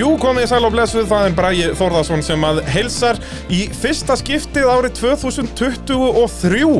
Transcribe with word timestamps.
Jú, 0.00 0.14
komið 0.16 0.46
sæl 0.48 0.64
og 0.64 0.70
blessuð, 0.72 1.02
það 1.10 1.26
er 1.26 1.34
Bragi 1.36 1.64
Þórðarsson 1.76 2.22
sem 2.24 2.44
að 2.48 2.62
heilsar 2.72 3.18
í 3.52 3.58
fyrsta 3.82 4.14
skiptið 4.16 4.68
árið 4.72 4.94
2023. 4.96 6.70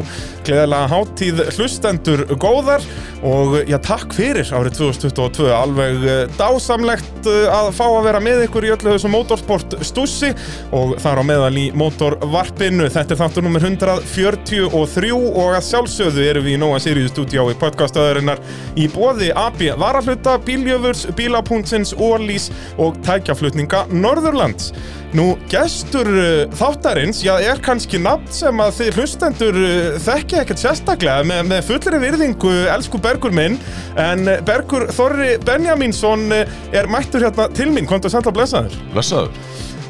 Gleðilega 0.47 0.87
háttíð 0.89 1.43
hlustendur 1.51 2.23
góðar 2.41 2.87
og 3.27 3.57
já, 3.69 3.77
takk 3.85 4.15
fyrir 4.17 4.49
árið 4.49 4.79
2022. 4.79 5.49
Alveg 5.53 6.05
eh, 6.09 6.23
dásamlegt 6.39 7.29
eh, 7.29 7.49
að 7.53 7.71
fá 7.77 7.85
að 7.87 8.07
vera 8.07 8.23
með 8.25 8.45
ykkur 8.47 8.67
í 8.67 8.73
öllu 8.75 8.95
þessu 8.95 9.11
motorsport 9.13 9.77
stússi 9.85 10.31
og 10.77 10.95
þar 11.03 11.21
á 11.21 11.25
meðal 11.29 11.53
í 11.61 11.67
motorvarpinu. 11.77 12.89
Þetta 12.93 13.17
er 13.17 13.21
þáttur 13.21 13.47
nummer 13.47 13.67
143 13.67 15.13
og 15.17 15.57
að 15.59 15.67
sjálfsögðu 15.69 16.25
erum 16.31 16.47
við 16.49 16.57
í 16.57 16.63
Nóa 16.63 16.81
Sirius 16.83 17.13
stúdíó 17.15 17.49
í 17.53 17.59
podcastöðurinnar 17.61 18.41
í 18.81 18.89
bóði 18.93 19.33
AB 19.37 19.67
Varahluta, 19.81 20.39
Bíljöfurs, 20.47 21.07
Bílapuntsins, 21.19 21.93
Ólís 22.01 22.49
og 22.81 22.97
tækjaflutninga 23.07 23.87
Norðurlands. 23.93 24.73
Nú, 25.11 25.33
gestur 25.51 26.07
uh, 26.07 26.45
þáttarins, 26.55 27.25
já, 27.27 27.33
er 27.43 27.59
kannski 27.65 27.99
nafn 27.99 28.29
sem 28.31 28.61
að 28.63 28.77
þið 28.77 28.99
hlustendur 29.01 29.57
uh, 29.59 29.97
þekki 30.05 30.39
ekkert 30.39 30.63
sérstaklega 30.63 31.25
með, 31.27 31.41
með 31.51 31.65
fullri 31.67 31.99
virðingu, 32.05 32.53
elsku 32.71 33.01
Bergur 33.03 33.35
minn, 33.35 33.57
en 33.99 34.23
uh, 34.31 34.37
Bergur 34.47 34.87
Þorri 34.95 35.33
Benjamínsson 35.43 36.29
uh, 36.37 36.45
er 36.71 36.87
mættur 36.91 37.27
hérna 37.27 37.49
til 37.59 37.73
mín, 37.75 37.91
komdu 37.91 38.13
sætt 38.13 38.31
að 38.31 38.39
blessa 38.39 38.63
þér. 38.69 38.79
Blessaður. 38.95 39.43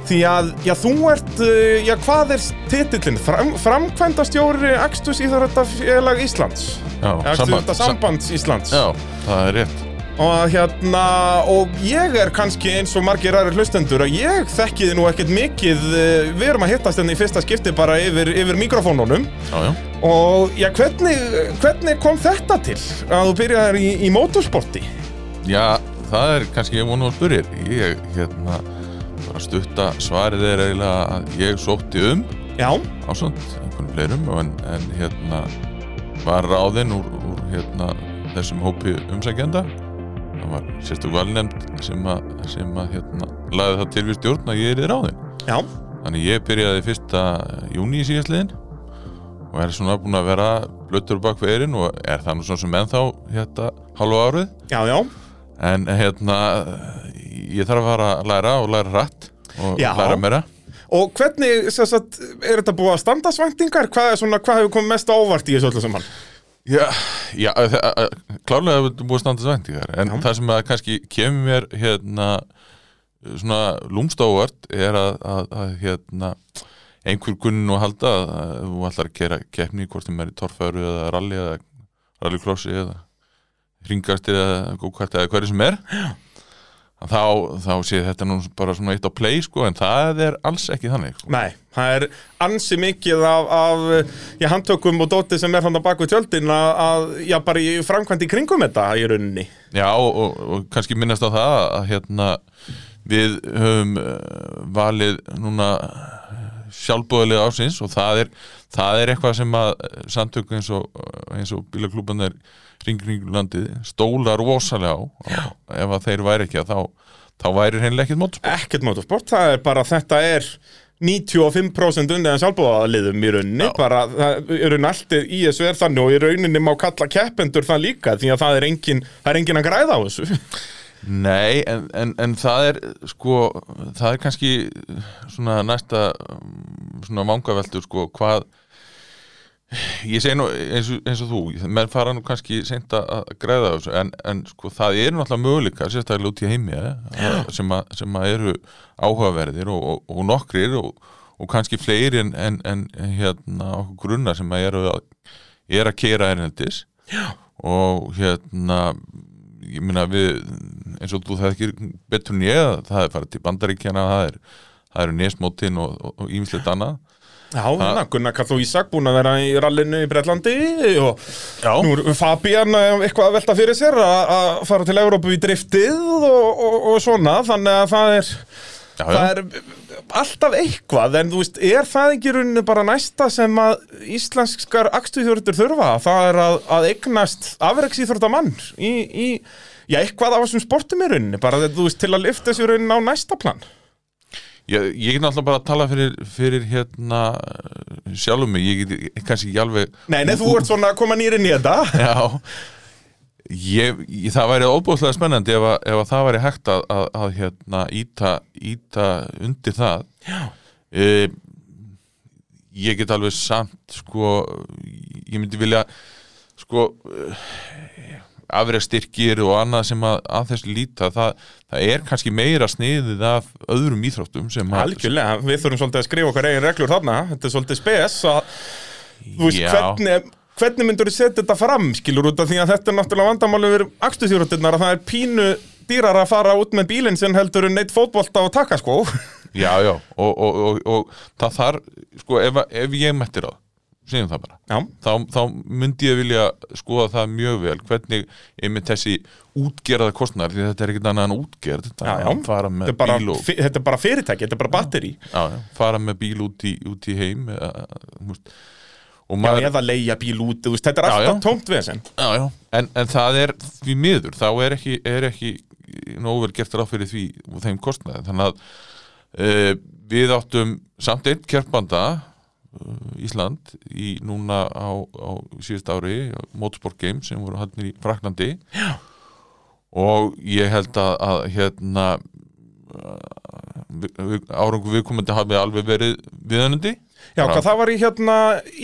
Því 0.09 0.23
að, 0.27 0.49
já, 0.67 0.73
þú 0.81 0.95
ert, 1.13 1.45
já, 1.87 1.93
hvað 2.07 2.35
er 2.35 2.49
titillin? 2.73 3.21
Fram, 3.21 3.53
framkvæmdastjóri 3.61 4.73
Axtus 4.89 5.21
Íþaröldafélag 5.23 6.25
Íslands. 6.25 6.73
Já, 6.97 7.13
Axtus 7.37 7.77
Sambands 7.79 8.33
Íslands. 8.35 8.75
Já, 8.75 8.89
það 9.29 9.53
er 9.53 9.59
rétt. 9.61 9.87
Og 10.21 10.51
hérna, 10.53 11.03
og 11.49 11.71
ég 11.81 12.13
er 12.21 12.29
kannski 12.37 12.75
eins 12.77 12.93
og 12.99 13.07
margir 13.07 13.33
aðri 13.39 13.57
hlustendur 13.57 14.03
að 14.05 14.19
ég 14.19 14.51
þekki 14.53 14.91
þið 14.91 14.99
nú 14.99 15.07
ekkert 15.09 15.33
mikið, 15.33 15.87
eh, 15.97 16.29
við 16.37 16.51
erum 16.51 16.67
að 16.67 16.75
hittast 16.75 17.01
hérna 17.01 17.15
í 17.15 17.17
fyrsta 17.17 17.41
skipti 17.41 17.73
bara 17.73 17.97
yfir, 18.05 18.29
yfir 18.43 18.59
mikrofónunum 18.61 19.25
Já, 19.49 19.57
já. 19.65 19.71
og 20.05 20.53
já, 20.61 20.69
hvernig, 20.77 21.17
hvernig 21.63 21.97
kom 22.05 22.21
þetta 22.21 22.61
til 22.69 22.77
að 23.09 23.31
þú 23.31 23.35
byrjaðir 23.41 23.81
í, 23.81 23.89
í 24.05 24.13
motorsporti? 24.13 24.85
Já, 25.49 25.81
það 26.13 26.37
er 26.37 26.49
kannski 26.53 26.83
ég 26.83 26.93
vonu 26.93 27.09
að 27.09 27.17
spyrja. 27.17 27.43
Ég, 27.73 28.07
hérna, 28.19 28.61
bara 29.25 29.45
stutta 29.49 29.91
svarið 30.05 30.49
er 30.53 30.67
eiginlega 30.69 31.03
að 31.17 31.37
ég 31.41 31.61
sótti 31.65 32.05
um 32.13 32.25
Já, 32.61 32.75
ásand, 33.09 33.41
einhvern 33.65 33.93
fleirum, 33.95 34.33
en, 34.37 34.53
en 34.69 34.91
hérna 35.01 35.47
var 36.27 36.45
ráðinn 36.45 36.93
úr, 36.93 37.07
úr 37.33 37.47
hérna 37.55 37.95
þessum 38.35 38.61
hópi 38.61 38.99
umsækjenda. 39.09 39.65
Það 40.41 40.53
var 40.55 40.69
sérstök 40.89 41.13
valnefnd 41.15 41.69
sem 41.85 42.09
að, 42.09 42.33
sem 42.49 42.81
að 42.81 42.97
hérna, 42.97 43.29
laði 43.53 43.79
það 43.81 43.93
til 43.95 44.05
við 44.09 44.19
stjórn 44.19 44.53
að 44.53 44.61
ég 44.63 44.75
er 44.75 44.83
í 44.83 44.91
ráðinn. 44.91 45.23
já, 45.47 45.59
Þannig 46.01 46.25
ég 46.25 46.45
byrjaði 46.49 46.85
fyrsta 46.87 47.23
júni 47.77 48.01
í 48.01 48.07
síðastliðin 48.09 48.55
og 49.51 49.59
er 49.61 49.75
svona 49.75 49.99
búinn 50.01 50.17
að 50.17 50.31
vera 50.31 50.49
blöttur 50.89 51.21
bak 51.23 51.41
veirinn 51.43 51.75
og 51.77 51.99
er 52.09 52.23
það 52.25 52.39
nú 52.39 52.47
svona 52.47 52.63
sem 52.63 52.79
ennþá 52.81 53.03
hérna 53.35 53.67
halva 53.99 54.23
árið 54.31 54.47
já, 54.71 54.81
já. 54.89 54.97
en 55.71 55.85
hérna 55.91 56.39
ég 57.51 57.69
þarf 57.69 57.83
að 57.83 57.91
fara 57.91 58.09
að 58.15 58.31
læra 58.31 58.55
og 58.63 58.73
læra 58.73 58.95
hratt 58.95 59.31
og 59.61 59.77
læra 59.83 60.17
meira 60.17 60.43
Og 60.91 61.13
hvernig, 61.15 61.69
sagt, 61.71 62.17
er 62.43 62.59
þetta 62.59 62.73
búið 62.75 62.97
að 62.97 63.03
standa 63.05 63.31
svæntingar? 63.31 63.87
Hvað 63.95 64.09
hvað 64.43 64.57
hefur 64.59 64.73
komið 64.75 64.89
mest 64.91 65.13
á 65.13 65.15
óvart 65.15 65.47
í 65.47 65.55
þessu 65.55 65.69
öllu 65.71 65.83
saman? 65.85 66.07
Já, 66.71 66.87
já 67.35 67.51
klárlega 68.47 68.79
hefur 68.79 68.93
búið 69.03 69.17
að 69.17 69.23
standa 69.25 69.43
svæntingar 69.45 69.95
en 69.99 70.13
Já. 70.13 70.19
það 70.23 70.37
sem 70.39 70.53
að 70.55 70.61
kannski 70.69 70.99
kemur 71.11 71.47
mér 71.49 71.67
hérna 71.81 72.29
svona 73.21 73.63
lúmstóvart 73.91 74.71
er 74.73 74.97
að, 74.97 75.17
að, 75.27 75.49
að 75.51 75.73
hérna 75.83 76.31
einhver 77.05 77.37
kunnin 77.41 77.73
og 77.75 77.83
halda 77.83 78.13
að, 78.21 78.55
þú 78.63 78.87
ætlar 78.89 79.11
að 79.11 79.19
gera 79.19 79.41
keppni 79.57 79.89
hvort 79.91 80.07
sem 80.07 80.23
er 80.23 80.31
í 80.31 80.37
torfæru 80.37 80.85
eða 80.85 81.11
rally 81.17 81.41
eða 81.41 81.59
rallycrossi 82.21 82.75
eða 82.85 82.99
hringasti 83.89 84.37
eða 84.37 84.75
gókart 84.81 85.17
eða 85.17 85.33
hverju 85.33 85.53
sem 85.53 85.65
er 85.67 85.79
þá, 87.09 87.23
þá 87.65 87.75
sé 87.87 88.03
þetta 88.05 88.29
nú 88.29 88.37
bara 88.59 88.75
svona 88.77 88.93
eitt 88.97 89.07
á 89.09 89.13
play 89.13 89.41
sko 89.45 89.65
en 89.65 89.77
það 89.79 90.23
er 90.27 90.37
alls 90.45 90.67
ekki 90.73 90.91
þannig 90.93 91.17
sko. 91.17 91.31
Nei, 91.33 91.57
það 91.77 91.95
er 91.97 92.07
ansi 92.45 92.79
mikið 92.81 93.25
af, 93.25 93.49
af 93.57 94.13
já, 94.43 94.49
handtökum 94.53 95.01
og 95.01 95.11
dóti 95.13 95.39
sem 95.41 95.57
er 95.57 95.65
hann 95.65 95.81
á 95.81 95.83
baku 95.85 96.09
tjöldin 96.11 96.53
að, 96.53 96.69
að, 96.85 97.09
já, 97.31 97.39
bara 97.47 97.65
í 97.65 97.81
framkvæmt 97.87 98.27
í 98.27 98.31
kringum 98.31 98.67
þetta 98.67 98.87
í 99.01 99.09
rauninni. 99.09 99.49
Já 99.77 99.89
og, 99.95 100.11
og, 100.11 100.39
og 100.45 100.71
kannski 100.75 100.99
minnast 100.99 101.25
á 101.25 101.31
það 101.33 101.59
að 101.81 101.91
hérna 101.95 102.31
við 103.11 103.39
höfum 103.49 103.97
uh, 103.97 104.17
valið 104.77 105.23
núna 105.41 105.71
sjálfbúðarlega 106.81 107.47
ásins 107.51 107.79
og 107.85 107.93
það 107.93 108.25
er, 108.25 108.33
það 108.77 109.03
er 109.03 109.13
eitthvað 109.15 109.39
sem 109.41 109.57
að 109.61 109.71
eh, 109.77 110.03
samtök 110.17 110.53
eins 110.57 110.73
og, 110.77 110.89
og 110.97 111.65
bílaklúbanir 111.75 112.37
ringring 112.87 113.27
landið 113.29 113.71
stóla 113.85 114.37
rosalega 114.41 114.97
á 114.97 115.01
og 115.05 115.75
ef 115.77 115.97
að 115.97 116.07
þeir 116.09 116.27
væri 116.29 116.47
ekki 116.49 116.63
að 116.63 116.71
þá, 116.73 116.79
þá 117.43 117.49
væri 117.59 117.83
hreinlega 117.83 118.07
ekkert 118.09 118.23
mótsport 118.23 118.55
Ekkert 118.55 118.87
motorsport, 118.89 119.29
það 119.33 119.57
er 119.57 119.67
bara, 119.67 119.85
þetta 119.85 120.23
er 120.25 120.49
95% 121.01 122.13
unnið 122.13 122.35
en 122.35 122.41
sjálfbúðaliðum 122.43 123.23
í 123.25 123.31
rauninni, 123.33 123.69
Já. 123.69 123.73
bara 123.77 124.03
það 124.11 124.51
er 124.53 124.75
rauninni 124.75 124.91
allt 124.91 125.15
í 125.21 125.39
þessu 125.47 125.69
er 125.71 125.79
þannig 125.79 126.03
og 126.03 126.13
í 126.13 126.19
rauninni 126.25 126.61
má 126.61 126.75
kalla 126.81 127.09
keppendur 127.09 127.65
það 127.69 127.87
líka 127.87 128.17
því 128.21 128.35
að 128.35 128.43
það 128.43 128.59
er 128.59 128.67
engin, 128.69 129.01
það 129.23 129.33
er 129.33 129.41
engin 129.41 129.61
að 129.61 129.67
græða 129.69 129.97
á 129.97 130.01
þessu. 130.05 130.41
Nei, 131.09 131.63
en, 131.65 131.87
en, 131.97 132.15
en 132.21 132.35
það 132.37 132.67
er 132.71 132.79
sko, 133.09 133.37
það 133.97 134.11
er 134.11 134.19
kannski 134.21 134.51
svona 135.33 135.61
næsta 135.65 136.11
um, 136.29 137.01
svona 137.07 137.25
vangaveltur 137.29 137.87
sko, 137.87 138.09
hvað 138.17 138.45
ég 140.11 140.19
segi 140.23 140.35
nú 140.35 140.49
eins 140.51 140.89
og, 140.91 141.05
eins 141.07 141.21
og 141.23 141.31
þú 141.31 141.69
menn 141.71 141.91
fara 141.93 142.13
nú 142.15 142.25
kannski 142.27 142.61
seint 142.67 142.91
að 142.97 143.31
græða 143.41 143.77
þessu 143.77 143.93
en, 144.01 144.11
en 144.27 144.43
sko 144.51 144.73
það 144.75 144.99
eru 145.05 145.21
náttúrulega 145.21 145.45
möguleika 145.45 145.91
sérstaklega 145.93 146.33
út 146.33 146.43
í 146.43 146.51
heimi 146.51 146.75
eh, 146.75 147.45
sem, 147.55 147.71
að, 147.77 147.95
sem 148.01 148.19
að 148.19 148.33
eru 148.35 148.55
áhugaverðir 148.99 149.71
og, 149.71 149.87
og, 149.93 150.03
og 150.11 150.27
nokkrir 150.27 150.75
og, 150.81 151.13
og 151.39 151.51
kannski 151.53 151.79
fleiri 151.81 152.25
en, 152.25 152.35
en, 152.35 152.59
en 152.67 152.85
hérna 153.15 153.71
okkur 153.79 154.17
grunnar 154.17 154.39
sem 154.39 154.51
að 154.53 154.67
eru 154.73 154.85
að, 154.91 155.05
er 155.71 155.93
að 155.93 155.99
keira 156.03 156.33
erindis 156.35 156.83
og 157.63 158.11
hérna 158.19 158.83
ég 159.77 159.85
meina 159.85 160.07
við 160.11 160.41
eins 161.01 161.15
og 161.17 161.23
þú 161.27 161.39
þekkir 161.45 161.77
betur 162.11 162.37
en 162.37 162.47
ég 162.47 162.61
að 162.65 162.83
það 162.91 163.05
er 163.07 163.15
farið 163.15 163.31
til 163.35 163.45
bandaríkjana 163.47 164.09
það 164.11 164.27
er, 164.27 164.41
það 164.91 165.07
eru 165.07 165.17
nesmótin 165.21 165.81
og 165.85 166.27
ímislegt 166.29 166.69
annað 166.71 166.99
Já, 167.51 167.65
þannig 167.67 167.99
að 167.99 168.11
Gunnar 168.13 168.35
Karl 168.37 168.53
og 168.55 168.61
Ísak 168.63 168.91
búin 168.93 169.11
að 169.11 169.17
vera 169.19 169.31
í 169.43 169.49
rallinu 169.59 170.05
í 170.05 170.09
Bretlandi 170.11 170.53
og 171.03 171.23
Já. 171.65 171.73
nú 171.83 171.97
er 171.99 172.15
Fabian 172.15 172.77
eh, 172.79 173.03
eitthvað 173.09 173.27
að 173.27 173.39
velta 173.41 173.57
fyrir 173.59 173.79
sér 173.79 173.99
að 173.99 174.61
fara 174.69 174.87
til 174.87 175.01
Evrópu 175.03 175.35
í 175.35 175.41
driftið 175.43 175.99
og, 175.99 176.29
og, 176.69 176.77
og 176.93 177.01
svona, 177.03 177.41
þannig 177.49 177.81
að 177.81 177.91
það 177.91 178.15
er 178.21 178.31
já, 178.31 179.03
það 179.03 179.25
er 179.25 179.43
alltaf 180.21 180.55
eitthvað 180.59 181.19
en 181.21 181.33
þú 181.33 181.43
veist, 181.43 181.59
er 181.65 181.89
það 181.89 182.15
ekki 182.17 182.35
rauninu 182.37 182.63
bara 182.67 182.85
næsta 182.87 183.29
sem 183.33 183.59
að 183.63 183.75
íslenskar 184.19 184.91
akstuðjörður 184.99 185.59
þurfa, 185.59 185.91
það 186.05 186.29
er 186.29 186.41
að, 186.45 186.57
að 186.77 186.89
eignast 186.93 187.51
afreiksýþróttamann 187.71 188.51
í, 188.79 188.93
í, 189.07 189.29
já, 189.91 190.01
eitthvað 190.03 190.39
af 190.39 190.47
þessum 190.47 190.65
sportum 190.67 191.05
í 191.05 191.11
rauninu, 191.13 191.43
bara 191.43 191.63
þú 191.69 191.87
veist, 191.89 192.01
til 192.03 192.13
að 192.15 192.27
lifta 192.27 192.51
þessu 192.51 192.71
rauninu 192.71 192.99
á 192.99 193.01
næsta 193.11 193.39
plan. 193.41 193.63
Ég, 194.71 194.91
ég 194.95 195.17
get 195.17 195.23
náttúrulega 195.25 195.49
bara 195.49 195.59
að 195.59 195.67
tala 195.67 195.87
fyrir, 195.91 196.13
fyrir 196.31 196.67
hérna 196.71 197.23
sjálfum 198.15 198.53
mig, 198.55 198.67
ég 198.69 198.85
get 198.85 199.25
kannski 199.27 199.51
ekki 199.51 199.63
alveg 199.65 199.97
Nei, 200.13 200.21
nei, 200.29 200.37
þú 200.39 200.53
ert 200.61 200.69
svona 200.69 200.93
að 200.93 201.01
koma 201.01 201.17
nýrinn 201.19 201.49
í 201.49 201.57
þetta. 201.57 201.81
Já 201.99 202.15
ég, 203.51 204.01
ég, 204.07 204.31
það 204.35 204.53
væri 204.55 204.71
óbúðslega 204.71 205.17
spennandi 205.17 205.55
ef, 205.57 205.67
að, 205.73 205.77
ef 205.91 206.01
að 206.01 206.09
það 206.13 206.27
væri 206.29 206.43
hægt 206.45 206.73
að, 206.73 206.87
að, 206.95 207.05
að 207.21 207.37
hérna, 207.39 207.85
íta, 208.01 208.33
íta 208.73 209.07
undir 209.41 209.77
það. 209.77 210.07
Já. 210.29 210.41
Ég 212.81 212.99
get 212.99 213.13
alveg 213.13 213.35
samt 213.35 213.95
sko, 214.01 214.41
ég 215.27 215.39
myndi 215.39 215.59
vilja 215.61 215.85
sko 216.61 216.91
afrega 218.51 218.83
styrkir 218.83 219.41
og 219.45 219.55
annað 219.61 219.89
sem 219.91 220.05
að, 220.07 220.21
þessu 220.49 220.71
líta, 220.75 221.11
það, 221.15 221.43
það 221.71 221.89
er 221.95 222.05
kannski 222.07 222.33
meira 222.35 222.69
sniðið 222.71 223.25
af 223.27 223.51
öðrum 223.71 224.07
íþróttum 224.09 224.49
Algjörlega, 224.81 225.37
við 225.45 225.63
þurfum 225.63 225.83
svolítið 225.85 226.01
að 226.03 226.07
skrifa 226.09 226.33
okkar 226.33 226.49
eigin 226.51 226.65
reglur 226.67 226.91
þarna. 226.91 227.19
Þetta 227.31 227.47
er 227.47 227.55
svolítið 227.55 227.81
spes 227.81 228.17
að, 228.31 228.57
Þú 229.21 229.49
veist, 229.49 229.61
Já. 229.61 229.71
hvernig, 229.71 230.31
hvernig 230.61 230.89
myndur 230.89 231.11
þú 231.11 231.15
setja 231.17 231.41
þetta 231.41 231.57
fram, 231.59 231.91
skilur 231.97 232.31
út 232.31 232.43
af 232.43 232.51
því 232.51 232.61
að 232.63 232.73
þetta 232.75 232.93
er 232.93 232.99
náttúrulega 232.99 233.33
vandamáli 233.33 233.73
við 233.75 233.87
akstuðjúrutinnar 234.09 234.77
að 234.77 234.85
það 234.85 234.95
er 234.97 235.03
pínu 235.11 235.49
dýrar 235.91 236.21
að 236.21 236.31
fara 236.31 236.55
út 236.61 236.77
með 236.77 236.91
bílinn 236.93 237.19
sem 237.19 237.35
heldur 237.35 237.67
neitt 237.73 237.95
fótbolta 237.95 238.45
og 238.47 238.53
taka 238.55 238.79
sko? 238.81 239.01
Já, 239.51 239.73
já, 239.83 239.97
og, 240.15 240.31
og, 240.31 240.61
og, 240.69 240.77
og 240.87 241.17
það 241.41 241.57
þarf, 241.57 241.91
sko, 242.23 242.39
ef, 242.45 242.63
ef 242.71 242.95
ég 243.01 243.17
mættir 243.19 243.49
á 243.51 243.53
segjum 244.11 244.31
það 244.31 244.43
bara 244.45 244.57
Já, 244.71 244.79
þá, 245.05 245.11
þá 245.35 245.41
myndi 245.83 246.09
ég 246.09 246.19
vilja 246.21 246.47
skoða 246.79 247.07
það 247.15 247.33
mjög 247.37 247.61
vel 247.65 247.77
hvernig 247.89 248.25
einmitt 248.63 248.91
þessi 248.91 249.17
útgerða 249.61 250.11
kostnar 250.17 250.55
því 250.55 250.67
þetta 250.69 250.87
er 250.87 250.93
ekkert 250.95 251.09
annað 251.11 251.29
en 251.29 251.37
útgerð 251.37 251.89
þetta 251.91 252.09
já, 252.09 252.15
já. 252.25 252.31
fara 252.47 252.71
Þetta, 252.71 252.81
með 252.81 252.97
bara, 253.03 253.19
bíl 253.21 253.33
og 253.35 253.45
þetta 253.47 253.71
er 253.71 253.87
bara 253.91 254.01
fyrirtæki, 254.05 254.45
þetta 254.47 254.59
er 254.59 254.63
bara 254.65 254.75
batteri 254.77 255.13
já, 255.19 255.41
já, 255.55 255.63
fara 255.79 256.03
með 256.03 256.21
bíl 256.25 256.45
út 256.47 256.67
í, 256.67 256.75
út 256.91 257.11
í 257.11 257.17
heim 257.21 257.49
eða, 257.55 257.73
Já, 258.31 258.37
maður 259.39 259.67
eða 259.69 259.83
leigja 259.85 260.17
bíl 260.19 260.39
út, 260.43 260.67
veist, 260.73 260.87
þetta 260.87 261.03
er 261.03 261.07
Já, 261.07 261.15
alltaf 261.17 261.37
já. 261.37 261.43
tómt 261.45 261.71
já, 262.19 262.29
já. 262.41 262.47
En, 262.79 262.89
en 262.99 263.11
það 263.11 263.39
er 263.45 263.53
því 263.61 263.97
miður 263.99 264.39
þá 264.39 264.49
er 264.65 264.77
ekki, 264.79 264.97
er 265.07 265.27
ekki 265.31 265.53
nógu 266.23 266.47
vel 266.47 266.55
gert 266.57 266.75
ráð 266.75 266.91
fyrir 266.93 267.11
því 267.11 267.25
og 267.51 267.63
þeim 267.65 267.79
kostnaði 267.83 268.25
þannig 268.29 268.49
að 268.49 268.65
uh, 269.45 269.73
við 270.11 270.35
áttum 270.35 270.75
samt 271.03 271.31
einn 271.31 271.45
kjörpanda 271.51 272.03
uh, 272.17 273.23
Ísland 273.23 273.75
í 273.91 274.17
núna 274.27 274.65
á, 274.71 274.91
á 274.99 275.31
síðust 275.63 275.91
ári 275.91 276.33
Motorsport 276.53 276.99
Games 277.01 277.31
sem 277.31 277.43
voru 277.43 277.61
hann 277.61 277.87
í 277.87 277.95
Fraklandi 278.03 278.55
já. 278.75 278.99
og 279.91 280.35
ég 280.47 280.71
held 280.71 280.95
að, 280.99 281.15
að 281.31 281.47
hérna 281.57 282.07
árangu 284.51 284.91
viðkomandi 284.91 285.35
hafi 285.35 285.59
alveg 285.59 285.87
verið 285.87 286.17
viðanandi 286.31 286.97
Já, 287.37 287.45
hvað 287.45 287.63
það 287.67 287.81
var 287.81 287.93
í 287.93 287.97
hérna 288.01 288.37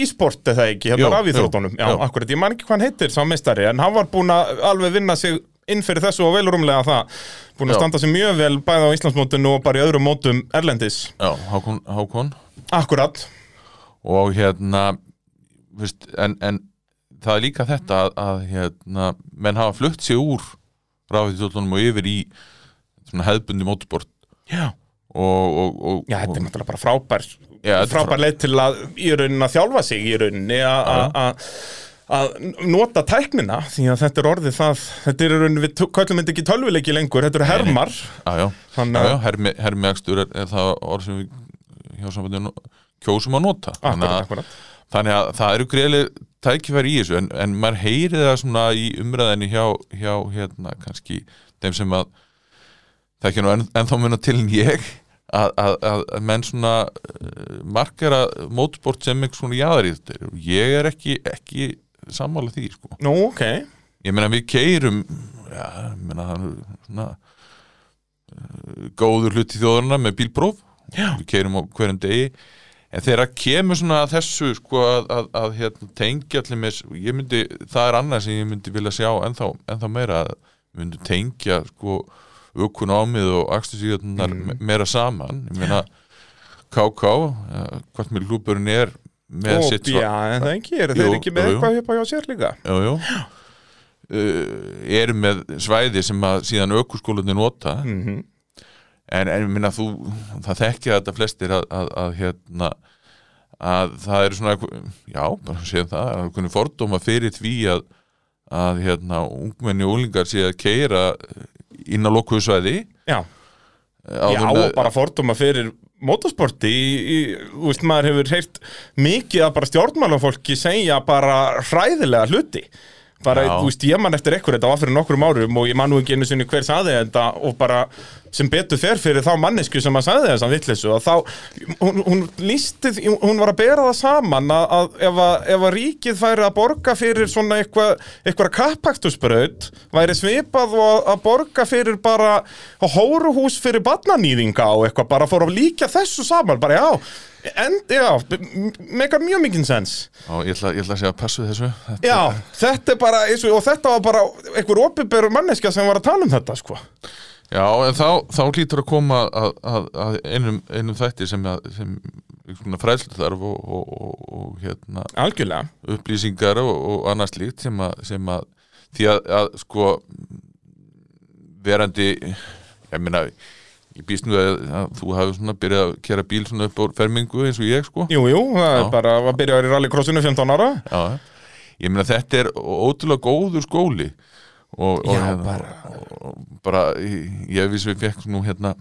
e-sport 0.04 0.52
eða 0.52 0.68
ekki, 0.72 0.92
hérna 0.92 1.04
Jú, 1.04 1.12
rafíþróttunum 1.14 1.74
jú, 1.74 1.82
Já, 1.82 1.92
akkurat, 2.06 2.32
ég 2.32 2.40
man 2.40 2.56
ekki 2.56 2.66
hvað 2.68 2.76
hann 2.76 2.86
heitir 2.86 3.14
sá 3.14 3.20
meistari 3.28 3.68
en 3.70 3.82
hann 3.82 3.94
var 3.96 4.08
búinn 4.12 4.32
að 4.34 4.62
alveg 4.70 4.96
vinna 4.98 5.16
sig 5.18 5.40
inn 5.70 5.82
fyrir 5.82 6.04
þessu 6.04 6.22
og 6.28 6.36
vel 6.36 6.46
rúmlega 6.52 6.84
það. 6.86 7.16
Búinn 7.58 7.74
að 7.74 7.80
standa 7.80 7.98
sig 7.98 8.12
mjög 8.12 8.36
vel 8.38 8.52
bæði 8.62 8.86
á 8.86 8.94
Íslandsmótinu 8.94 9.56
og 9.56 9.64
bara 9.64 9.80
í 9.80 9.86
öðrum 9.86 10.06
mótum 10.06 10.44
erlendis. 10.54 11.00
Já, 11.18 11.32
Hákon, 11.50 11.80
Hákon. 11.90 12.30
Akkurat, 12.74 13.18
og 14.06 14.32
hérna 14.34 14.84
veist, 15.76 16.06
en, 16.18 16.36
en 16.44 16.60
það 17.22 17.34
er 17.34 17.44
líka 17.44 17.66
þetta 17.68 18.04
að, 18.04 18.12
að 18.22 18.44
hérna, 18.52 19.10
menn 19.34 19.58
hafa 19.58 19.76
flutt 19.80 20.04
sig 20.04 20.18
úr 20.18 20.44
rafið 21.12 21.44
og 21.46 21.78
yfir 21.80 22.08
í 22.10 22.16
svona 23.06 23.26
hefðbundi 23.28 23.66
motorsport 23.66 24.10
já. 24.50 24.72
Og, 25.16 25.44
og, 25.56 25.76
og, 25.80 26.00
Já, 26.10 26.18
þetta 26.24 26.40
er 26.40 26.44
náttúrulega 26.44 26.68
bara 26.68 26.80
frábær 26.80 27.22
frábær 27.92 28.22
leið 28.22 28.38
til 28.44 28.52
að 28.62 28.78
í 28.96 29.10
rauninni 29.18 29.46
að 29.48 29.54
þjálfa 29.56 29.82
sig 29.88 30.06
í 30.06 30.14
rauninni 30.22 30.60
að- 30.62 30.86
að- 30.92 31.10
að 31.26 31.50
að 32.16 32.28
nota 32.70 33.02
tæknina 33.02 33.56
því 33.66 33.88
að 33.90 34.02
þetta 34.04 34.20
er 34.22 34.28
orðið 34.30 34.54
það 34.60 34.82
þetta 35.06 35.24
er 35.26 35.32
rauninni, 35.40 35.62
við 35.64 35.72
köllum 35.96 36.20
þetta 36.20 36.32
ekki 36.36 36.44
tölvuleiki 36.46 36.94
lengur 36.94 37.26
þetta 37.26 37.40
eru 37.40 37.48
hermar. 37.50 37.90
Já, 37.90 38.32
já, 38.38 38.46
Þannig 38.76 38.94
já, 38.94 39.02
að- 39.02 39.10
já 39.10 39.18
hermi, 39.24 39.52
hermiakstur 39.58 40.20
er, 40.22 40.28
er 40.38 40.46
það 40.52 40.70
orð 40.86 41.04
sem 41.08 41.16
við 41.18 42.04
hjá 42.04 42.12
sambandinu 42.14 42.52
kjósum 43.02 43.34
að 43.40 43.42
nota. 43.48 43.74
Þannig 43.82 44.14
akkurat, 44.20 44.54
að, 44.94 45.10
að 45.16 45.32
það 45.40 45.54
eru 45.58 45.66
greiðlega 45.74 46.08
tækifæri 46.46 46.92
í 46.94 47.00
þessu 47.02 47.16
en, 47.18 47.28
en 47.34 47.56
maður 47.58 47.80
heyri 47.82 48.20
það 48.22 48.36
svona 48.44 48.64
í 48.78 48.86
umræðinni 49.02 49.48
hjá, 49.50 49.64
hjá 49.98 50.14
hérna 50.36 50.76
kannski 50.84 51.24
þeim 51.58 51.74
sem 51.74 51.90
að 51.98 52.06
það 53.18 53.30
ekki 53.32 53.42
nú 53.42 53.50
enn, 53.56 53.66
ennþá 53.82 53.98
muna 53.98 54.18
til 54.22 54.36
en 54.38 54.48
ég 54.54 54.86
að, 55.34 55.52
að, 55.58 55.76
að, 55.90 56.02
að 56.16 56.26
menn 56.30 56.44
svona 56.46 56.74
uh, 56.86 57.62
markera 57.78 58.20
mótsport 58.52 59.06
sem 59.06 59.22
eitthvað 59.24 59.42
svona 59.42 59.58
jaðaríð 59.60 60.12
ég 60.46 60.76
er 60.80 60.90
ekki, 60.92 61.18
ekki 61.26 61.70
sammála 62.14 62.52
því 62.54 62.68
sko. 62.74 62.92
Nú, 63.02 63.14
ok 63.30 63.42
ég 64.06 64.14
meina 64.14 64.30
við 64.30 64.44
keirum 64.52 65.00
ég 65.50 66.04
meina 66.06 66.28
svona 66.86 67.08
uh, 67.16 68.86
góður 68.98 69.38
hluti 69.40 69.58
þjóðurna 69.58 69.98
með 70.02 70.20
bílpróf 70.20 70.62
Já. 70.94 71.16
við 71.18 71.26
keirum 71.32 71.58
á 71.58 71.62
hverjum 71.74 71.98
degi 72.02 72.28
en 72.94 73.02
þegar 73.02 73.32
kemur 73.34 73.78
svona 73.80 74.04
að 74.04 74.12
þessu 74.14 74.52
sko 74.60 74.82
að, 74.86 75.08
að, 75.10 75.30
að 75.40 75.56
hérna, 75.58 75.88
tengja 75.98 76.42
allir 76.42 76.60
með, 76.62 76.78
ég 77.02 77.16
myndi, 77.16 77.40
það 77.66 77.88
er 77.88 77.98
annað 77.98 78.22
sem 78.24 78.38
ég 78.38 78.46
myndi 78.52 78.72
vilja 78.72 78.94
sjá 78.94 79.10
ennþá, 79.26 79.48
ennþá 79.74 79.90
meira 79.90 80.20
að 80.22 80.36
myndum 80.76 81.02
tengja 81.06 81.60
sko 81.72 81.98
aukun 82.64 82.92
ámið 82.92 83.32
og 83.40 83.54
akstusíðunar 83.56 84.34
mm. 84.34 84.60
meira 84.66 84.86
saman, 84.88 85.44
ég 85.50 85.60
meina 85.60 85.82
KK, 86.74 87.10
ja, 87.52 87.66
hvort 87.96 88.14
með 88.14 88.30
lúburinn 88.30 88.70
er 88.72 88.94
með 89.26 89.58
Og 89.60 89.66
sitt 89.70 89.90
já, 89.90 90.10
en 90.36 90.44
það 90.44 90.52
ekki, 90.54 90.78
eru 90.84 90.96
þeir 90.96 91.08
Jú, 91.08 91.16
ekki 91.18 91.34
með 91.34 91.50
eitthvað 91.56 91.98
hjá 91.98 92.04
sér 92.12 92.30
líka? 92.30 92.52
Jú, 92.62 92.78
jú. 92.84 92.94
Uh, 94.06 94.40
eru 95.00 95.16
með 95.18 95.42
svæði 95.58 96.02
sem 96.06 96.26
að 96.28 96.44
síðan 96.46 96.76
aukurskólanir 96.78 97.34
nota. 97.34 97.80
Mm 97.82 98.20
en, 99.06 99.28
en 99.28 99.44
ég 99.44 99.50
minna 99.50 99.72
þú 99.74 99.88
það 100.44 100.62
þekkja 100.62 100.98
þetta 100.98 101.14
flestir 101.16 101.54
að, 101.54 101.66
að, 101.70 101.90
að 102.02 102.16
hérna 102.20 102.70
að 103.56 103.94
það 104.02 104.24
eru 104.26 104.38
svona 104.38 104.56
já, 105.08 105.22
bara 105.46 105.66
séum 105.68 105.90
það 105.92 106.08
að 106.12 106.32
kunni 106.36 106.52
fordóma 106.52 107.00
fyrir 107.02 107.34
því 107.34 107.56
að 107.76 107.86
að 108.56 108.80
hérna 108.84 109.24
ungmenni 109.26 109.82
og 109.82 109.96
úlingar 109.96 110.28
sé 110.30 110.44
að 110.46 110.58
keira 110.60 111.00
inn 111.94 112.08
á 112.08 112.10
lokkuðu 112.10 112.46
svæði. 112.48 112.76
Já, 113.08 113.20
áður 114.06 114.36
já 114.36 114.48
og 114.50 114.74
bara 114.76 114.94
fordóma 114.94 115.36
fyrir 115.38 115.72
motorsporti 116.06 116.68
í, 116.68 116.90
í, 117.16 117.20
maður 117.88 118.10
hefur 118.10 118.34
heyrt 118.34 118.60
mikið 119.00 119.46
að 119.46 119.54
bara 119.56 119.70
stjórnmálafólki 119.70 120.58
segja 120.58 121.00
bara 121.06 121.38
hræðilega 121.64 122.28
hluti. 122.32 122.66
Bara, 123.24 123.46
þú 123.48 123.70
veist, 123.70 123.84
ég 123.88 123.98
man 123.98 124.14
eftir 124.14 124.36
ekkur 124.36 124.54
þetta 124.54 124.68
var 124.68 124.78
fyrir 124.78 124.92
nokkrum 124.92 125.24
árum 125.24 125.56
og 125.56 125.70
ég 125.70 125.76
man 125.78 125.88
nú 125.88 126.02
ekki 126.02 126.14
einu 126.14 126.26
sinni 126.28 126.44
hver 126.46 126.66
saði 126.66 126.92
þetta 126.98 127.30
og 127.40 127.56
bara 127.58 127.86
sem 128.34 128.48
betur 128.52 128.78
fer 128.80 128.98
fyrir 129.00 129.24
þá 129.24 129.32
mannesku 129.40 129.80
sem 129.82 129.96
að 129.98 130.06
sagði 130.08 130.30
þessan 130.32 130.52
vitleysu 130.54 130.90
og 130.96 131.02
þá, 131.04 131.12
hún, 131.80 132.00
hún 132.06 132.24
lísti, 132.42 132.92
því- 132.96 133.14
hún 133.22 133.38
var 133.42 133.52
að 133.52 133.58
bera 133.62 133.84
það 133.88 133.96
saman 134.00 134.50
að, 134.56 134.66
að 134.78 134.98
ef, 135.10 135.20
að 135.26 135.48
ef 135.56 135.66
að 135.68 135.74
ríkið 135.76 136.18
færi 136.20 136.46
að 136.46 136.56
borga 136.58 136.96
fyrir 136.98 137.30
svona 137.32 137.60
eitthvað 137.62 137.94
eitthvað 138.26 138.52
kappaktusbraut 138.58 139.70
væri 139.96 140.18
svipað 140.18 140.76
og 140.80 141.08
að 141.14 141.22
borga 141.24 141.66
fyrir 141.68 141.96
bara 142.02 142.34
hóruhús 142.82 143.60
fyrir 143.62 143.84
barnanýðinga 143.86 144.66
og 144.76 144.86
eitthvað 144.88 145.10
bara 145.14 145.30
fór 145.30 145.46
að 145.48 145.56
líka 145.56 145.88
þessu 145.90 146.24
saman, 146.26 146.60
bara 146.62 146.78
já 146.80 146.88
en, 147.62 147.76
já, 147.86 148.08
meikar 148.90 149.20
mjög 149.22 149.38
mikið 149.44 149.66
sens. 149.68 149.90
Já, 150.26 150.32
ég 150.48 150.56
ætla, 150.56 150.72
ég 150.74 150.82
ætla 150.82 150.96
að 150.96 150.98
segja 150.98 151.12
að 151.12 151.20
passu 151.20 151.44
þessu. 151.46 151.68
Þetta, 151.86 152.08
Já, 152.08 152.16
þetta 152.58 152.94
er 152.96 152.98
bara, 152.98 153.20
og 153.36 153.44
og 153.54 153.62
þetta 153.68 153.92
var 153.92 154.02
bara 154.02 154.22
einhver 154.58 154.80
opinberu 154.82 155.30
manneskja 155.30 155.70
sem 155.76 155.86
var 155.86 156.00
að 156.00 156.08
tala 156.08 156.26
um 156.26 156.32
þetta, 156.32 156.56
sko 156.58 156.78
Já, 157.52 157.62
en 157.86 157.94
þá, 157.94 158.08
þá 158.34 158.42
hlýtur 158.50 158.82
að 158.82 158.88
koma 158.90 159.18
að, 159.30 159.52
að, 159.62 159.84
að 160.02 160.16
einum, 160.26 160.56
einum 160.66 160.96
þætti 160.98 161.28
sem, 161.30 161.44
að, 161.46 161.68
sem 161.76 161.92
fræðslu 162.82 163.14
þarf 163.14 163.44
og, 163.46 163.60
og, 163.76 163.92
og, 163.96 164.24
og 164.38 164.64
hérna, 164.64 165.04
Algjörlega. 165.22 165.68
upplýsingar 165.94 166.58
og, 166.62 166.72
og 166.90 167.06
annað 167.12 167.32
slíkt 167.36 167.62
sem 167.66 167.78
að, 167.86 167.94
sem 168.10 168.32
að 168.34 168.48
því 168.96 169.08
að, 169.12 169.20
að 169.38 169.48
sko 169.62 169.92
verandi 171.66 172.08
ég 172.18 173.00
meina 173.02 173.24
ég 173.26 174.04
býst 174.06 174.26
nú 174.28 174.36
að, 174.38 174.60
að 174.82 174.90
þú 174.98 175.14
hafi 175.16 175.38
svona 175.38 175.54
byrjað 175.62 175.86
að 175.86 175.94
kera 176.08 176.26
bíl 176.28 176.44
svona 176.48 176.68
upp 176.68 176.82
á 176.82 176.84
fermingu 176.98 177.46
eins 177.46 177.58
og 177.62 177.68
ég 177.70 177.86
sko. 177.86 178.06
Jú, 178.12 178.26
jú, 178.30 178.42
það 178.58 178.66
Já. 178.74 178.80
er 178.82 178.90
bara 178.92 179.14
að 179.22 179.32
byrja 179.40 179.62
í 179.62 179.70
rallycrossinu 179.70 180.22
15 180.24 180.52
ára. 180.56 180.68
Já, 180.90 181.02
ég 181.82 181.92
meina 181.92 182.06
þetta 182.10 182.42
er 182.42 182.50
ótrúlega 182.56 183.22
góður 183.26 183.64
skóli 183.64 184.10
og, 184.76 185.00
og, 185.06 185.12
Já, 185.14 185.20
hérna, 185.24 185.44
bara- 185.44 185.76
og, 185.90 186.12
og 186.20 186.60
bara 186.66 186.82
ég, 187.00 187.30
ég 187.56 187.70
viss 187.72 187.86
við 187.88 188.02
fekk 188.06 188.26
nú 188.28 188.42
hérna 188.46 188.74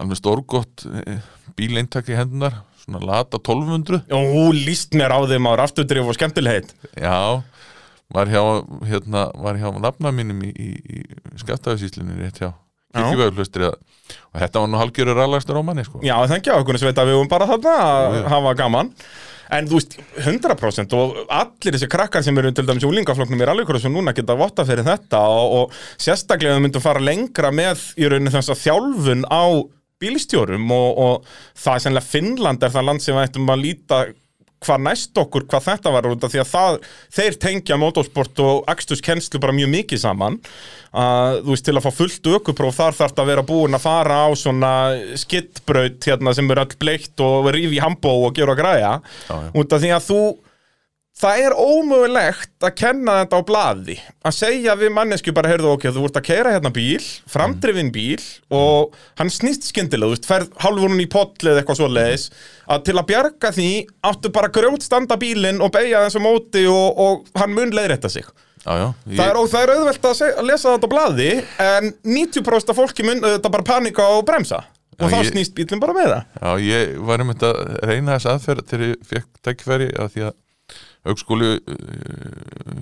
alveg 0.00 0.18
stórgott 0.20 0.84
eh, 0.88 1.18
bíleintak 1.56 2.08
í 2.12 2.16
hendunar 2.16 2.60
svona 2.82 3.00
lata 3.04 3.38
1200 3.40 4.02
Jú, 4.10 4.46
líst 4.56 4.96
mér 4.98 5.12
á 5.14 5.18
þeim 5.28 5.48
ára 5.52 5.66
afturdrif 5.68 6.08
og 6.08 6.16
skemmtilegheit 6.16 6.72
já, 6.96 7.42
var 8.12 8.32
hjá 8.32 8.42
hérna, 8.88 9.28
var 9.38 9.60
hjá 9.60 9.68
nafna 9.80 10.12
mínum 10.14 10.40
í, 10.48 10.50
í, 10.52 10.70
í 11.00 11.38
skattafisíslinu 11.44 12.18
rétt 12.20 12.40
hjá 12.42 12.50
kirkjubæðurlustri 12.92 13.68
og 13.72 14.40
þetta 14.40 14.60
var 14.64 14.68
nú 14.68 14.80
halgjörur 14.80 15.16
rallastur 15.16 15.56
á 15.56 15.62
manni 15.64 15.84
sko. 15.86 16.02
Já, 16.04 16.12
það 16.26 16.34
ekki 16.36 16.52
á 16.52 16.60
okkur 16.60 16.76
sem 16.80 16.90
veit 16.90 16.98
að 17.00 17.08
við 17.08 17.16
höfum 17.16 17.30
bara 17.30 17.46
þarna 17.48 17.76
að 17.80 18.16
hafa 18.32 18.52
gaman 18.58 18.90
En 19.52 19.68
þú 19.68 19.76
veist, 19.76 19.98
100% 20.22 20.96
og 20.96 21.18
allir 21.28 21.76
þessi 21.76 21.90
krakkar 21.92 22.24
sem 22.24 22.38
eru 22.40 22.54
til 22.56 22.64
dæmis 22.68 22.86
í 22.86 22.88
úlingaflokknum 22.88 23.42
í 23.42 23.48
rallycrossum 23.48 23.92
núna 23.92 24.14
geta 24.16 24.36
votta 24.38 24.64
fyrir 24.68 24.86
þetta 24.86 25.20
og, 25.28 25.56
og 25.58 26.00
sérstaklega 26.00 26.56
við 26.56 26.64
myndum 26.66 26.84
fara 26.84 27.02
lengra 27.04 27.52
með 27.52 27.84
í 28.00 28.08
rauninu 28.08 28.32
þess 28.32 28.54
að 28.54 28.62
þjálfun 28.62 29.26
á 29.28 29.44
bílstjórum 30.02 30.72
og, 30.74 31.02
og 31.04 31.28
það 31.58 31.74
er 31.74 31.84
sennilega 31.84 32.10
Finnland 32.14 32.64
er 32.64 32.74
það 32.74 32.88
land 32.88 33.04
sem 33.04 33.20
ættum 33.20 33.52
að 33.52 33.64
líta 33.66 34.00
hvað 34.66 34.84
næst 34.86 35.18
okkur, 35.22 35.46
hvað 35.50 35.66
þetta 35.68 35.92
var 35.94 36.08
út 36.12 36.24
af 36.26 36.32
því 36.34 36.40
að 36.42 36.50
það, 36.52 36.78
þeir 37.18 37.38
tengja 37.46 37.78
motorsport 37.80 38.42
og 38.44 38.62
akstuskennslu 38.72 39.40
bara 39.42 39.56
mjög 39.56 39.72
mikið 39.76 40.02
saman 40.04 40.38
að 40.92 41.38
þú 41.46 41.54
veist 41.54 41.64
til 41.68 41.76
að 41.78 41.86
fá 41.86 41.92
fullt 41.96 42.30
ökupróf 42.36 42.76
þar 42.76 42.96
þarf 42.98 43.20
að 43.22 43.30
vera 43.32 43.44
búin 43.48 43.76
að 43.78 43.84
fara 43.86 44.18
á 44.24 44.28
svona 44.36 44.72
skittbraut 45.16 46.04
hérna 46.04 46.34
sem 46.36 46.50
er 46.52 46.60
öll 46.64 46.74
bleikt 46.82 47.22
og 47.24 47.48
rífi 47.54 47.80
hambó 47.82 48.12
og 48.26 48.34
gera 48.36 48.56
græja 48.58 48.92
Já, 49.00 49.34
já. 49.36 49.50
út 49.56 49.72
af 49.72 49.82
því 49.84 49.92
að 49.96 50.08
þú 50.10 50.20
það 51.22 51.40
er 51.46 51.54
ómögulegt 51.54 52.66
að 52.66 52.74
kenna 52.80 53.14
þetta 53.22 53.38
á 53.38 53.48
blaði. 53.48 53.96
Að 54.26 54.34
segja 54.36 54.74
við 54.80 54.92
mannesku 54.96 55.32
bara, 55.34 55.50
heyrðu 55.52 55.70
ok, 55.76 55.86
þú 55.94 56.04
ert 56.08 56.18
að 56.18 56.26
keira 56.28 56.52
hérna 56.56 56.72
bíl 56.74 57.00
framdrifin 57.30 57.92
bíl 57.94 58.18
og 58.54 58.96
hann 59.20 59.30
snýst 59.32 59.68
skyndilega, 59.70 60.10
þú 60.10 60.16
veist, 60.16 60.28
ferð 60.30 60.52
hálfurinn 60.64 61.02
í 61.04 61.08
poll 61.12 61.30
eða 61.46 61.62
eitthvað 61.62 61.78
svo 61.80 61.88
leiðis 61.94 62.26
að 62.72 62.84
til 62.88 62.96
að 62.98 63.08
bjarga 63.12 63.52
því 63.54 63.68
áttu 64.10 64.32
bara 64.34 64.50
grjót 64.58 64.82
standa 64.86 65.18
bílinn 65.20 65.62
og 65.62 65.72
beigja 65.74 66.02
þessu 66.08 66.22
móti 66.24 66.66
og, 66.70 67.00
og 67.06 67.32
hann 67.38 67.54
mun 67.56 67.74
leiðrétta 67.74 68.10
sig. 68.12 68.26
Já, 68.62 68.76
já, 68.78 68.88
það, 69.16 69.24
er, 69.26 69.38
það 69.50 69.62
er 69.64 69.72
auðvelt 69.74 70.04
að, 70.06 70.12
seg, 70.20 70.36
að 70.38 70.46
lesa 70.52 70.74
þetta 70.76 70.86
á 70.86 70.92
blaði 70.92 71.30
en 71.64 71.88
90% 72.06 72.70
af 72.70 72.78
fólki 72.78 73.06
mun 73.08 73.24
þetta 73.24 73.50
bara 73.50 73.66
panika 73.66 74.06
og 74.18 74.22
bremsa. 74.28 74.60
Og 75.00 75.08
Já, 75.08 75.16
þá 75.16 75.18
ég- 75.24 75.32
snýst 75.32 75.54
bílinn 75.56 75.80
bara 75.82 75.96
með 75.96 76.12
það. 76.12 76.22
Já, 76.38 76.50
ég 76.68 76.92
var 77.08 77.24
um 77.24 77.32
þetta 77.32 77.50
að 77.58 77.74
reyna 77.90 78.14
þess 78.18 78.30
aðferð 78.36 78.66
þegar 78.70 78.86
ég 78.92 79.06
fekk 79.10 79.28
að 81.02 81.12
augskóli 81.12 81.52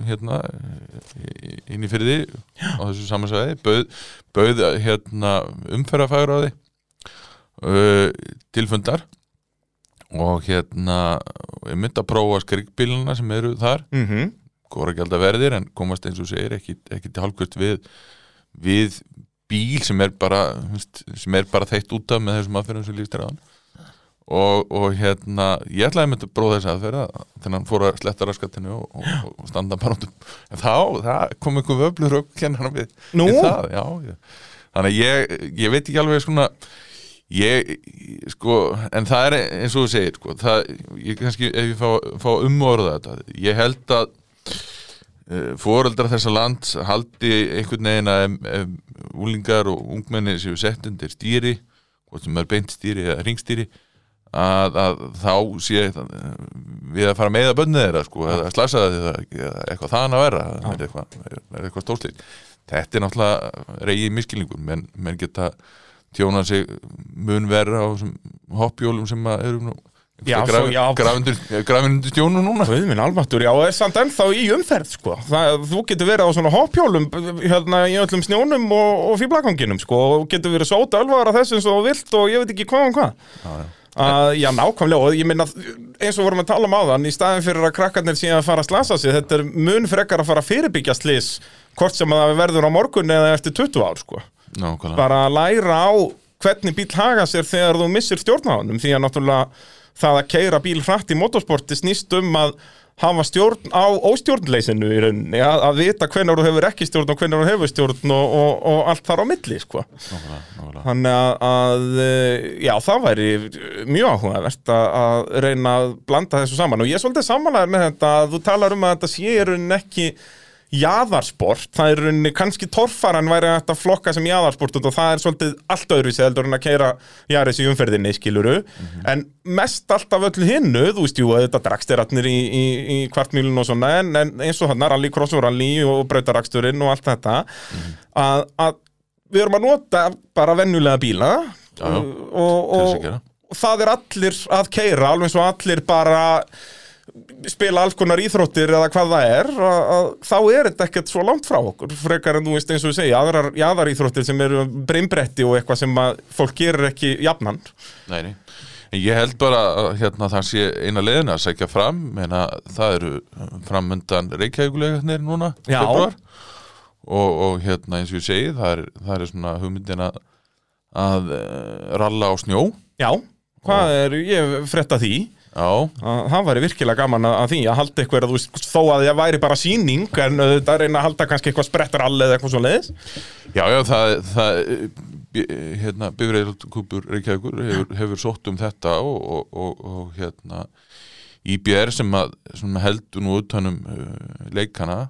hérna 0.07 0.41
uh, 0.45 1.71
inn 1.71 1.85
í 1.85 1.89
fyrði 1.91 2.17
á 2.61 2.81
þessu 2.87 3.07
samansvæði 3.07 3.57
bauð, 3.65 4.03
bauð 4.35 4.61
hérna 4.83 5.37
umferðafægur 5.77 6.35
á 6.35 6.37
því 6.43 6.51
uh, 7.65 8.13
til 8.53 8.67
fundar. 8.69 9.07
Og 10.11 10.43
hérna 10.43 11.17
ég 11.69 11.77
myndi 11.79 12.01
að 12.01 12.09
prófa 12.09 12.41
skrikbíluna 12.43 13.15
sem 13.15 13.29
eru 13.31 13.55
þar. 13.59 13.85
Mm 13.95 14.05
góra 14.71 14.93
gælda 14.95 15.19
verðir 15.19 15.55
en 15.57 15.67
komast 15.75 16.05
eins 16.07 16.19
og 16.21 16.29
segir 16.29 16.55
ekki, 16.55 16.77
ekki 16.93 17.11
til 17.11 17.25
hálfkvist 17.25 17.57
við 17.59 17.87
við 18.51 18.99
bíl 19.51 19.81
sem 19.83 19.99
er 20.03 20.13
bara 20.15 20.41
er 20.55 21.49
bara 21.51 21.67
þeitt 21.67 21.91
út 21.95 22.15
af 22.15 22.23
með 22.23 22.39
þessum 22.39 22.59
aðferðum 22.59 22.87
sem 22.87 22.99
líst 22.99 23.15
þér 23.15 23.25
aðan 23.25 23.41
og, 24.31 24.69
og 24.71 24.93
hérna 24.95 25.47
ég 25.67 25.89
ætlaði 25.89 26.05
að 26.05 26.11
mynda 26.13 26.29
bróða 26.31 26.59
þessi 26.59 26.71
aðferða 26.71 27.01
þannig 27.15 27.47
að 27.49 27.57
hann 27.57 27.67
fór 27.67 27.85
að 27.87 27.97
sletta 27.99 28.27
raskatinu 28.29 28.75
og, 28.77 28.85
og, 28.95 29.33
og 29.35 29.49
standa 29.49 29.79
bara 29.81 29.97
út 29.97 30.05
um 30.07 30.13
en 30.51 30.61
þá, 30.61 30.75
það 31.07 31.35
kom 31.43 31.59
einhver 31.59 31.81
vöflur 31.81 32.15
kenna 32.39 32.61
hann 32.61 32.77
við, 32.77 32.93
Nú? 33.19 33.27
það, 33.35 33.67
já, 33.75 33.83
já. 34.07 34.15
þannig 34.77 34.93
að 34.93 35.01
ég, 35.01 35.35
ég 35.59 35.75
veit 35.75 35.83
ekki 35.83 35.99
alveg 36.03 36.23
svona 36.23 36.47
ég, 37.41 37.73
sko 38.35 38.57
en 38.91 39.09
það 39.09 39.27
er 39.27 39.37
eins 39.41 39.75
og 39.75 39.85
þú 39.85 39.93
segir 39.95 40.19
sko, 40.19 40.37
það, 40.39 40.63
ég 41.01 41.19
kannski, 41.19 41.51
ef 41.51 41.73
ég 41.73 41.79
fá, 41.81 41.89
fá 42.23 42.31
umorða 42.47 42.95
þetta, 42.97 43.35
ég 43.49 43.59
held 43.59 43.95
að 43.97 44.15
uh, 44.55 45.51
foreldrar 45.59 46.11
þessa 46.13 46.35
land 46.37 46.71
haldi 46.87 47.35
einhvern 47.59 47.91
veginn 47.91 48.15
að 48.15 48.39
úlingar 49.11 49.67
og 49.71 49.83
ungmenni 49.91 50.39
séu 50.39 50.55
sett 50.59 50.87
undir 50.87 51.11
stýri 51.11 51.57
hvort 52.11 52.27
sem 52.27 52.37
er 52.37 52.47
beint 52.47 52.71
stýri 52.71 53.07
eða 53.07 53.23
ringstýri 53.25 53.67
að, 54.31 54.77
að 54.79 55.01
þá 55.19 55.33
sé 55.63 55.83
við 56.91 57.09
að 57.09 57.17
fara 57.19 57.33
með 57.33 57.49
að 57.51 57.57
bönnið 57.59 57.85
þeirra 57.85 58.05
sko, 58.07 58.25
eða 58.31 58.53
slasa 58.53 58.85
það 58.87 59.19
eitthvað 59.19 59.93
þaðan 59.93 60.17
að 60.17 60.25
vera 60.25 60.43
er 60.71 60.85
eitthvað, 60.85 61.19
eitthvað 61.59 61.85
stórslít 61.85 62.25
þetta 62.71 62.97
er 62.97 63.05
náttúrulega 63.05 63.85
reyið 63.89 64.17
miskilningur 64.17 64.61
menn, 64.63 64.85
menn 64.95 65.19
geta 65.19 65.51
tjónað 66.15 66.51
sig 66.51 66.75
mun 67.15 67.47
verra 67.51 67.83
á 67.83 67.87
þessum 67.91 68.15
hoppjólum 68.55 69.07
sem 69.09 69.31
að 69.31 69.47
eru 69.49 69.63
nú 69.69 69.75
svo, 70.21 70.59
undir 71.17 72.11
stjónu 72.11 72.43
núna 72.45 72.67
Guð 72.69 72.85
minn 72.85 73.01
almatur, 73.01 73.41
já, 73.41 73.49
það 73.49 73.65
er 73.65 73.73
samt 73.73 73.97
ennþá 73.97 74.27
í 74.37 74.43
umferð, 74.53 74.91
sko. 74.93 75.15
Það, 75.25 75.65
þú 75.71 75.81
getur 75.89 76.09
verið 76.11 76.29
á 76.29 76.35
svona 76.37 76.51
hoppjólum 76.53 77.07
hérna 77.41 77.79
í 77.89 77.97
öllum 78.03 78.21
snjónum 78.27 78.67
og, 78.77 79.01
og 79.09 79.19
fýblaganginum, 79.23 79.81
sko, 79.81 80.01
og 80.19 80.27
getur 80.29 80.53
verið 80.53 80.69
sóta 80.69 81.01
ölvaðar 81.01 81.31
af 81.31 81.39
þessu 81.39 81.57
eins 81.57 81.65
og 81.65 81.79
þú 81.79 81.87
vilt 81.89 82.17
og 82.19 82.29
ég 82.29 82.43
veit 82.43 82.53
ekki 82.53 82.69
hvað 82.69 82.91
og 82.91 82.99
hvað. 82.99 83.15
Já, 83.41 83.55
já. 83.63 83.80
Uh, 83.91 84.31
já, 84.39 84.47
nákvæmlega, 84.55 85.03
og 85.03 85.17
ég 85.19 85.27
minna, 85.27 85.43
eins 85.99 86.15
og 86.15 86.23
vorum 86.23 86.39
að 86.39 86.51
tala 86.53 86.69
um 86.69 86.75
áðan, 86.77 87.07
í 87.09 87.11
staðin 87.11 87.43
fyrir 87.43 87.65
að 87.67 87.73
krakkarnir 87.75 88.15
síðan 88.15 88.39
að 88.39 88.47
fara 88.47 88.63
að 88.63 88.69
slasa 88.69 88.97
sig, 89.01 89.11
þetta 89.17 89.35
er 89.35 89.43
mun 89.51 89.89
frekar 89.91 90.23
að 90.23 90.29
fara 90.29 90.43
að 90.43 90.47
fyrirbyggja 90.47 90.95
slís, 90.95 91.27
hvort 91.75 91.97
sem 91.97 92.15
að 92.15 92.21
það 92.23 92.39
verður 92.39 92.67
á 92.71 92.75
morgun 92.77 93.11
eða 93.11 93.33
eftir 93.35 93.55
20 93.59 93.83
ár, 93.83 93.99
sko. 93.99 94.21
Nákvæmlega. 94.55 94.95
Bara 94.95 95.19
að 95.25 95.35
læra 95.35 95.81
á 95.83 95.91
hvernig 96.41 96.77
bíl 96.77 96.87
haga 96.95 97.27
sér 97.27 97.47
þegar 97.47 97.81
þú 97.81 97.89
missir 97.91 98.21
stjórn 98.21 98.47
á 98.47 98.55
honum, 98.61 98.79
því 98.79 98.95
að 98.95 99.03
náttúrulega 99.03 99.67
það 100.01 100.21
að 100.21 100.29
keira 100.31 100.61
bíl 100.63 100.79
hratt 100.85 101.11
í 101.11 101.17
motorsporti 101.19 101.77
snýst 101.77 102.15
um 102.17 102.31
að 102.39 102.55
hafa 103.01 103.23
stjórn 103.25 103.71
á 103.73 103.85
óstjórnleysinu 104.11 104.89
í 104.91 104.99
rauninni, 105.01 105.39
að, 105.41 105.63
að 105.67 105.79
vita 105.81 106.09
hvenær 106.11 106.41
þú 106.41 106.45
hefur 106.47 106.67
ekki 106.67 106.87
stjórn 106.89 107.13
og 107.13 107.21
hvenær 107.21 107.41
þú 107.41 107.47
hefur 107.49 107.71
stjórn 107.71 108.13
og, 108.13 108.35
og, 108.41 108.51
og 108.71 108.91
allt 108.91 109.07
þar 109.07 109.23
á 109.23 109.25
milli, 109.31 109.57
sko. 109.63 109.85
Þannig 110.81 111.15
að, 111.15 111.31
að, 111.47 111.87
eh, 112.05 112.49
já, 112.67 112.73
það 112.85 113.07
væri 113.07 113.29
mjög 113.89 114.11
áhugavert 114.17 114.73
að, 114.75 114.85
að 115.01 115.31
reyna 115.47 115.73
að 115.79 115.95
blanda 116.11 116.43
þessu 116.43 116.59
saman 116.59 116.83
og 116.83 116.91
ég 116.91 116.99
er 116.99 117.03
svolítið 117.05 117.27
samanlega 117.31 117.73
með 117.73 117.87
þetta 117.87 118.13
að 118.19 118.35
þú 118.35 118.43
talar 118.51 118.77
um 118.77 118.85
að 118.85 118.95
þetta 118.95 119.11
sé 119.15 119.33
í 119.33 119.41
rauninni 119.49 119.77
ekki 119.79 120.07
jaðarsport, 120.71 121.67
það 121.75 121.89
er 121.91 121.99
rauninni 122.05 122.31
kannski 122.35 122.67
torfaran 122.71 123.27
væri 123.27 123.49
að 123.57 123.73
flokka 123.75 124.13
sem 124.15 124.27
jaðarsport 124.29 124.77
og 124.79 124.85
það 124.95 125.09
er 125.13 125.21
svolítið 125.23 125.55
allt 125.75 125.95
öðru 125.97 126.13
sér 126.15 126.29
heldur 126.29 126.47
en 126.47 126.55
að 126.55 126.63
keira 126.63 126.91
jaris 127.31 127.59
í 127.59 127.65
umferðinni, 127.67 128.13
skiluru 128.15 128.53
en 129.11 129.25
mest 129.43 129.91
allt 129.91 130.15
af 130.15 130.27
öllu 130.29 130.47
hinnu 130.47 130.85
þú 130.95 131.03
veist 131.03 131.19
jú 131.19 131.33
þetta 131.35 131.59
drakstiratnir 131.65 132.29
í, 132.31 132.37
í, 132.47 132.63
í 132.95 132.99
kvartmýlun 133.11 133.59
og 133.59 133.67
svona 133.67 133.97
en, 133.99 134.13
en 134.15 134.33
eins 134.47 134.61
og 134.63 134.71
hann 134.71 134.87
rally, 134.87 135.11
cross 135.11 135.35
og 135.35 135.43
rally 135.43 135.83
og 135.83 136.05
brautaraksturinn 136.07 136.81
og 136.85 136.93
allt 136.93 137.09
þetta 137.11 137.35
að, 138.15 138.45
að 138.55 138.79
við 139.31 139.43
erum 139.45 139.59
að 139.59 139.67
nota 139.67 140.05
bara 140.35 140.55
venjulega 140.63 141.01
bíla 141.03 141.33
Já, 141.81 141.87
já. 141.87 141.99
og, 141.99 142.71
og, 142.77 143.05
og 143.51 143.57
það 143.59 143.83
er 143.83 143.91
allir 143.97 144.39
að 144.55 144.71
keira 144.75 145.11
alveg 145.11 145.27
eins 145.27 145.35
og 145.39 145.47
allir 145.49 145.83
bara 145.87 146.23
spila 147.49 147.85
alls 147.85 147.95
konar 147.97 148.21
íþróttir 148.21 148.73
eða 148.75 148.89
hvað 148.93 149.13
það 149.13 149.29
er 149.35 149.49
að, 149.51 149.79
að, 149.95 150.09
þá 150.27 150.37
er 150.39 150.69
þetta 150.69 150.87
ekkert 150.87 151.11
svo 151.11 151.23
langt 151.25 151.47
frá 151.49 151.57
okkur 151.59 151.95
frekar 151.97 152.37
en 152.37 152.45
þú 152.47 152.57
veist 152.57 152.73
eins 152.73 152.85
og 152.85 152.91
við 152.91 152.99
segja 152.99 153.21
aðrar 153.21 153.49
jaðar 153.57 153.91
íþróttir 153.93 154.27
sem 154.27 154.43
eru 154.45 154.65
breymbretti 154.89 155.47
og 155.47 155.57
eitthvað 155.57 155.81
sem 155.81 156.01
fólk 156.37 156.53
gerir 156.61 156.89
ekki 156.91 157.15
jafnan. 157.25 157.61
Nei, 158.11 158.21
nei. 158.29 158.33
En 158.91 158.99
ég 158.99 159.15
held 159.15 159.37
bara 159.39 159.59
að 159.79 159.89
hérna, 160.01 160.27
það 160.33 160.47
sé 160.49 160.65
eina 160.83 161.03
leiðin 161.03 161.31
að 161.31 161.43
segja 161.45 161.67
fram 161.71 162.01
menna, 162.17 162.43
það 162.75 162.95
eru 162.97 163.11
framundan 163.69 164.33
reykjægulegarnir 164.35 165.23
núna 165.23 165.53
og, 167.07 167.29
og 167.45 167.61
hérna 167.63 168.01
eins 168.01 168.11
og 168.11 168.19
ég 168.19 168.25
segi 168.27 168.49
það 168.57 168.73
er, 168.75 168.81
það 168.99 169.13
er 169.15 169.31
svona 169.31 169.53
hugmyndin 169.61 170.03
að, 170.09 170.19
að 171.05 171.31
uh, 171.37 171.93
ralla 172.03 172.31
á 172.31 172.35
snjó. 172.43 172.65
Já, 172.99 173.11
hvað 173.63 173.93
er, 173.95 174.17
ég 174.27 174.57
því. 175.01 175.15
Já, 175.15 175.31
að 175.31 175.40
það 176.31 176.45
væri 176.47 176.61
virkilega 176.63 177.01
gaman 177.03 177.25
að, 177.27 177.33
að 177.41 177.49
því 177.51 177.57
að 177.67 177.79
halda 177.81 178.03
eitthvað, 178.05 178.27
þú 178.29 178.37
veist, 178.37 178.59
þó 178.71 178.81
að 178.95 179.05
það 179.09 179.17
væri 179.19 179.39
bara 179.43 179.57
sýning 179.59 180.05
en 180.25 180.39
þetta 180.39 180.75
reyna 180.79 181.01
að 181.01 181.07
halda 181.09 181.27
kannski 181.31 181.51
eitthvað 181.51 181.67
sprettarall 181.67 182.15
eða 182.23 182.37
eitthvað 182.37 182.53
svo 182.55 182.61
leiðis 182.63 182.91
já, 183.57 183.63
já 183.73 183.79
það, 183.89 184.13
það 184.31 184.61
bí- 185.35 185.47
hérna, 185.81 186.11
Bifreiðkúpur 186.21 187.09
Reykjavíkur 187.11 187.59
hefur, 187.67 187.95
hefur 187.99 188.21
sótt 188.23 188.47
um 188.51 188.59
þetta 188.61 188.95
og, 189.03 189.17
og, 189.35 189.59
og, 189.65 189.83
og 189.91 190.15
hérna 190.19 190.63
IBR 191.51 191.89
sem 191.95 192.11
að 192.15 192.35
sem 192.55 192.75
heldur 192.83 193.23
nú 193.25 193.39
utanum 193.41 193.79
uh, 193.89 194.47
leikana 194.53 195.01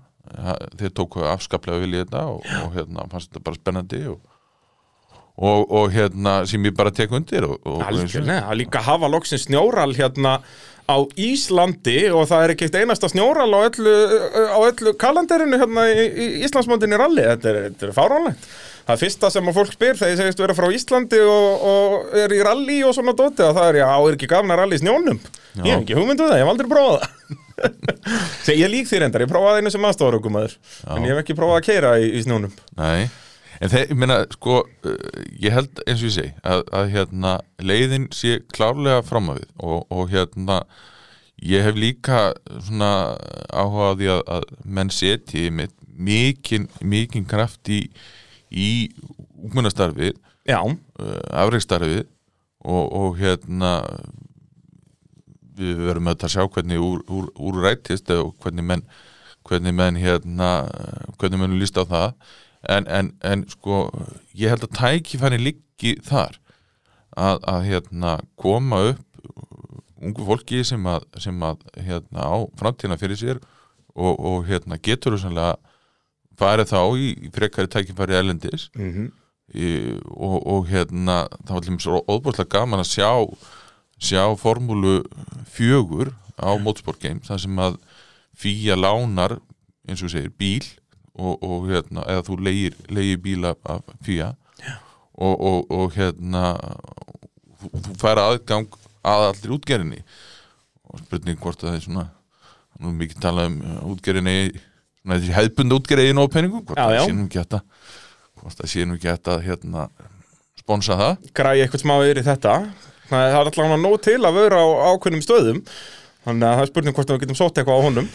þeir 0.79 0.93
tóku 0.95 1.25
afskaplega 1.27 1.81
vilja 1.83 2.05
þetta 2.05 2.21
og, 2.31 2.45
og 2.63 2.75
hérna 2.77 3.03
fannst 3.11 3.29
þetta 3.33 3.45
bara 3.49 3.59
spennandi 3.59 4.03
og, 4.13 4.21
og, 5.37 5.71
og 5.71 5.93
hérna 5.93 6.41
sem 6.49 6.65
ég 6.67 6.75
bara 6.77 6.91
tek 6.95 7.13
undir 7.15 7.47
Algjörlega, 7.47 8.43
að 8.49 8.59
líka 8.63 8.83
hafa 8.85 9.09
loksins 9.11 9.47
snjóral 9.47 9.93
hérna 9.97 10.39
á 10.91 10.97
Íslandi 11.19 12.09
og 12.11 12.25
það 12.29 12.43
er 12.43 12.53
ekki 12.55 12.67
eitt 12.67 12.79
einasta 12.81 13.09
snjóral 13.11 13.51
á 13.53 13.59
öllu, 13.63 13.93
á 14.51 14.59
öllu 14.59 14.93
kalenderinu 14.99 15.59
hérna 15.61 15.87
í, 15.93 16.03
í 16.09 16.25
Íslandsmóndinni 16.47 16.99
ralli, 16.99 17.23
þetta 17.27 17.51
er, 17.51 17.59
er 17.71 17.95
fáránlegt. 17.95 18.49
Það 18.81 18.95
er 18.95 19.01
fyrsta 19.03 19.29
sem 19.31 19.47
að 19.47 19.57
fólk 19.59 19.75
spyr 19.75 19.99
þegar 19.99 20.11
ég 20.11 20.19
segist 20.19 20.41
vera 20.41 20.57
frá 20.57 20.67
Íslandi 20.73 21.21
og, 21.21 21.65
og 21.71 22.17
er 22.17 22.33
í 22.33 22.41
ralli 22.43 22.81
og 22.87 22.95
svona 22.97 23.13
dóti 23.15 23.45
og 23.45 23.55
það 23.55 23.69
er, 23.69 23.79
já, 23.83 23.87
er 23.93 24.17
ekki 24.17 24.31
gafna 24.31 24.57
ralli 24.59 24.79
í 24.79 24.81
snjónum? 24.81 25.21
Ég 25.61 25.69
hef 25.69 25.83
ekki 25.83 25.97
hugmyndu 25.99 26.27
það, 26.27 26.39
ég 26.39 26.45
hef 26.45 26.53
aldrei 26.55 26.71
prófað 26.73 26.99
það. 27.05 27.39
Ég 28.57 28.71
lík 28.73 28.87
þér 28.89 29.03
endar, 29.05 29.21
ég 29.21 29.29
prófaði 29.29 29.61
einu 29.61 29.69
sem 29.69 29.83
aðstofarökumæður, 29.85 30.55
en 30.95 31.03
ég 31.05 31.11
hef 31.13 31.19
ekki 31.21 31.35
prófað 31.37 31.59
að 31.59 31.67
keira 31.67 31.91
í, 32.01 32.07
í 32.17 32.23
snjónum. 32.25 32.55
Nei, 32.79 33.03
en 33.61 33.71
þeir, 33.71 33.85
ég 33.91 33.99
meina, 34.01 34.21
sko, 34.33 34.61
uh, 34.65 34.95
ég 35.41 35.53
held 35.55 35.83
eins 35.85 36.01
og 36.01 36.07
ég 36.09 36.15
segi 36.17 36.31
að, 36.53 36.63
að 36.79 36.87
hérna, 36.95 37.35
leiðin 37.61 38.07
sé 38.15 38.39
klárlega 38.53 39.03
fram 39.05 39.31
að 39.33 39.43
við 39.43 39.51
og, 39.67 39.85
og 39.93 40.09
hérna, 40.13 40.61
ég 41.41 41.65
hef 41.65 41.77
líka 41.77 42.23
svona 42.61 42.91
áhuga 43.49 43.93
á 43.93 43.97
því 43.99 44.11
að, 44.15 44.25
að 44.37 44.49
menn 44.65 44.93
setji 44.93 45.47
með 45.53 45.77
mikinn, 46.01 46.67
mikinn 46.81 47.29
kraft 47.29 47.69
í, 47.69 47.83
í 48.49 48.71
ungmennastarfið, 49.41 50.17
Já, 50.49 50.57
uh, 50.65 51.21
afreikstarfið 51.37 52.07
og, 52.65 52.85
og 52.97 53.17
hérna 53.21 53.75
við 55.57 55.81
verum 55.85 56.09
að 56.09 56.27
sjá 56.33 56.45
hvernig 56.47 56.81
úr, 56.81 57.01
úr, 57.11 57.27
úr 57.37 57.59
rættist 57.65 58.09
og 58.15 58.33
hvernig 58.41 58.65
menn 58.65 58.85
hvernig 59.47 59.73
menn 59.73 59.97
hérna 60.01 60.49
hvernig 61.19 61.41
menn 61.41 61.59
líst 61.61 61.77
á 61.77 61.85
það 61.85 62.15
en, 62.69 62.87
en, 62.87 63.13
en 63.25 63.45
sko 63.49 63.87
ég 64.37 64.51
held 64.51 64.67
að 64.67 64.75
tækifæri 64.77 65.39
liggi 65.41 65.95
þar 66.05 66.37
að, 67.17 67.41
að 67.47 67.65
hérna 67.69 68.19
koma 68.39 68.83
upp 68.91 69.07
ungu 70.01 70.25
fólki 70.25 70.63
sem 70.65 70.85
að, 70.89 71.05
sem 71.21 71.43
að 71.45 71.65
hérna, 71.77 72.25
á 72.25 72.37
framtíðina 72.57 72.97
fyrir 73.01 73.19
sér 73.19 73.41
og, 73.93 74.15
og 74.17 74.45
hérna, 74.49 74.79
getur 74.81 75.17
þess 75.17 75.59
farið 76.41 76.71
þá 76.71 76.81
í, 76.97 77.09
í 77.27 77.33
frekari 77.33 77.69
tækifæri 77.69 78.17
elendis 78.17 78.69
mm 78.75 79.11
í, 79.51 79.97
og, 80.15 80.37
og 80.47 80.69
hérna 80.71 81.25
það 81.45 81.57
var 81.57 81.81
svo 81.83 82.01
óbúrslega 82.07 82.59
gaman 82.59 82.83
að 82.83 82.91
sjá 82.93 83.09
sjá 84.01 84.23
formúlu 84.39 85.01
fjögur 85.51 86.13
á 86.41 86.55
Motorsport 86.57 87.01
Games 87.01 87.27
þar 87.29 87.41
sem 87.43 87.59
að 87.61 87.77
fýja 88.37 88.77
lánar 88.79 89.37
eins 89.87 90.01
og 90.01 90.13
segir 90.13 90.31
bíl 90.39 90.65
og, 91.19 91.41
og 91.43 91.67
hérna, 91.69 92.05
eða 92.07 92.25
þú 92.27 92.37
leigir, 92.45 92.77
leigir 92.89 93.19
bíl 93.23 93.47
af, 93.49 93.83
fýja 94.05 94.31
og, 95.15 95.35
og, 95.35 95.71
og 95.71 95.95
hérna 95.97 96.53
þú, 97.61 97.71
þú 97.87 97.97
færa 98.01 98.29
aðgang 98.31 98.79
að 99.01 99.27
allir 99.31 99.55
útgerinni 99.57 100.03
og 100.91 101.01
spurning 101.03 101.39
hvort 101.41 101.63
að 101.63 101.71
það 101.71 101.79
er 101.79 101.85
svona 101.87 102.05
nú 102.81 102.91
er 102.91 102.99
mikið 103.01 103.23
talað 103.23 103.51
um 103.51 103.59
uh, 103.61 103.81
útgerinni 103.91 104.37
svona 105.01 105.17
þessi 105.17 105.35
hefðbund 105.35 105.77
útgerinni 105.77 106.23
á 106.23 106.33
penningum 106.33 106.63
hvort 106.65 106.79
það 106.81 107.03
sé 107.03 107.17
nú 107.17 107.27
ekki 107.27 107.43
að 107.43 107.59
hvort 108.41 108.61
það 108.61 108.71
sé 108.73 108.87
nú 108.87 108.97
ekki 108.97 109.13
að 109.17 109.43
hérna 109.45 109.89
sponsa 110.61 110.97
það. 110.99 111.29
Græði 111.37 111.63
eitthvað 111.65 111.83
smá 111.83 111.95
yfir 112.03 112.21
í 112.21 112.25
þetta. 112.25 112.55
Það 113.11 113.25
er 113.27 113.37
allavega 113.39 113.79
nóg 113.81 113.97
til 114.05 114.19
að 114.23 114.37
vera 114.37 114.61
á 114.61 114.67
ákveðnum 114.93 115.23
stöðum 115.25 115.61
þannig 116.25 116.47
að 116.47 116.57
það 116.57 116.63
er 116.63 116.69
spurning 116.69 116.95
hvort 116.97 117.11
við 117.11 117.23
getum 117.23 117.37
sótt 117.39 117.57
eitthvað 117.61 117.81
á 117.81 117.85
honum. 117.87 118.11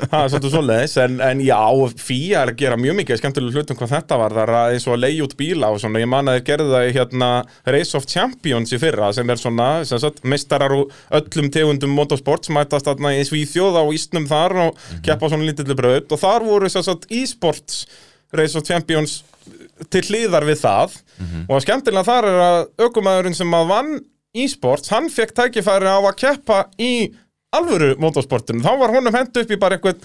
Það 0.00 0.22
er 0.24 0.30
svolítið 0.32 0.52
svoleiðis 0.54 0.94
en, 1.02 1.16
en 1.22 1.40
já, 1.44 1.58
FIA 2.00 2.42
er 2.42 2.50
að 2.52 2.60
gera 2.62 2.78
mjög 2.80 2.96
mikið 3.00 3.18
skemmtilega 3.20 3.60
hlutum 3.60 3.78
hvað 3.78 3.92
þetta 3.92 4.18
var 4.20 4.34
það 4.36 4.52
er 4.54 4.74
eins 4.74 4.86
og 4.88 4.94
að 4.94 5.02
leiði 5.04 5.24
út 5.26 5.34
bíla 5.38 5.70
og 5.70 5.80
svona. 5.82 6.02
Ég 6.02 6.10
man 6.10 6.30
að 6.30 6.38
þeir 6.38 6.46
gerðu 6.48 6.74
það 6.74 6.86
í 6.86 6.94
hérna 6.96 7.30
Race 7.76 7.98
of 7.98 8.06
Champions 8.10 8.74
í 8.74 8.80
fyrra 8.80 9.10
sem 9.16 9.32
er 9.34 9.42
svona 9.42 9.68
sem 9.86 10.02
sagt, 10.02 10.22
meistarar 10.24 10.74
úr 10.74 10.94
öllum 11.20 11.50
tegundum 11.52 11.94
motorsports 11.98 12.52
mætast 12.54 12.88
þarna 12.88 13.12
í 13.18 13.26
Svíþjóð 13.28 13.78
á 13.78 13.84
Ísnum 13.94 14.28
þar 14.30 14.56
og 14.66 14.84
keppa 15.06 15.28
á 15.28 15.30
svona 15.34 15.50
lítillu 15.50 15.76
braut. 15.78 16.08
Og 16.10 16.22
þar 16.22 16.46
voru 16.48 16.70
sem 16.72 16.86
sagt 16.86 17.10
e-sports 17.12 17.84
Race 18.32 18.56
of 18.58 18.66
Champions 18.66 19.20
til 19.90 20.06
hliðar 20.08 20.46
við 20.48 20.62
það. 20.64 20.96
Og 21.50 21.60
skemmtilega 21.64 22.08
þar 22.08 22.30
er 22.30 22.44
að 22.46 22.60
aukumæðurinn 22.86 23.36
sem 23.36 23.58
að 23.58 23.70
vann 23.74 23.96
e-sports, 24.38 24.92
hann 24.94 25.10
fekk 25.10 25.34
tækifæri 25.34 25.90
á 25.90 25.98
að 25.98 26.16
keppa 26.20 26.64
í 26.78 27.10
alvöru 27.56 27.94
motorsportinu, 28.02 28.62
þá 28.62 28.76
var 28.78 28.94
honum 28.94 29.16
hendu 29.16 29.42
upp 29.42 29.50
í 29.50 29.58
bara 29.60 29.78
eitthvað 29.78 30.04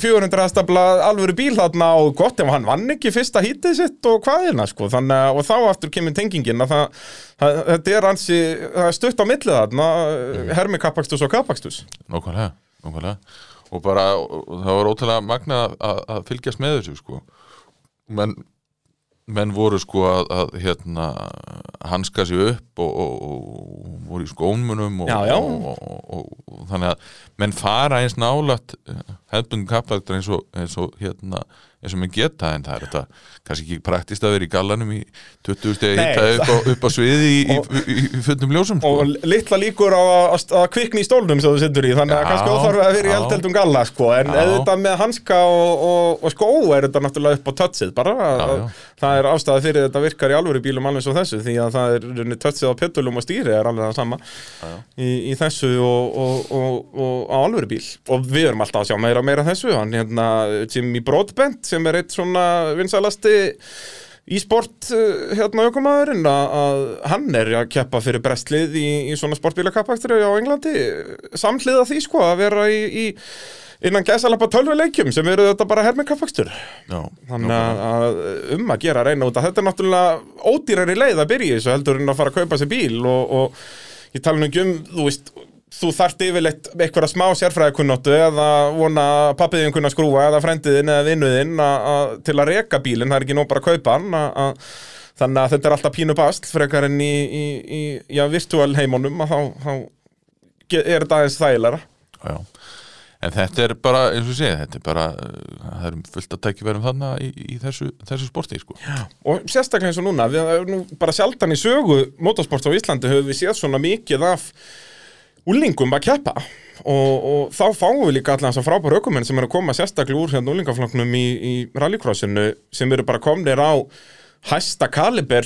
400 0.00 0.46
stafla 0.48 0.82
alvöru 1.04 1.34
bíl 1.36 1.52
þarna 1.58 1.90
og 2.00 2.14
gott 2.16 2.40
ef 2.40 2.48
hann 2.48 2.64
vann 2.66 2.94
ekki 2.94 3.12
fyrsta 3.12 3.42
hítið 3.44 3.76
sitt 3.76 4.08
og 4.08 4.24
hvaðina 4.24 4.64
sko, 4.70 4.88
þannig 4.90 5.26
að 5.26 5.40
og 5.40 5.46
þá 5.50 5.54
aftur 5.68 5.92
kemur 5.92 6.16
tengingin 6.16 6.64
að 6.64 6.72
það, 6.72 7.02
það 7.42 7.60
þetta 7.68 7.94
er 7.98 8.08
ansi, 8.08 8.40
það 8.64 8.88
er 8.88 8.96
stutt 8.96 9.20
á 9.20 9.24
millið 9.28 9.56
þarna, 9.58 9.88
hermi 10.56 10.80
kappakstus 10.82 11.26
og 11.26 11.32
kappakstus 11.34 11.82
Nákvæmlega, 12.08 12.54
nákvæmlega. 12.86 13.16
Og 13.70 13.82
bara, 13.84 14.06
og 14.18 14.64
það 14.64 14.78
var 14.80 14.88
ótrúlega 14.90 15.22
magna 15.22 15.58
að, 15.78 16.00
að 16.10 16.24
fylgjast 16.26 16.58
með 16.62 16.80
þessu 16.80 16.96
sko. 16.98 17.20
Menn, 18.10 18.32
menn 19.36 19.54
voru 19.54 19.78
sko 19.80 20.04
að, 20.08 20.30
að 20.34 20.52
hérna 20.64 21.06
hanska 21.90 22.26
sig 22.28 22.42
upp 22.52 22.82
og, 22.82 22.90
og, 22.90 23.14
og 23.30 24.04
voru 24.10 24.26
í 24.26 24.30
skónmunum 24.30 25.00
og. 25.04 25.10
Og, 25.10 25.80
og, 25.80 26.28
og 26.50 26.68
þannig 26.70 26.92
að 26.92 27.08
menn 27.40 27.56
fara 27.56 28.02
eins 28.04 28.18
nálægt 28.20 28.76
hefbundin 29.32 29.68
kappaktur 29.70 30.18
eins 30.18 30.30
og 30.30 30.46
eins 30.56 30.76
og 30.80 30.94
hérna 31.00 31.42
eins 31.80 31.94
og 31.96 32.00
menn 32.02 32.12
geta 32.12 32.50
en 32.52 32.64
það 32.64 32.74
er 32.74 32.82
þetta 32.84 33.00
kannski 33.48 33.64
ekki 33.64 33.84
praktist 33.84 34.24
að 34.26 34.34
vera 34.34 34.44
í 34.44 34.50
gallanum 34.52 34.90
í 34.92 34.98
20 35.48 35.76
stegi 35.78 36.02
upp, 36.44 36.66
upp 36.74 36.82
á 36.84 36.88
sviði 36.92 37.30
í, 37.30 37.38
í, 37.40 37.56
í, 37.80 37.94
í 38.18 38.20
fundum 38.26 38.52
ljósum 38.52 38.82
sko. 38.82 38.90
og 39.00 39.14
litla 39.24 39.58
líkur 39.62 39.96
á 39.96 40.02
að, 40.34 40.44
að 40.60 40.66
kvikni 40.74 41.00
í 41.00 41.08
stólnum 41.08 41.40
sem 41.40 41.48
þú 41.54 41.62
sittur 41.62 41.88
í, 41.88 41.94
þannig 41.96 42.18
að 42.18 42.20
Já, 42.20 42.28
kannski 42.28 42.52
óþarf 42.52 42.84
að 42.84 42.98
vera 42.98 43.08
í 43.08 43.14
já. 43.14 43.16
eldheldum 43.16 43.56
galla 43.56 43.84
sko, 43.88 44.10
en 44.18 44.28
Já. 44.28 44.42
auðvitað 44.42 44.84
með 44.84 44.98
hanska 45.04 45.40
og, 45.54 45.86
og, 45.88 46.20
og 46.20 46.34
skó 46.36 46.50
er 46.76 46.88
þetta 46.88 47.04
náttúrulega 47.06 47.40
upp 47.40 47.48
á 47.48 47.52
touchið 47.62 47.94
bara, 47.96 48.16
að-. 48.28 48.82
Það 49.00 49.20
er 49.20 49.28
ástæða 49.30 49.64
fyrir 49.64 49.86
þetta 49.86 50.02
virkar 50.04 50.34
í 50.34 50.36
alvöru 50.38 50.62
bílum 50.64 50.88
alveg 50.90 51.04
svo 51.06 51.14
þessu, 51.16 51.40
því 51.44 51.56
að 51.64 51.76
það 51.76 51.94
er 51.96 52.34
touchið 52.44 52.72
á 52.72 52.80
petulum 52.82 53.20
og 53.20 53.24
stýri 53.24 53.54
er 53.54 53.70
alveg 53.70 53.86
það 53.86 53.96
sama 53.96 54.20
í, 54.96 55.10
í 55.30 55.38
þessu 55.40 55.72
og, 55.86 56.20
og, 56.24 56.52
og, 56.60 57.00
og 57.06 57.32
á 57.32 57.38
alvöru 57.40 57.70
bíl. 57.70 57.82
Og 58.12 58.28
við 58.28 58.50
erum 58.50 58.64
alltaf 58.64 58.84
að 58.84 58.92
sjá 58.92 59.00
meira 59.00 59.22
og 59.22 59.28
meira 59.30 59.46
þessu, 59.46 59.72
hann 59.76 59.96
hérna 59.96 60.28
Jimmy 60.66 61.02
Broadbent 61.04 61.64
sem 61.68 61.90
er 61.90 62.02
eitt 62.02 62.14
svona 62.14 62.44
vinsalasti 62.78 63.34
e-sport 64.30 64.90
uh, 64.94 65.32
hérna 65.38 65.66
aukumæðurinn 65.68 66.28
að 66.30 66.84
hann 67.12 67.40
er 67.40 67.54
að 67.62 67.72
keppa 67.76 68.02
fyrir 68.04 68.22
brestlið 68.24 68.76
í, 68.78 68.88
í 69.10 69.16
svona 69.18 69.38
sportbílakappakstri 69.38 70.20
á 70.22 70.30
Englandi. 70.36 70.76
Samhliða 71.38 71.88
því 71.88 72.04
sko 72.04 72.22
að 72.28 72.38
vera 72.44 72.68
í, 72.70 72.80
í 72.86 73.06
innan 73.86 74.04
gæsalappa 74.04 74.48
tölvuleikjum 74.52 75.12
sem 75.14 75.28
eru 75.32 75.46
þetta 75.50 75.66
bara 75.68 75.84
hermingkappakstur 75.86 76.50
Já, 76.50 76.98
þannig 77.30 77.54
að, 77.56 77.78
að 77.86 78.18
um 78.58 78.74
að 78.74 78.82
gera 78.84 79.04
reyna 79.06 79.28
út 79.30 79.38
að 79.40 79.46
þetta 79.48 79.62
er 79.62 79.66
náttúrulega 79.68 80.50
ódýrari 80.50 80.96
leið 80.98 81.22
að 81.22 81.30
byrja 81.30 81.48
í 81.48 81.54
þessu 81.56 81.72
heldur 81.72 82.00
en 82.02 82.12
að 82.12 82.18
fara 82.18 82.34
að 82.34 82.42
kaupa 82.42 82.58
sér 82.60 82.70
bíl 82.70 82.98
og, 83.08 83.32
og 83.38 83.62
ég 84.16 84.24
tala 84.24 84.40
nú 84.40 84.50
ekki 84.50 84.64
um, 84.66 84.74
þú 84.90 85.06
veist 85.08 85.32
þú 85.74 85.90
þarft 85.94 86.24
yfirleitt 86.26 86.70
eitthvað 86.74 87.10
smá 87.12 87.26
sérfræðikunnóttu 87.38 88.14
eða 88.16 88.46
vona 88.74 89.04
pappiðin 89.38 89.74
kunna 89.74 89.90
skrúfa 89.92 90.26
eða 90.28 90.40
frendiðin 90.42 90.90
eða 90.90 91.06
vinnuðin 91.06 91.62
til 92.26 92.36
að 92.36 92.50
reka 92.50 92.80
bílinn, 92.82 93.12
það 93.12 93.20
er 93.20 93.26
ekki 93.28 93.38
nóg 93.38 93.50
bara 93.50 93.62
að 93.62 93.68
kaupa 93.70 93.94
hann 93.96 94.64
þannig 95.20 95.42
að 95.42 95.54
þetta 95.54 95.68
er 95.68 95.76
alltaf 95.76 95.94
pínu 95.94 96.16
basl 96.18 96.50
frekar 96.50 96.88
en 96.88 96.98
í, 97.04 97.12
í, 97.12 97.44
í 97.60 97.80
já, 98.16 98.24
virtual 98.32 98.72
heimunum 98.78 99.22
að 99.24 99.32
þá, 99.32 99.38
þá 99.64 99.72
er 100.80 101.04
þetta 101.04 101.20
aðeins 101.20 101.40
þægilega 101.40 101.80
Já, 102.20 102.36
en 103.24 103.34
þetta 103.34 103.64
er 103.64 103.74
bara, 103.80 104.02
eins 104.12 104.28
og 104.28 104.36
segi, 104.36 104.52
þetta 104.60 104.78
er 104.78 104.84
bara, 104.84 105.06
uh, 105.16 105.56
það 105.62 105.86
er 105.88 105.96
fullt 106.14 106.36
að 106.36 106.42
tækifærum 106.46 106.84
þannig 106.84 107.24
í, 107.24 107.46
í 107.54 107.58
þessu, 107.62 107.88
þessu 108.10 108.28
sporti, 108.28 108.60
sko. 108.60 108.76
Og 109.24 109.46
sérstaklega 109.48 109.92
eins 109.92 110.00
og 110.02 110.06
núna, 110.08 110.28
við 110.32 110.52
erum 110.56 110.72
nú 110.74 111.00
bara 111.00 111.14
sjaldan 111.16 111.56
í 111.56 111.58
sögu 111.60 112.02
motorsport 112.20 112.68
á 112.68 112.76
Íslandi 112.76 113.08
höfum 113.08 113.30
við 113.30 113.40
séð 113.40 113.56
svona 113.56 113.80
mikið 113.80 114.26
af 114.34 114.50
úlingum 115.50 115.96
að 115.96 116.06
keppa. 116.08 116.34
Og, 116.80 117.24
og 117.30 117.50
þá 117.52 117.64
fáum 117.76 118.06
við 118.06 118.14
líka 118.16 118.34
allan 118.34 118.54
þess 118.54 118.62
að 118.62 118.68
frábæra 118.70 119.00
aukumenn 119.00 119.26
sem 119.28 119.36
eru 119.36 119.50
að 119.50 119.52
koma 119.52 119.74
sérstaklega 119.76 120.22
úr 120.22 120.32
hérna 120.32 120.54
úlingafloknum 120.54 121.16
í, 121.18 121.26
í 121.36 121.54
rallycrossinu 121.76 122.46
sem 122.72 122.94
eru 122.96 123.04
bara 123.04 123.20
komnir 123.20 123.60
á 123.60 123.76
hæsta 124.48 124.88
kaliber 124.88 125.44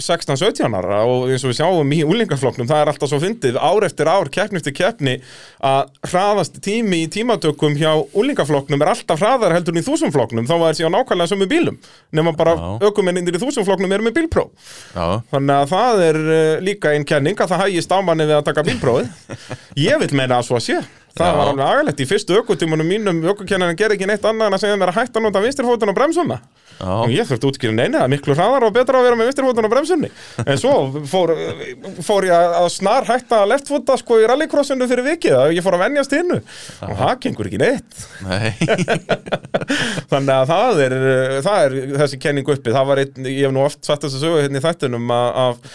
16-17 0.00 0.76
ára 0.78 1.02
og 1.08 1.28
eins 1.30 1.44
og 1.44 1.52
við 1.52 1.58
sjáum 1.60 1.94
í 1.96 2.00
úlingafloknum 2.06 2.68
það 2.70 2.82
er 2.82 2.90
alltaf 2.92 3.10
svo 3.10 3.20
fyndið 3.22 3.58
ár 3.60 3.86
eftir 3.88 4.10
ár, 4.10 4.30
keppni 4.32 4.60
eftir 4.60 4.76
keppni 4.76 5.16
að 5.66 5.90
hraðast 6.08 6.60
tími 6.64 7.02
í 7.04 7.10
tímatökum 7.12 7.76
hjá 7.80 7.92
úlingafloknum 8.16 8.80
er 8.80 8.92
alltaf 8.94 9.20
hraðar 9.20 9.56
heldur 9.56 9.76
en 9.76 9.82
í 9.82 9.86
þúsumfloknum 9.86 10.48
þá 10.48 10.54
var 10.62 10.78
síðan 10.78 10.96
nákvæmlega 10.96 11.32
sömu 11.34 11.50
bílum 11.50 11.80
nema 12.16 12.32
bara 12.38 12.56
Já. 12.56 12.88
aukumennir 12.88 13.36
í 13.36 13.42
þúsumfloknum 13.42 13.92
eru 13.96 14.08
með 14.08 14.16
bílpró 14.20 14.46
Já, 14.94 15.20
þannig 15.34 15.56
að 15.56 15.74
það 15.74 16.04
er 16.06 16.20
uh, 16.22 16.54
líka 16.64 16.94
einn 16.94 17.06
kenning 17.08 17.40
að 17.40 17.52
það 17.52 17.64
hægist 17.66 17.92
ámanni 17.94 18.26
við 18.28 18.38
að 18.38 18.46
taka 18.48 18.64
bílprófið. 18.66 19.36
Ég 19.88 20.00
vil 20.02 20.10
meina 20.16 20.40
að 20.40 20.48
svo 20.50 20.60
sé 20.62 20.80
það 21.16 21.28
Já. 21.30 21.36
var 21.40 21.50
alveg 21.52 21.66
agalegt. 21.66 22.00
Í 22.00 22.08
fyrstu 22.10 22.38
aukutímunum 22.40 22.88
mínum 22.88 23.20
aukukennarinn 23.30 23.78
gerði 23.78 23.98
ekki 23.98 24.08
neitt 24.10 24.26
annað 24.26 24.50
en 24.50 24.56
að 24.58 24.64
segja 24.64 24.80
mér 24.80 24.92
að 24.92 25.00
hætta 25.00 25.20
að 25.20 25.26
nota 25.26 25.44
vinstirfótun 25.44 25.92
á 25.92 25.98
bremsuna. 25.98 26.40
Og 26.80 27.10
ég 27.12 27.26
þurfti 27.28 27.44
útskýra 27.50 27.74
neina, 27.76 27.98
það 27.98 28.04
er 28.06 28.12
miklu 28.14 28.34
hraðar 28.38 28.64
og 28.64 28.72
betra 28.72 29.00
að 29.00 29.04
vera 29.04 29.16
með 29.20 29.28
vinstirfótun 29.28 29.66
á 29.68 29.72
bremsunni. 29.74 30.08
En 30.46 30.60
svo 30.60 30.72
fór, 31.10 31.32
fór 32.06 32.26
ég 32.30 32.54
að 32.62 32.68
snar 32.72 33.04
hætta 33.10 33.42
að 33.42 33.50
leftfóta 33.52 33.98
sko 34.00 34.16
í 34.22 34.24
rallycrossinu 34.30 34.88
fyrir 34.88 35.04
vikið 35.10 35.36
að 35.36 35.52
ég 35.58 35.66
fór 35.66 35.76
að 35.76 35.84
venjast 35.84 36.16
innu 36.16 36.38
og 36.40 36.96
það 37.02 37.14
gengur 37.26 37.50
ekki 37.50 37.60
neitt. 37.60 38.00
Nei, 38.24 38.48
Þannig 40.10 40.34
að 40.38 40.50
það 40.54 40.82
er, 40.86 40.96
það 41.44 41.62
er 41.66 41.78
þessi 42.00 42.20
kenning 42.24 42.52
uppi, 42.56 42.72
það 42.72 42.90
var 42.94 43.04
einn, 43.04 43.28
ég 43.28 43.44
hef 43.44 43.54
nú 43.54 43.64
oft 43.66 43.84
satt 43.84 44.06
þess 44.06 44.16
að 44.16 44.24
sögu 44.24 44.40
hérna 44.44 44.62
í 44.62 44.64
þættinum 44.64 45.12
að, 45.14 45.28
að 45.44 45.74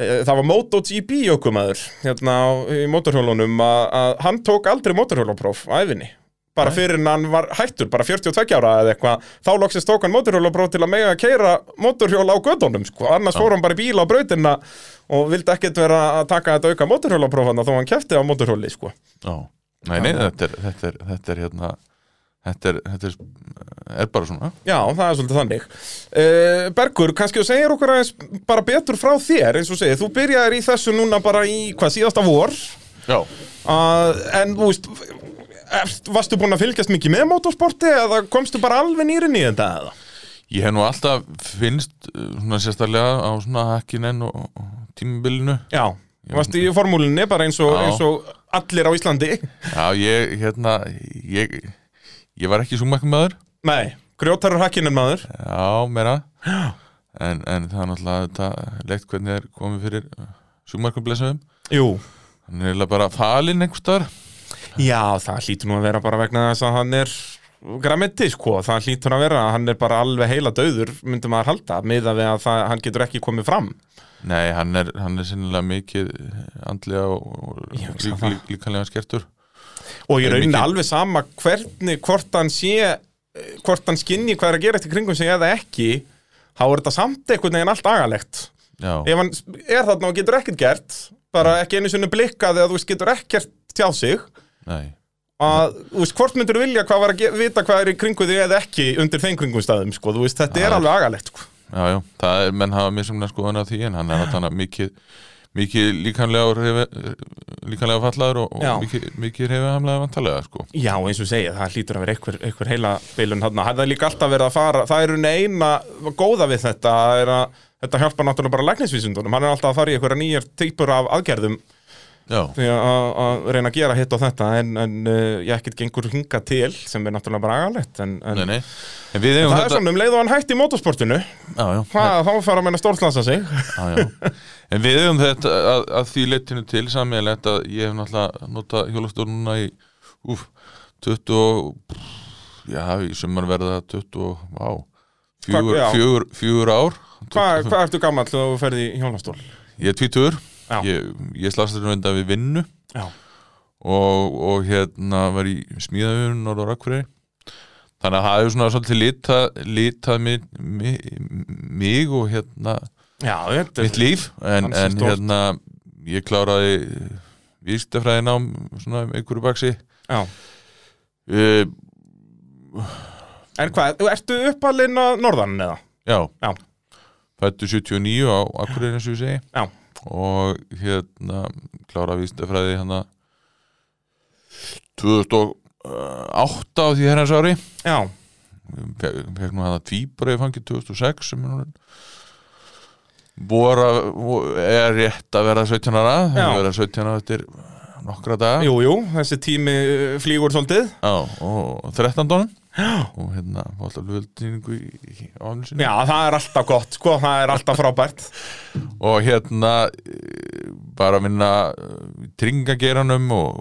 það 0.00 0.32
var 0.40 0.46
MotoGP 0.48 1.18
ökumaður 1.34 1.82
hérna 2.04 2.36
á, 2.40 2.48
í 2.72 2.86
motorhjólunum 2.90 3.60
að, 3.64 4.16
hann 4.24 4.40
tók 4.46 4.70
aldrei 4.70 4.96
motorhjólapróf 4.96 5.66
á 5.68 5.84
æfinni 5.84 6.08
bara 6.56 6.72
fyrir 6.74 6.98
en 6.98 7.06
hann 7.06 7.26
var 7.30 7.46
hættur, 7.56 7.88
bara 7.92 8.04
42 8.04 8.56
ára 8.56 8.72
eða 8.82 8.94
eitthvað, 8.94 9.28
þá 9.46 9.50
loksist 9.62 9.88
tók 9.88 10.04
hann 10.04 10.14
motorhjólapróf 10.14 10.72
til 10.74 10.82
að 10.82 10.92
mega 10.92 11.12
að 11.12 11.20
keira 11.22 11.52
motorhjól 11.80 12.26
á 12.26 12.36
gödunum 12.42 12.86
sko, 12.88 13.06
annars 13.14 13.38
fór 13.38 13.54
hann 13.54 13.62
bara 13.64 13.76
í 13.76 13.80
bíl 13.80 14.02
á 14.02 14.04
brautina 14.10 14.56
og 15.14 15.30
vildi 15.30 15.54
ekkert 15.54 15.78
vera 15.80 16.00
að 16.18 16.26
taka 16.34 16.56
þetta 16.58 16.74
auka 16.74 16.90
motorhjólapróf 16.90 17.52
hann 17.52 17.62
þó 17.62 17.72
hann 17.76 17.88
kefti 17.88 18.18
á 18.18 18.22
motorhjóli 18.26 18.72
sko. 18.72 18.92
já, 19.24 19.36
nei, 19.88 20.00
nei, 20.04 20.12
þetta 20.18 20.48
er, 20.48 20.58
þetta 20.66 20.90
er, 20.90 20.98
þetta 21.12 21.34
er, 21.34 21.42
hérna, 21.46 21.72
þetta 22.48 22.70
er, 22.72 22.78
þetta 22.94 23.08
er, 23.10 23.16
er 24.04 24.10
bara 24.14 24.28
svona. 24.30 24.50
Já, 24.68 24.78
það 24.96 25.04
er 25.06 25.16
svolítið 25.18 25.38
þannig. 25.40 25.64
Uh, 26.10 26.66
Bergur, 26.78 27.14
kannski 27.18 27.40
þú 27.42 27.46
segir 27.50 27.74
okkur 27.74 27.94
aðeins 27.94 28.12
bara 28.48 28.64
betur 28.66 28.98
frá 29.00 29.14
þér, 29.20 29.60
eins 29.60 29.70
og 29.74 29.80
segir. 29.80 29.98
Þú 30.00 30.10
byrjaðir 30.18 30.58
í 30.58 30.62
þessu 30.68 30.94
núna 30.96 31.20
bara 31.24 31.44
í 31.48 31.58
hvað 31.78 31.94
síðasta 31.98 32.24
vor? 32.26 32.54
Já, 33.08 33.18
uh, 33.20 34.22
en 34.40 34.54
þú 34.58 34.68
veist 34.70 34.90
erst- 35.80 36.10
varstu 36.12 36.38
búinn 36.40 36.54
að 36.56 36.64
fylgjast 36.64 36.92
mikið 36.92 37.14
með 37.16 37.26
motorsporti 37.30 37.90
eða 37.90 38.22
komstu 38.30 38.60
bara 38.62 38.80
alveg 38.84 39.06
nýrin 39.08 39.36
í 39.38 39.44
þetta 39.48 39.68
eða? 39.80 39.92
ég 40.50 40.64
hef 40.66 40.72
nú 40.74 40.82
alltaf 40.82 41.22
finnst 41.60 41.92
uh, 42.10 42.32
svona 42.40 42.58
sérstaklega 42.62 43.10
á 43.22 43.30
svona 43.42 43.66
hakkinen 43.76 44.24
og, 44.26 44.48
og 44.58 44.70
tímabilinu. 44.98 45.60
Já, 45.70 45.84
Varst 46.30 46.54
í 46.54 46.64
formúlinni 46.74 47.24
bara 47.26 47.46
eins 47.48 47.56
og, 47.64 47.72
eins 47.80 48.00
og 48.04 48.26
allir 48.54 48.86
á 48.86 48.92
Íslandi? 48.94 49.30
Já, 49.72 49.84
ég, 49.98 50.34
hérna 50.42 50.74
ég, 51.26 51.54
ég 52.40 52.50
var 52.50 52.64
ekki 52.64 52.78
súmakkum 52.80 53.12
maður 53.12 53.36
Nei, 53.68 53.92
grjótarur 54.16 54.62
hakkinin 54.62 54.94
maður. 54.96 55.26
Já, 55.28 55.84
meira. 55.92 56.14
En, 57.20 57.42
en 57.44 57.66
það 57.68 57.82
er 57.82 57.88
náttúrulega 57.90 58.50
leikt 58.88 59.10
hvernig 59.10 59.34
er 59.36 59.48
komið 59.52 59.82
fyrir 59.84 60.06
súmakkum 60.70 61.04
blessaðum 61.04 61.40
Jú. 61.74 61.98
Hann 62.46 62.62
er 62.62 62.70
eiginlega 62.70 62.90
bara 62.90 63.10
falinn 63.12 63.60
einhvers 63.62 63.82
staðar. 63.82 64.06
Já, 64.80 65.18
það 65.22 65.44
hlýtur 65.44 65.70
nú 65.70 65.76
að 65.76 65.84
vera 65.86 66.00
bara 66.02 66.20
vegna 66.22 66.46
þess 66.48 66.64
að 66.66 66.76
hann 66.78 66.96
er 66.98 67.12
græmiti, 67.84 68.30
sko, 68.32 68.56
það 68.64 68.86
hlýtur 68.88 69.14
að 69.14 69.24
vera 69.26 69.42
að 69.44 69.52
hann 69.54 69.68
er 69.70 69.78
bara 69.78 70.00
alveg 70.02 70.32
heila 70.32 70.52
döður, 70.56 70.94
myndum 71.04 71.34
maður 71.34 71.50
halda 71.52 71.80
miða 71.86 72.14
við 72.16 72.30
að 72.30 72.40
það, 72.46 72.62
hann 72.72 72.82
getur 72.86 73.04
ekki 73.04 73.22
komið 73.26 73.46
fram. 73.50 73.68
Nei, 74.30 74.50
hann 74.56 74.80
er, 74.80 74.90
hann 75.00 75.20
er 75.20 75.28
sinnilega 75.28 75.66
mikið 75.68 76.10
andlega 76.68 77.04
og, 77.12 77.28
og 77.44 77.60
lík, 77.76 78.00
það. 78.08 78.26
lík, 78.32 78.48
líkanlega 78.54 78.88
skertur 78.88 79.28
og 80.08 80.22
ég 80.22 80.32
raunin 80.32 80.58
alveg 80.58 80.86
sama 80.86 81.24
hvernig, 81.40 82.00
hvort 82.04 82.38
hann 82.38 82.52
sé 82.52 82.98
hvort 83.64 83.86
hann 83.86 83.98
skinni 83.98 84.36
hvað 84.38 84.54
er 84.54 84.58
að 84.58 84.64
gera 84.66 84.80
eftir 84.80 84.92
kringum 84.92 85.16
sig 85.18 85.30
eða 85.30 85.52
ekki, 85.54 85.90
þá 86.58 86.64
er 86.66 86.80
þetta 86.80 86.94
samt 86.94 87.32
einhvern 87.32 87.58
veginn 87.58 87.72
allt 87.72 87.90
agalegt. 87.90 88.46
Já, 88.80 88.94
ef 89.04 89.20
hann 89.20 89.30
er 89.66 89.84
þarna 89.86 90.10
og 90.10 90.16
getur 90.16 90.38
ekkert 90.40 90.60
gert 90.60 90.96
bara 91.34 91.58
ekki 91.62 91.78
einu 91.78 91.90
sinni 91.92 92.08
blikkað 92.10 92.58
eða 92.58 92.70
þú 92.70 92.78
veist 92.78 92.88
getur 92.88 93.12
ekkert 93.12 93.52
tjáð 93.76 93.92
sig 93.98 94.22
nei. 94.66 94.92
að, 95.44 95.76
þú 95.92 96.02
veist, 96.02 96.16
hvort 96.18 96.38
myndur 96.38 96.60
vilja 96.62 96.86
hvað 96.88 97.02
var 97.04 97.14
að 97.14 97.38
vita 97.38 97.64
hvað 97.66 97.84
er 97.84 97.92
í 97.92 97.96
kringu 98.00 98.26
þig 98.26 98.42
eða 98.46 98.60
ekki 98.64 98.86
undir 99.02 99.22
þeim 99.22 99.36
kringum 99.38 99.64
staðum, 99.64 99.92
sko, 99.94 100.14
þú 100.16 100.24
veist, 100.24 100.40
þetta 100.40 100.62
Já. 100.62 100.66
er 100.66 100.76
alveg 100.78 100.96
agalegt, 100.96 101.30
sko. 101.30 101.46
Já, 101.70 101.82
já, 101.92 101.98
það 102.24 102.46
er, 102.46 102.56
menn 102.62 102.74
hafa 102.74 102.94
misumlega 102.96 103.30
skoðan 103.30 103.60
á 103.62 103.68
því 103.68 103.82
en 103.86 104.00
hann 104.00 104.10
er 104.10 104.24
náttúrulega 104.24 104.58
mikið 104.64 104.88
mikið 105.58 105.88
líkanlega 106.04 106.50
hrefi, 106.54 107.14
líkanlega 107.70 108.02
fallaður 108.04 108.42
og, 108.44 108.52
og 108.54 108.84
mikið, 108.84 109.06
mikið 109.24 109.54
hefur 109.56 109.72
hamlega 109.74 110.02
vantalega 110.04 110.44
sko. 110.46 110.66
Já, 110.76 110.92
eins 110.98 111.22
og 111.24 111.30
segja, 111.30 111.56
það 111.56 111.74
hlýtur 111.74 111.98
að 111.98 112.04
vera 112.04 112.14
einhver, 112.14 112.38
einhver 112.46 112.70
heila 112.70 112.92
beilun 113.16 113.42
þarna, 113.46 113.66
það 113.70 113.82
er 113.84 113.90
líka 113.90 114.10
alltaf 114.10 114.30
verið 114.30 114.46
að 114.46 114.54
fara 114.60 114.86
það 114.90 115.06
er 115.08 115.16
eina 115.34 115.72
góða 116.20 116.48
við 116.50 116.64
þetta 116.68 116.94
að 117.10 117.34
þetta 117.80 118.00
hjálpa 118.02 118.24
náttúrulega 118.28 118.54
bara 118.56 118.68
læknisvísundunum 118.70 119.34
hann 119.36 119.46
er 119.46 119.54
alltaf 119.54 119.72
að 119.72 119.78
fara 119.80 119.92
í 119.92 119.96
einhverja 119.96 120.20
nýjar 120.20 120.48
týpur 120.60 120.92
af 120.92 121.08
aðgerðum 121.16 121.56
að, 122.30 123.08
að 123.24 123.48
reyna 123.56 123.70
að 123.70 123.76
gera 123.76 123.96
hitt 123.98 124.12
og 124.14 124.20
þetta 124.22 124.48
en, 124.60 124.68
en 124.78 124.92
uh, 125.08 125.40
ég 125.42 125.50
ekkert 125.56 125.78
gengur 125.80 126.06
hinga 126.12 126.40
til 126.46 126.70
sem 126.74 127.06
er 127.06 127.14
náttúrulega 127.16 127.42
bara 127.42 127.56
agalegt 127.64 128.00
en, 128.04 128.16
en 128.22 128.38
nei, 128.38 128.46
nei. 128.52 128.58
En 129.10 129.24
það 129.24 129.38
er 129.40 129.48
þetta 129.50 129.72
svona 129.74 129.90
um 129.90 129.98
leið 129.98 130.14
og 130.14 130.20
hann 130.20 130.30
hætti 130.30 130.54
í 130.54 130.58
motorsportinu. 130.60 131.18
Já, 131.56 131.64
já, 131.74 131.80
hvað, 131.90 132.18
þá 132.28 132.32
fara 132.46 132.62
að 132.62 132.66
menna 132.68 132.80
stórtlansa 132.80 133.24
sig. 133.26 133.42
Já. 133.74 134.32
En 134.70 134.84
við 134.84 135.00
eigum 135.00 135.18
þetta 135.18 135.54
að, 135.72 135.84
að 135.98 136.10
því 136.12 136.26
leitinu 136.30 136.62
til 136.70 136.84
sammeðilegt 136.92 137.48
að 137.50 137.64
ég 137.74 137.90
hef 137.90 137.96
náttúrulega 137.98 138.50
notað 138.54 138.92
hjólastóluna 138.94 139.56
í 139.64 139.64
úf, 140.30 140.44
20 141.02 141.40
og 141.40 142.04
já, 142.70 142.84
í 143.02 143.10
sumar 143.18 143.48
verða 143.50 143.80
20 143.90 144.28
og, 144.28 144.44
vá 144.54 144.68
fjögur, 145.48 146.70
ár. 146.70 147.00
Hvað 147.30 147.66
hva 147.66 147.82
ertu 147.82 147.98
gammal 148.02 148.28
þegar 148.28 148.54
þú 148.54 148.60
ferði 148.60 148.86
í 148.86 149.02
hjólastól? 149.02 149.36
Ég 149.80 149.90
er 149.90 149.98
tvítur 149.98 150.36
Já. 150.36 150.49
Ég, 150.86 151.08
ég 151.34 151.54
slast 151.54 151.74
þetta 151.76 151.90
reynda 151.90 152.12
við 152.14 152.28
vinnu 152.30 152.62
og, 153.80 154.36
og 154.50 154.68
hérna 154.68 155.24
var 155.34 155.48
í 155.50 155.56
smíðaðurinn 155.82 156.50
og 156.52 156.62
rakfyrir 156.68 157.06
þannig 158.00 158.18
að 158.18 158.26
það 158.26 158.36
hefur 158.38 158.54
svona 158.54 158.70
svolítið 158.74 159.00
litað, 159.00 159.58
litað 159.66 160.22
mig, 160.24 160.44
mig, 160.58 161.00
mig 161.82 162.14
og 162.16 162.30
hérna 162.32 162.76
já 163.20 163.36
þetta 163.50 163.84
mitt 163.84 163.98
líf. 164.00 164.28
En, 164.40 164.70
en 164.72 164.96
hérna 165.02 165.40
ég 166.08 166.24
kláraði 166.24 166.78
vísitafræðin 167.66 168.30
á 168.32 168.36
svona 168.80 169.02
einhverju 169.10 169.44
baksi 169.44 169.74
Já, 170.10 170.22
uh, 171.30 171.64
en 173.60 173.74
hvað, 173.76 174.00
ertu 174.10 174.38
uppalinn 174.50 174.96
á 174.96 175.06
norðan 175.20 175.58
eða? 175.60 175.76
já, 176.08 176.18
Já. 176.40 176.50
fættu 177.40 177.68
79 177.68 178.26
á 178.32 178.40
Akureyri 178.64 178.96
eins 178.96 179.06
og 179.06 179.14
ég 179.14 179.20
segi. 179.20 179.36
Já. 179.54 179.68
Og 180.08 180.60
hérna 180.80 181.44
kláraði 181.90 182.24
vísitafræði 182.24 182.78
hérna. 182.78 183.02
2008 185.00 186.84
á 186.84 186.88
því 186.96 187.08
herrans 187.08 187.32
ári. 187.34 187.54
Já, 187.84 187.98
fekk, 189.00 189.52
nú 189.54 189.64
hana 189.64 189.80
tvíbreið 189.84 190.40
fangið 190.42 190.66
2006 190.72 191.32
sem 191.32 191.44
er 191.48 191.68
búar 193.50 193.80
að 193.80 193.98
er 194.60 194.94
rétt 194.98 195.36
að 195.38 195.48
vera 195.48 195.66
17 195.68 195.96
ára. 195.96 196.16
Það 196.28 196.42
er 196.44 196.58
vera 196.60 196.74
17 196.76 197.04
ára 197.06 197.20
eftir 197.22 197.46
nokkra 198.04 198.36
daga. 198.40 198.64
Jú, 198.66 198.80
jú, 198.84 198.96
þessi 199.14 199.40
tími 199.44 199.76
uh, 199.76 200.16
flýgur 200.22 200.52
svolítið. 200.54 200.90
Já, 201.00 201.14
og 201.44 201.92
13 201.96 202.28
dónum 202.28 202.50
og 203.18 203.32
hérna 203.34 203.64
var 203.78 203.88
alltaf 203.88 204.44
í, 204.70 204.78
í 205.10 205.28
ánum 205.42 205.64
sinni 205.66 205.82
Já, 205.82 205.90
það 206.06 206.26
er 206.26 206.36
alltaf 206.36 206.66
gott, 206.68 206.94
sko, 206.94 207.16
það 207.18 207.42
er 207.42 207.52
alltaf 207.54 207.80
frábært. 207.80 208.26
Og 209.10 209.16
hérna 209.26 209.72
eh, 209.90 210.68
bara 210.98 211.18
að 211.18 211.26
vinna 211.26 211.50
í 212.22 212.30
tringageranum 212.38 213.30
og 213.34 213.58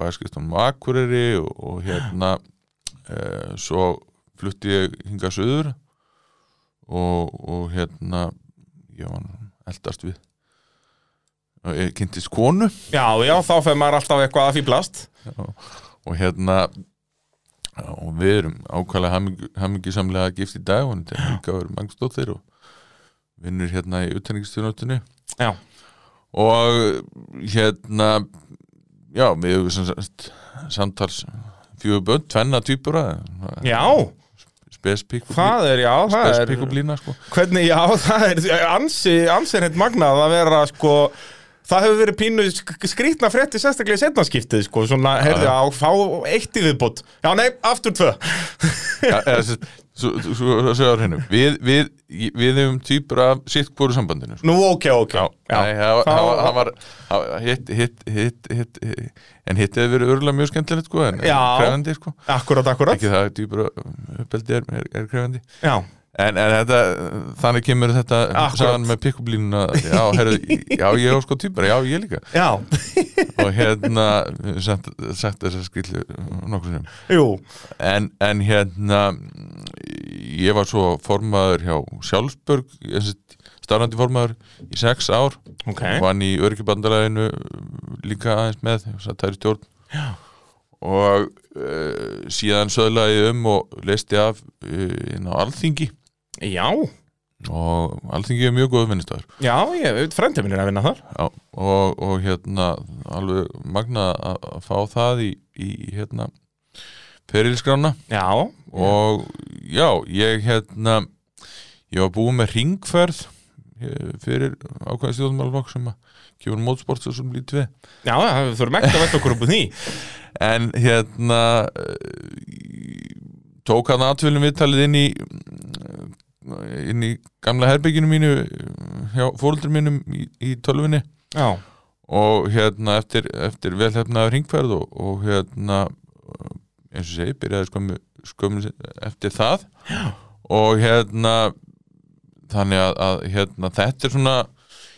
bæskistunum 0.00 0.52
á 0.60 0.68
Akureyri 0.74 1.38
og, 1.38 1.48
og 1.56 1.78
hérna 1.86 2.34
e, 3.06 3.20
svo 3.60 3.92
flutti 4.40 4.72
ég 4.72 4.96
hingað 5.06 5.36
söður 5.38 5.70
og, 6.90 7.30
og 7.30 7.70
hérna 7.72 8.26
ég 8.98 9.06
var 9.06 9.24
eldast 9.70 10.04
við. 10.04 10.18
Og 11.64 11.76
ég 11.76 11.94
kynntist 11.96 12.32
konu. 12.32 12.68
Já, 12.92 13.06
já, 13.24 13.36
þá 13.46 13.54
fer 13.64 13.78
maður 13.78 14.00
alltaf 14.00 14.24
eitthvað 14.24 14.50
að 14.50 14.58
fýblast 14.58 15.02
og 16.08 16.16
hérna 16.18 16.64
og 17.88 18.12
við 18.20 18.36
erum 18.38 18.56
ákvæmlega 18.68 19.20
hamingisamlega 19.60 20.34
gift 20.36 20.58
í 20.58 20.62
dag 20.64 20.86
og 20.86 21.00
þetta 21.00 21.16
er 21.16 21.34
líka 21.34 21.56
verið 21.56 21.74
mangstóttir 21.78 22.32
og 22.34 22.40
vinnur 23.40 23.72
hérna 23.72 24.04
í 24.06 24.14
utenningstjónutinni 24.16 25.00
Já, 25.40 25.54
og 26.36 27.02
hérna 27.40 28.10
já, 29.14 29.28
við 29.34 29.54
hefum 29.56 29.74
sem 29.74 29.88
sagt 29.88 30.30
samtals 30.70 31.24
fjögur 31.80 32.04
bönn, 32.06 32.26
tvenna 32.28 32.60
týpura 32.64 33.04
já, 33.64 33.82
spespík 34.74 35.26
er, 35.34 35.84
er 36.44 36.64
og 36.64 36.70
blína 36.70 36.96
sko 37.00 37.14
Hvernig, 37.32 37.68
já, 37.70 37.80
það 38.06 38.26
er 38.28 38.64
ansi, 38.70 39.16
ansi 39.32 39.58
er 39.58 39.68
heitt 39.68 39.80
magnað 39.80 40.24
að 40.26 40.34
vera, 40.36 40.64
sko 40.70 40.94
Það 41.70 41.84
hefur 41.86 41.98
verið 42.00 42.16
pínu 42.18 42.44
sk- 42.50 42.88
skrýtna 42.90 43.28
frétti 43.30 43.60
sérstaklega 43.62 43.98
í 43.98 44.02
setnaskiptið, 44.02 44.64
sko, 44.66 44.82
svona, 44.90 45.12
heyrði 45.22 45.46
á, 45.46 45.60
fá 45.70 45.90
eitt 46.26 46.56
í 46.58 46.64
viðbútt. 46.66 47.04
Já, 47.22 47.30
nei, 47.38 47.46
aftur 47.70 47.94
tvö. 47.94 48.10
svo, 50.00 50.86
er 50.94 51.02
hennu 51.04 51.18
við, 51.30 51.56
við, 51.64 51.88
við 52.38 52.58
hefum 52.60 52.78
týpur 52.86 53.20
af 53.24 53.42
sitt 53.52 53.70
hvoru 53.76 53.94
sambandinu 53.96 54.38
sko. 54.38 54.46
Nú, 54.48 54.56
ok, 54.72 54.86
ok. 55.04 55.16
Það 55.50 56.54
var- 56.56 56.72
hitt, 57.44 57.68
hitt, 57.74 58.04
hitt, 58.16 58.80
en 59.50 59.60
hitt 59.60 59.76
hefur 59.78 59.94
verið 59.98 60.14
örgulega 60.16 60.38
mjög 60.40 60.52
skemmtilegt 60.52 60.88
sko, 60.90 61.04
en 61.08 61.20
krefandi 61.22 61.94
sko 61.98 62.14
Akkurat, 62.30 62.66
akkurat. 62.74 62.96
ekki 62.98 63.10
það 63.12 63.30
týpur 63.38 63.64
uppeldi 64.24 64.58
er 64.60 65.08
krefandi 65.10 65.42
Já, 65.62 65.76
En, 66.18 66.34
en 66.34 66.50
þetta, 66.50 66.78
þannig 67.38 67.64
kemur 67.68 67.92
þetta 67.94 68.18
saman 68.58 68.86
með 68.88 68.98
pikkublínuna. 69.04 69.60
Já, 69.78 70.00
herru, 70.18 70.32
já, 70.66 70.86
ég 70.98 71.14
á 71.14 71.18
sko 71.22 71.36
týpur, 71.38 71.66
já, 71.68 71.76
ég 71.86 72.02
líka. 72.02 72.18
Já, 72.34 72.58
og 72.58 73.50
hérna 73.54 74.06
sagt, 74.58 74.88
sagt 75.14 75.44
þessa 75.44 75.62
skillu 75.68 76.02
nokkur 76.50 76.80
jú, 77.14 77.26
en, 77.78 78.08
en 78.26 78.42
hérna 78.42 79.02
ég 80.40 80.56
var 80.58 80.66
svo 80.66 80.96
formaður 81.04 81.62
hjá 81.68 81.76
Sjálfsbörg 82.10 82.66
starfandi 83.62 84.00
formaður 84.00 84.34
í 84.66 84.80
sex 84.82 85.12
ár. 85.14 85.38
Ok. 85.70 85.84
vann 86.02 86.26
í 86.26 86.32
öryggibandalæðinu 86.42 87.28
líka 88.02 88.34
aðeins 88.34 88.66
með 88.66 88.88
það 89.06 89.24
er 89.28 89.38
stjórn. 89.38 89.62
Já. 89.90 90.08
og 90.80 91.30
uh, 91.58 92.20
síðan 92.30 92.70
söðlaði 92.72 93.24
um 93.30 93.48
og 93.50 93.80
leisti 93.86 94.18
af 94.18 94.38
uh, 94.38 95.14
inn 95.14 95.26
á 95.30 95.34
Alþingi 95.42 95.90
Já, 96.40 96.66
og 97.48 97.96
Alþingi 98.12 98.48
er 98.48 98.54
mjög 98.56 98.70
góð 98.74 98.86
vinnistæður 98.90 99.24
já, 99.40 99.56
frendi 100.12 100.44
minn 100.44 100.54
er 100.56 100.62
að 100.62 100.70
vinna 100.70 100.84
þar. 100.84 101.02
Já, 101.16 101.26
og, 101.56 102.00
og 102.00 102.22
hérna 102.24 102.70
alveg 103.12 103.50
magna 103.64 104.10
að 104.32 104.60
fá 104.64 104.76
það 104.92 105.24
í, 105.26 105.30
í 105.60 105.70
hérna 105.96 106.30
ferilskrána. 107.30 107.94
Já, 108.10 108.28
og 108.72 109.26
já, 109.68 109.88
ég 110.08 110.44
hérna 110.46 111.02
ég 111.90 112.04
var 112.04 112.14
búið 112.14 112.38
með 112.38 112.54
ringferð 112.56 113.20
eh, 113.80 114.14
fyrir 114.22 114.56
ákveðin 114.86 115.18
stjórnmálflokk 115.18 115.72
sem 115.72 115.90
að 115.90 116.16
kemur 116.40 116.64
mótsport 116.64 117.04
svo 117.04 117.12
sem 117.16 117.32
lítið 117.34 117.62
við. 117.62 117.68
Já, 118.08 118.14
það 118.16 118.54
þurfum 118.60 118.80
ekki 118.80 118.94
að 118.94 119.04
veit 119.04 119.18
okkur 119.20 119.36
upp 119.36 119.44
úr 119.44 119.52
því. 119.52 119.62
en 120.52 120.70
hérna 120.76 121.42
eh, 121.76 123.14
tók 123.68 123.92
hann 123.92 124.04
aðtvölum 124.08 124.48
viðtalið 124.48 124.86
inn 124.86 124.98
í 124.98 125.06
inn 126.90 127.06
í 127.06 127.14
gamla 127.44 127.70
herbygginu 127.70 128.10
mínu 128.10 128.30
hjá 129.14 129.26
fóröldur 129.40 129.72
mínum 129.72 130.00
í, 130.14 130.26
í 130.42 130.54
tölvunni. 130.64 131.02
Já, 131.34 131.54
og 132.10 132.50
hérna 132.50 132.98
eftir, 132.98 133.28
eftir 133.38 133.76
velhefnaður 133.78 134.34
hringferð 134.34 134.76
og, 134.80 134.86
og 134.98 135.26
hérna 135.26 135.84
eins 136.90 137.06
og 137.06 137.14
segi, 137.14 137.36
byrjaði 137.38 137.68
skömmu, 137.70 137.98
skömmu 138.32 138.72
eftir 139.06 139.34
það. 139.34 139.66
Já. 139.90 140.02
og 140.50 140.80
hérna 140.82 141.34
þannig 142.50 142.82
að, 142.82 142.96
að 143.06 143.20
hérna, 143.30 143.70
þetta 143.76 144.08
er 144.08 144.14
svona 144.16 144.34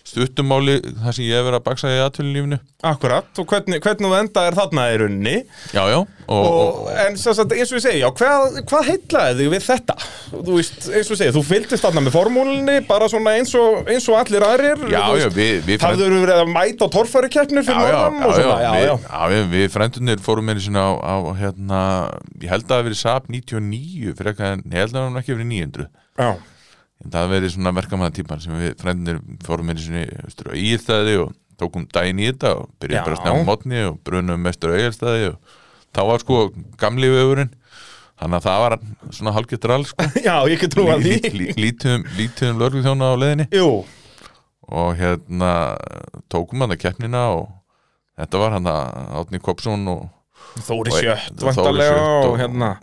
stuttumáli 0.06 0.80
það 0.82 1.14
sem 1.16 1.24
ég 1.28 1.38
hef 1.38 1.46
verið 1.46 1.58
að 1.58 1.64
baksa 1.66 1.90
í 1.92 2.00
aðtölinlífinu 2.02 2.58
Akkurat, 2.82 3.28
og 3.38 3.46
hvernig, 3.46 3.78
hvernig 3.84 4.10
þú 4.10 4.16
enda 4.18 4.42
er 4.48 4.56
þarna 4.58 4.86
í 4.90 4.96
runni 4.98 5.34
Já, 5.70 5.82
já 5.86 5.98
og, 6.02 6.08
og, 6.26 6.88
En 7.04 7.18
svo, 7.20 7.34
svo, 7.38 7.46
eins 7.54 7.70
og 7.70 7.78
ég 7.78 7.84
segi, 7.84 8.00
já, 8.02 8.08
hvað, 8.18 8.58
hvað 8.70 8.88
heitlaði 8.90 9.38
þig 9.38 9.52
við 9.52 9.64
þetta? 9.68 9.96
Þú 10.32 10.56
veist, 10.58 10.78
eins 10.90 11.06
og 11.06 11.14
ég 11.14 11.20
segi, 11.22 11.34
þú 11.36 11.44
fylgdist 11.46 11.86
þarna 11.86 12.04
með 12.08 12.16
formúlinni 12.16 12.76
bara 12.90 13.10
svona 13.12 13.36
eins 13.38 13.54
og, 13.58 13.82
eins 13.86 14.08
og 14.10 14.18
allir 14.18 14.46
aðrir 14.48 14.84
Já, 14.90 15.02
já, 15.22 15.28
við, 15.30 15.62
við 15.70 15.82
Það 15.84 16.02
þurfum 16.02 16.26
verið 16.26 16.42
að 16.42 16.54
mæta 16.58 16.90
á 16.90 16.94
torfærukeppnir 16.98 17.68
fyrir 17.68 17.82
norðan 17.86 18.22
og 18.26 18.36
svona, 18.36 18.60
já, 18.66 18.70
já, 18.82 18.94
já, 19.06 19.20
við, 19.34 19.44
við 19.54 19.68
frendunir 19.76 20.24
fórum 20.26 20.50
með 20.50 20.64
svona 20.66 20.88
á, 20.90 20.92
á, 20.98 21.16
hérna, 21.38 21.82
ég 22.42 22.50
held 22.50 22.66
að 22.66 22.72
það 22.72 22.82
hefði 22.82 22.90
verið 22.90 23.02
SAP 23.04 23.30
99 23.38 24.16
fyrir 24.18 24.32
eitthvað 24.32 24.56
en 24.56 24.66
ég 24.66 24.82
held 24.82 24.96
að 24.96 25.06
það 25.06 25.22
ekki 25.22 25.38
verið 25.38 25.54
900 25.54 25.92
Já 26.18 26.32
það 27.10 27.32
verið 27.32 27.54
svona 27.54 27.72
verkamæðatýpar 27.76 28.42
sem 28.44 28.58
við 28.60 28.76
frendinir 28.80 29.22
fórum 29.46 29.72
í 29.72 29.78
svona 29.80 30.58
íðstæði 30.58 31.16
og 31.22 31.32
tókum 31.60 31.86
dæin 31.90 32.20
í 32.22 32.28
þetta 32.30 32.54
og 32.58 32.68
byrjuðum 32.82 33.08
bara 33.08 33.16
að 33.16 33.22
snjá 33.22 33.46
mótni 33.48 33.82
og 33.88 33.98
brunum 34.06 34.44
mestur 34.46 34.74
auðstæði 34.76 35.32
og 35.32 35.56
þá 35.92 36.02
var 36.08 36.22
sko 36.22 36.38
gamli 36.80 37.10
vefurinn. 37.12 37.52
Þannig 38.22 38.38
að 38.38 38.44
það 38.46 38.60
var 38.62 38.74
svona 39.16 39.32
halggettur 39.34 39.74
alls 39.74 39.90
sko. 39.90 40.06
Já, 40.28 40.36
ég 40.46 40.54
ekki 40.54 40.70
trú 40.70 40.86
að 40.92 41.08
því. 41.08 41.42
Lítum, 41.58 42.04
lítum 42.14 42.60
lörglu 42.60 42.84
þjóna 42.84 43.08
á 43.10 43.14
leðinni 43.18 43.48
Jú. 43.50 43.82
Og 44.72 44.92
hérna 45.00 45.50
tókum 46.30 46.62
hann 46.62 46.74
að 46.76 46.84
keppnina 46.84 47.24
og 47.34 47.48
þetta 48.20 48.42
var 48.44 48.54
hann 48.54 48.68
að 48.70 49.00
Átni 49.18 49.42
Kopsson 49.42 49.82
og 49.90 50.04
Þóri 50.62 50.92
Sjött 50.92 51.42
vantarlega 51.42 52.00
og 52.28 52.34
hérna. 52.40 52.74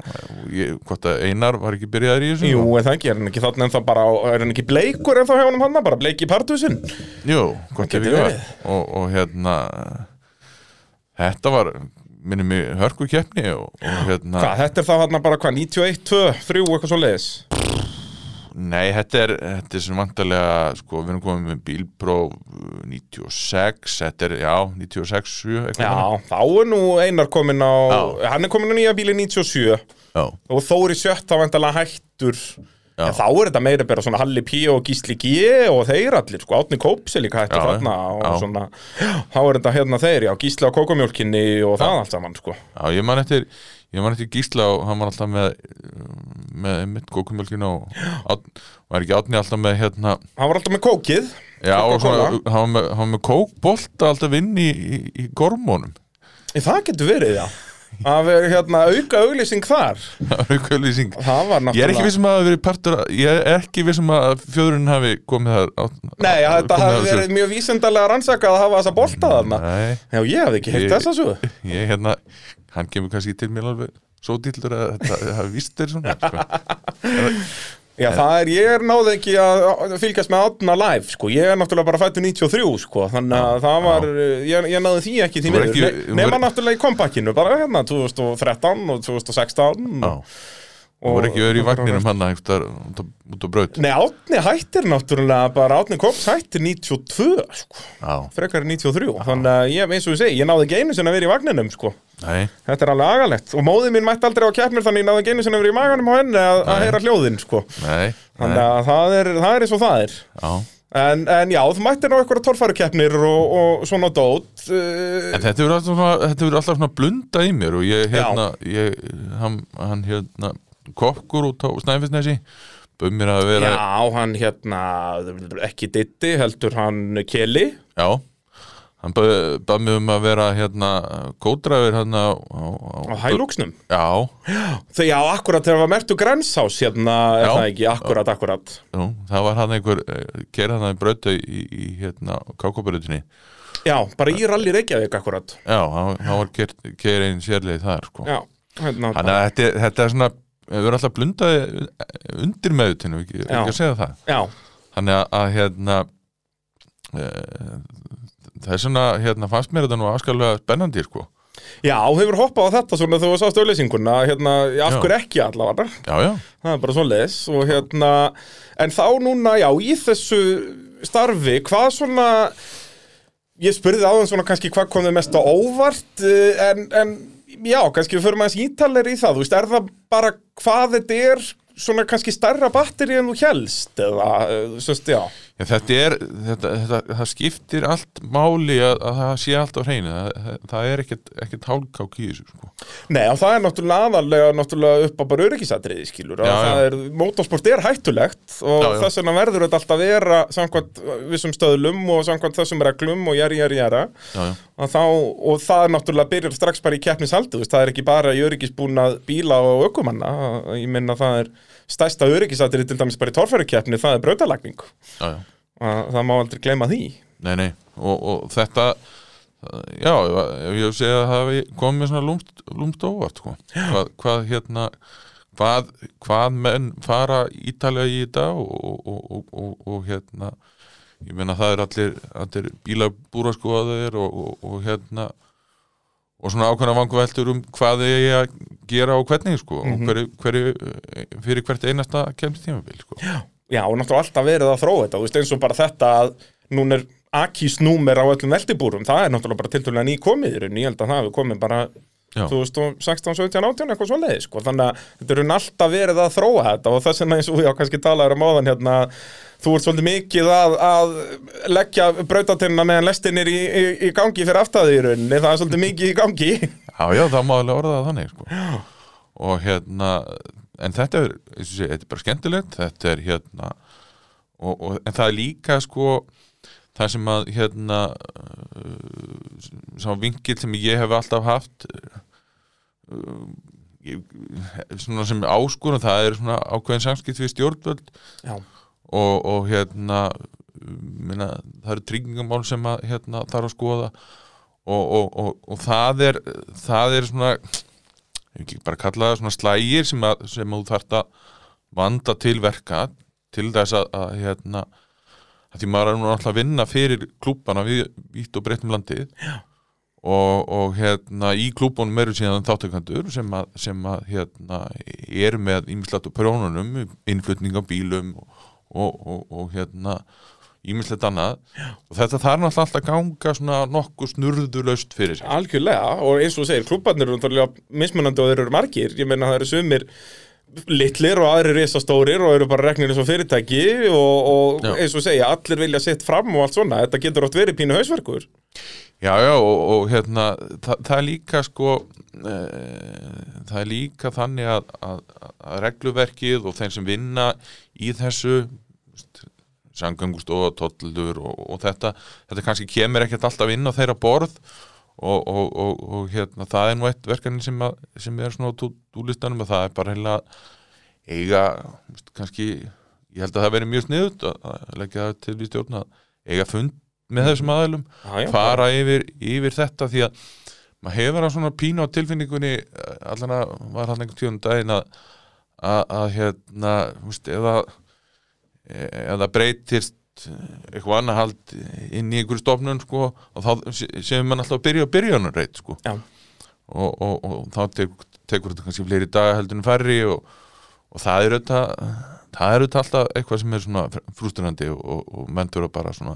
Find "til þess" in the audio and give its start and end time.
303.55-303.97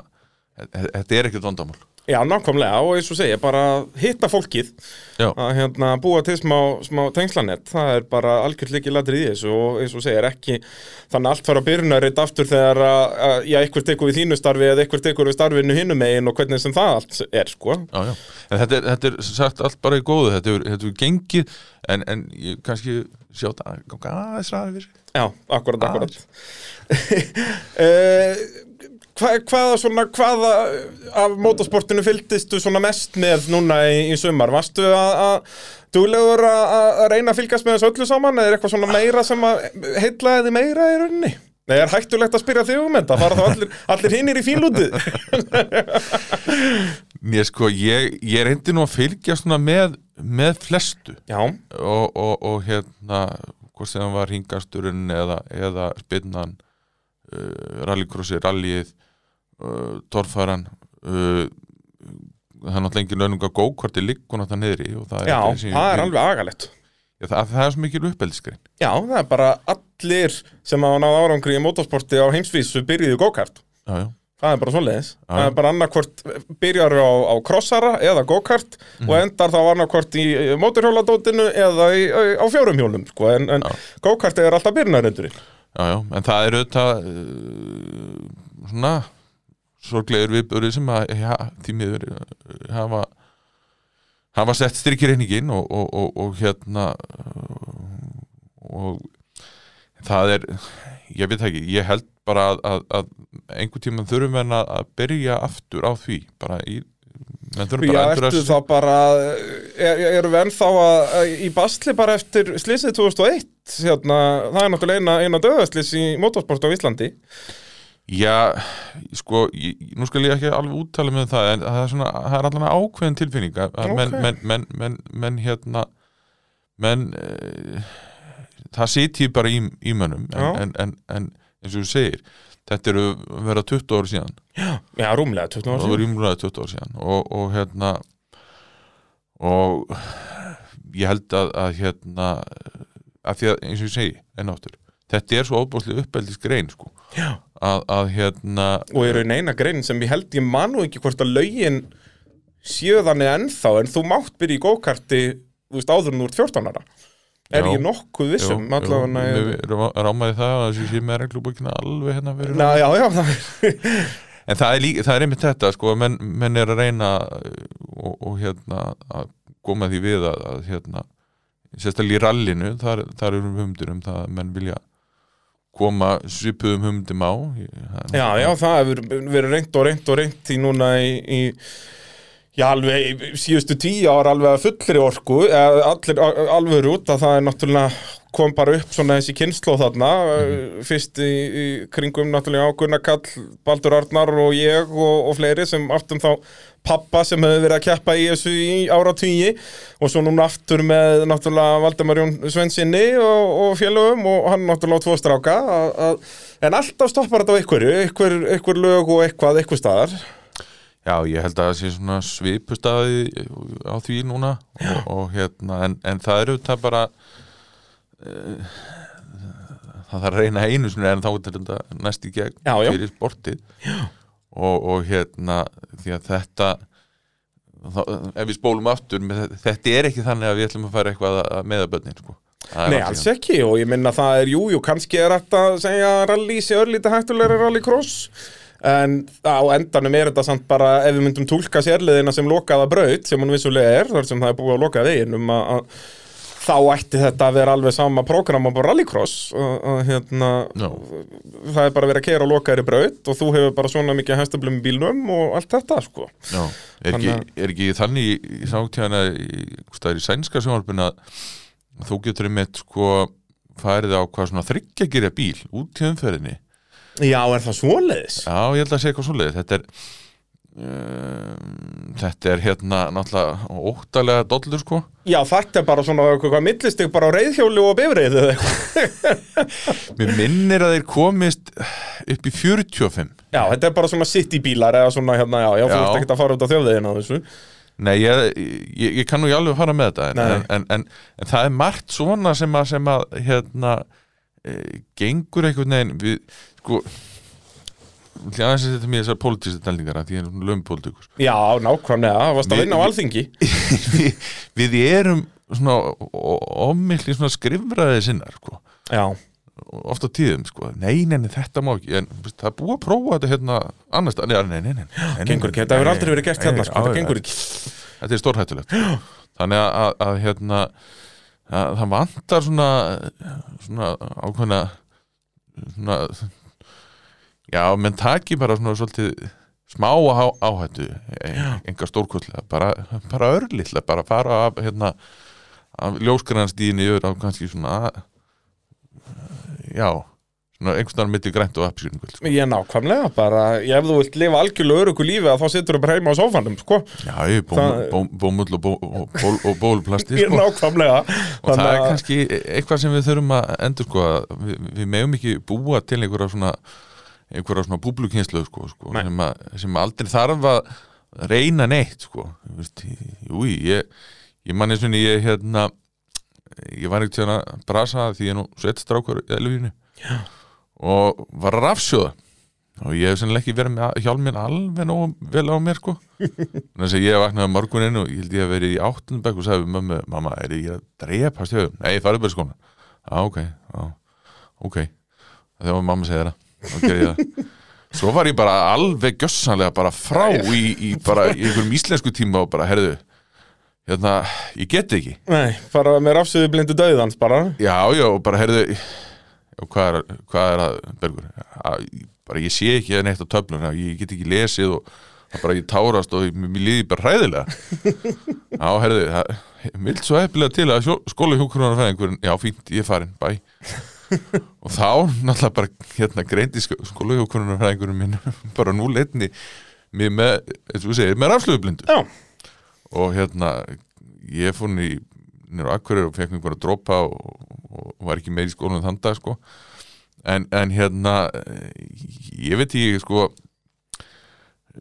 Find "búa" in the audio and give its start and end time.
6.04-6.20, 355.70-356.02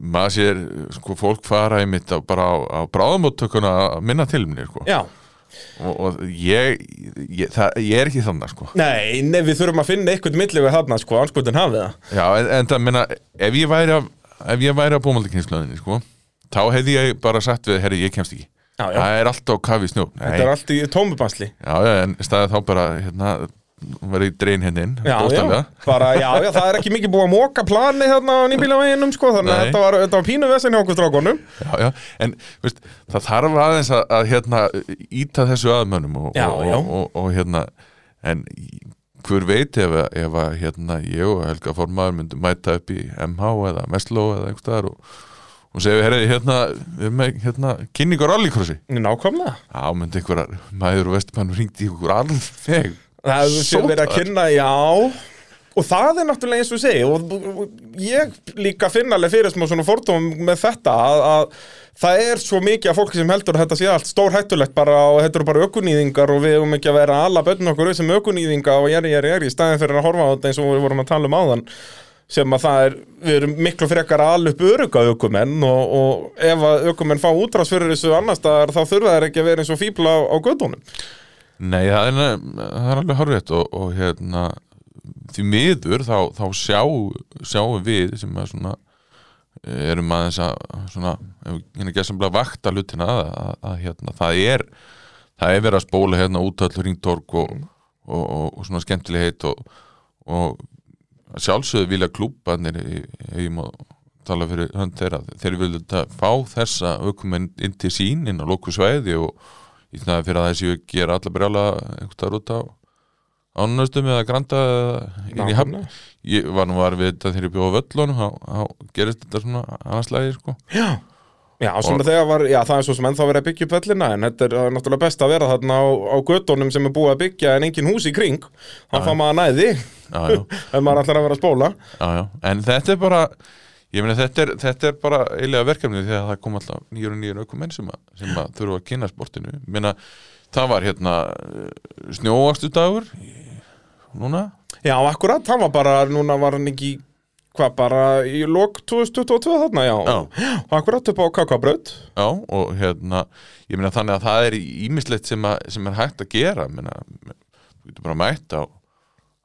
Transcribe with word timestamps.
maður 0.01 0.35
sér 0.37 0.61
sko 0.97 1.17
fólk 1.19 1.43
fara 1.45 1.83
í 1.85 1.89
mitt 1.91 2.09
á, 2.09 2.23
bara 2.25 2.47
á, 2.49 2.57
á 2.65 2.81
bráðamóttökuna 2.89 3.73
að 3.99 4.07
minna 4.09 4.27
til 4.31 4.47
minni 4.47 4.65
sko. 4.71 4.87
Já, 4.89 5.03
og, 5.81 5.93
og 5.93 6.23
ég, 6.29 6.81
ég, 7.29 7.51
það, 7.53 7.77
ég 7.83 8.03
er 8.03 8.11
ekki 8.11 8.25
þannig 8.27 8.53
sko. 8.53 8.71
nei, 8.79 9.21
nei, 9.27 9.41
við 9.47 9.61
þurfum 9.61 9.83
að 9.83 9.91
finna 9.93 10.15
eitthvað 10.15 10.39
millegu 10.41 10.73
þarna, 10.77 11.01
sko, 11.03 11.21
anskutin 11.23 11.61
hafið 11.61 11.83
það. 11.83 11.99
Já, 12.19 12.25
en, 12.39 12.51
en 12.59 12.73
það 12.73 12.87
minna 12.87 13.05
ef 13.49 13.61
ég 13.61 13.73
væri 13.73 13.99
að, 13.99 14.09
ef 14.55 14.65
ég 14.69 14.81
væri 14.81 14.99
að 14.99 15.05
bómaldikynnslöðinni 15.09 15.81
sko, 15.81 16.01
þá 16.53 16.63
hefði 16.77 16.99
ég 16.99 17.21
bara 17.23 17.45
sagt 17.45 17.71
við, 17.71 17.83
herri, 17.85 18.03
ég 18.05 18.15
kemst 18.15 18.37
ekki. 18.37 18.49
Já, 18.81 18.87
já. 18.89 18.99
það 18.99 19.15
er 19.21 19.29
alltaf 19.29 19.59
kafi 19.67 19.89
snjó 19.91 20.05
Þetta 20.17 20.39
er 20.41 20.51
allt 20.51 20.71
í 20.73 20.77
tómubansli 20.91 21.49
já, 21.53 21.75
já, 21.85 21.91
en 22.07 22.15
staðið 22.25 22.55
þá 22.55 22.61
bara 22.71 22.85
hérna, 23.05 23.33
verið 24.13 24.35
drein 24.41 24.65
hérna 24.67 24.87
inn 24.87 24.95
Já, 25.07 25.17
já, 25.33 25.43
bara, 25.87 26.13
já, 26.19 26.29
já, 26.45 26.51
það 26.55 26.69
er 26.69 26.79
ekki 26.81 26.93
mikið 26.95 27.13
búið 27.15 27.25
að 27.27 27.33
móka 27.33 27.65
plani 27.69 28.09
hérna 28.11 28.39
á 28.39 28.51
nýbílaveginum, 28.53 29.15
sko, 29.17 29.33
þannig 29.37 29.55
að 29.55 29.63
þetta 29.67 29.85
var, 29.85 29.99
þetta 30.05 30.21
var 30.21 30.29
pínu 30.29 30.51
vesinn 30.53 30.77
hjá 30.77 30.81
okkur 30.83 30.99
strákonum. 30.99 31.41
já, 31.63 31.73
já, 31.83 31.89
en 32.27 32.37
veist, 32.65 32.83
það 33.13 33.29
þarf 33.29 33.61
aðeins 33.67 33.93
að, 33.93 34.05
að 34.19 34.31
hérna, 34.33 34.63
íta 35.23 35.47
þessu 35.51 35.75
aðmönnum 35.77 36.21
og, 36.23 36.31
og. 36.37 36.73
Og, 36.83 37.11
og, 37.19 37.29
hérna 37.35 37.67
en 38.23 38.45
hver 39.27 39.47
veit 39.47 39.79
ef, 39.81 39.99
ef 40.19 40.39
að 40.45 40.57
hérna, 40.63 40.99
ég 41.07 41.27
og 41.27 41.45
Helga 41.47 41.75
Formaður 41.77 42.17
myndum 42.19 42.43
mæta 42.43 42.79
upp 42.79 42.91
í 42.93 43.05
MH 43.11 43.53
eða 43.71 43.85
Mestló 43.93 44.27
eða 44.37 44.51
einhvers 44.51 44.65
staðar 44.65 44.91
og, 44.91 45.15
og 45.73 45.85
segja, 45.85 46.03
herri, 46.07 46.27
hérna, 46.31 46.59
við 46.99 47.07
erum 47.09 47.21
með 47.21 47.39
hérna, 47.47 47.77
kynningar 47.97 48.35
rallycrossi 48.35 48.79
Nákvæmlega. 48.93 49.55
Já, 49.71 49.87
myndi 49.99 50.23
einhverjar 50.23 50.59
maður 50.83 51.13
og 51.13 51.19
vestmann 51.19 51.55
ringdi 51.57 51.87
í 51.87 51.91
ykkur 51.91 52.15
alveg 52.19 52.99
Það 53.23 53.45
er 53.45 53.67
Sótar. 53.67 53.91
verið 53.93 54.03
að 54.07 54.17
kynna, 54.17 54.49
já 54.51 54.73
Og 55.73 55.87
það 55.89 56.19
er 56.21 56.27
náttúrulega 56.29 56.61
eins 56.61 56.71
og 56.73 56.77
ég 56.77 56.83
segi 56.83 57.05
og 57.09 58.01
ég 58.03 58.35
líka 58.61 58.91
finna 58.93 59.17
alveg 59.17 59.33
fyrir 59.33 59.55
smá 59.55 59.65
svona 59.65 59.87
fordóm 59.87 60.27
með 60.45 60.59
þetta 60.67 60.93
að, 60.93 61.23
að 61.31 61.55
það 62.03 62.25
er 62.27 62.43
svo 62.43 62.61
mikið 62.61 62.91
af 62.93 62.99
fólki 62.99 63.21
sem 63.21 63.33
heldur 63.33 63.57
að 63.57 63.65
þetta 63.65 63.79
sé 63.81 63.89
allt 63.89 64.11
stór 64.11 64.37
hættulegt 64.37 64.75
bara 64.77 64.99
og 65.15 65.23
þetta 65.25 65.41
eru 65.41 65.49
bara 65.49 65.65
ökunýðingar 65.69 66.35
og 66.35 66.45
við 66.45 66.59
höfum 66.59 66.77
ekki 66.77 66.93
að 66.93 66.99
vera 66.99 67.23
að 67.23 67.29
alla 67.31 67.45
bönnum 67.47 67.73
okkur 67.73 67.93
sem 67.97 68.13
ökunýðinga 68.19 68.77
og 68.83 68.91
jæri, 68.93 69.15
jæri 69.15 69.49
í 69.49 69.55
staðin 69.55 69.81
fyrir 69.81 70.01
að 70.03 70.07
horfa 70.11 70.29
á 70.29 70.33
þetta 70.35 70.53
eins 70.53 70.61
og 70.61 70.69
við 70.75 70.85
vorum 70.85 71.03
að 71.05 71.11
tala 71.15 71.31
um 71.31 71.39
áðan 71.41 71.65
sem 72.33 72.55
að 72.57 72.63
það 72.67 72.85
er, 72.85 72.95
við 73.25 73.39
erum 73.39 73.57
miklu 73.65 73.89
frekar 73.91 74.25
að 74.25 74.53
upp 74.53 74.63
öruga 74.69 75.07
ökumenn 75.13 75.67
og, 75.69 75.97
og 75.97 76.45
ef 76.53 76.69
að 76.69 76.87
ökumenn 76.93 77.21
fá 77.21 77.29
útrás 77.33 77.73
fyrir 77.73 77.93
þessu 77.93 78.13
annar 78.17 78.37
staðar 78.37 78.73
þá 78.77 78.83
þurfa 78.93 79.17
þær 79.17 79.29
ekki 79.29 79.43
að 79.43 79.51
vera 79.51 79.65
eins 79.65 79.73
og 79.73 79.81
fíbla 79.81 80.15
á, 80.17 80.21
á 80.33 80.37
gödunum 80.41 80.81
Nei, 81.59 81.85
það 81.91 82.09
er, 82.09 82.39
það 82.57 82.89
er 82.93 83.01
alveg 83.03 83.19
horrið 83.21 83.53
og, 83.59 83.69
og 83.77 83.93
hérna 83.97 84.47
því 85.33 85.45
miður 85.49 86.07
þá, 86.07 86.17
þá 86.37 86.47
sjá, 86.57 86.81
sjáum 87.47 87.85
við 87.85 88.17
sem 88.21 88.33
að 88.39 88.51
svona 88.55 88.75
erum 89.63 90.11
aðeins 90.15 90.41
að 90.43 90.57
svona, 90.91 91.13
hérna 91.77 91.95
gesamlega 91.95 92.35
vakta 92.35 92.73
hlutina 92.73 93.07
að, 93.07 93.23
að, 93.29 93.55
að 93.69 93.79
hérna, 93.85 94.15
það 94.19 94.41
er 94.43 94.67
það 95.43 95.55
er 95.55 95.65
verið 95.65 95.79
að 95.79 95.87
spóla 95.87 96.21
hérna 96.21 96.43
út 96.43 96.65
öll 96.67 96.85
ringtorg 96.87 97.39
og, 97.43 97.57
og, 98.07 98.23
og, 98.51 98.61
svona 98.67 98.83
skemmtilegheit 98.83 99.47
og, 99.49 99.65
að 100.27 101.47
sjálfsögðu 101.47 101.91
vilja 101.91 102.11
klúbanir 102.13 102.79
ef 102.83 103.39
ég 103.39 103.53
má 103.55 103.65
tala 104.27 104.47
fyrir 104.47 104.71
hönd 104.79 104.95
þeirra. 104.99 105.23
Þeir 105.41 105.59
vilja 105.59 106.05
fá 106.15 106.31
þessa 106.47 106.97
aukumenn 107.03 107.51
inn 107.63 107.75
til 107.75 107.91
sín 107.91 108.29
inn 108.31 108.43
á 108.43 108.47
lóku 108.47 108.75
sveiði 108.75 109.17
og 109.19 109.33
í 109.93 110.01
þess 110.01 110.27
fyrir 110.27 110.41
að 110.41 110.49
þessi 110.51 110.77
gera 110.89 111.19
alla 111.19 111.35
brjála 111.35 111.65
einhvern 112.01 112.21
þar 112.23 112.39
út 112.39 112.53
á 112.53 112.61
ánustum 113.53 114.09
eða 114.09 114.25
granda 114.25 114.59
eða 114.65 115.47
í 115.51 115.57
hafn 115.57 115.75
Nákvæmlega. 115.77 116.03
ég 116.33 116.53
var 116.57 116.69
nú 116.69 116.77
var 116.81 116.97
við 116.97 117.11
þetta 117.13 117.33
þegar 117.35 117.47
ég 117.49 117.55
bjóða 117.57 117.73
völlunum 117.79 118.21
þá, 118.21 118.29
gerist 118.97 119.25
þetta 119.27 119.43
svona 119.43 119.63
annarslægi 119.83 120.37
sko. 120.39 120.55
Já, 120.73 120.87
já, 121.61 121.71
svona 121.85 122.07
þegar 122.09 122.29
var, 122.31 122.45
já, 122.49 122.59
það 122.71 122.79
er 122.79 122.87
svo 122.89 122.97
sem 122.97 123.09
ennþá 123.11 123.27
verið 123.29 123.43
að 123.43 123.49
byggja 123.51 123.69
upp 123.69 123.75
vellina 123.77 124.11
en 124.17 124.29
þetta 124.29 124.49
er 124.49 124.77
náttúrulega 124.77 125.05
best 125.05 125.25
að 125.25 125.35
vera 125.35 125.51
þarna 125.53 125.81
á, 125.85 125.85
á 125.85 126.17
göttunum 126.33 126.73
sem 126.73 126.89
er 126.89 126.95
búið 126.97 127.13
að 127.13 127.21
byggja 127.27 127.57
en 127.59 127.69
engin 127.69 127.91
hús 127.93 128.09
í 128.09 128.15
kring 128.17 128.49
þá 128.89 128.97
fá 129.05 129.13
maður 129.13 129.39
næði 129.43 129.69
já, 129.69 130.23
já, 130.33 130.41
ef 130.73 130.79
maður 130.81 131.03
ætlar 131.05 131.21
að 131.21 131.29
vera 131.29 131.37
að 131.37 131.43
spóla 131.43 131.73
já, 131.77 132.09
já. 132.17 132.25
en 132.49 132.65
þetta 132.71 132.97
er 132.97 133.03
bara 133.05 133.23
ég 133.93 134.05
meina 134.05 134.17
þetta 134.19 134.45
er, 134.47 134.53
þetta 134.63 134.91
er 134.91 134.99
bara 135.03 135.23
eiginlega 135.37 135.69
verkefni 135.69 136.03
því 136.07 136.17
að 136.19 136.29
það 136.31 136.41
kom 136.45 136.59
alltaf 136.59 136.83
nýjur 136.91 137.15
og 137.15 137.21
nýjur 137.23 137.41
aukumenn 137.45 137.75
sem, 137.75 137.89
sem 138.19 138.35
að 138.41 138.53
þurfa 138.59 138.81
að 138.81 138.87
kynna 138.91 139.11
sportinu. 139.13 139.55
Ég 139.59 139.71
meina 139.77 139.95
það 140.53 140.69
var 140.73 140.87
hérna 140.89 141.15
snjóastu 142.19 142.71
dagur 142.73 143.09
núna. 144.17 144.51
Já, 144.83 144.97
akkurat, 145.09 145.47
hann 145.49 145.61
var 145.63 145.73
bara, 145.73 145.97
núna 146.11 146.37
var 146.41 146.57
hann 146.59 146.69
ekki 146.73 146.97
hvað 147.53 147.75
bara 147.77 148.03
í 148.25 148.43
lok 148.49 148.81
2022 148.89 149.59
þarna, 149.61 149.83
já, 149.85 149.97
Já. 150.09 150.53
akkurat 150.73 151.09
upp 151.13 151.19
á 151.21 151.27
Kakabraut. 151.37 151.93
Já, 152.17 152.25
og 152.49 152.71
hérna, 152.81 153.27
ég 153.69 153.77
meina 153.77 153.93
þannig 153.93 154.17
að 154.17 154.25
það 154.25 154.47
er 154.49 154.57
ímislegt 154.89 155.29
sem, 155.29 155.45
að, 155.45 155.59
sem 155.75 155.91
er 155.91 155.99
hægt 155.99 156.25
að 156.25 156.31
gera 156.33 156.65
meina, 156.73 156.95
þú 157.29 157.91
getur 157.91 158.07
bara 158.09 158.17
mætt 158.23 158.57
á, 158.57 158.63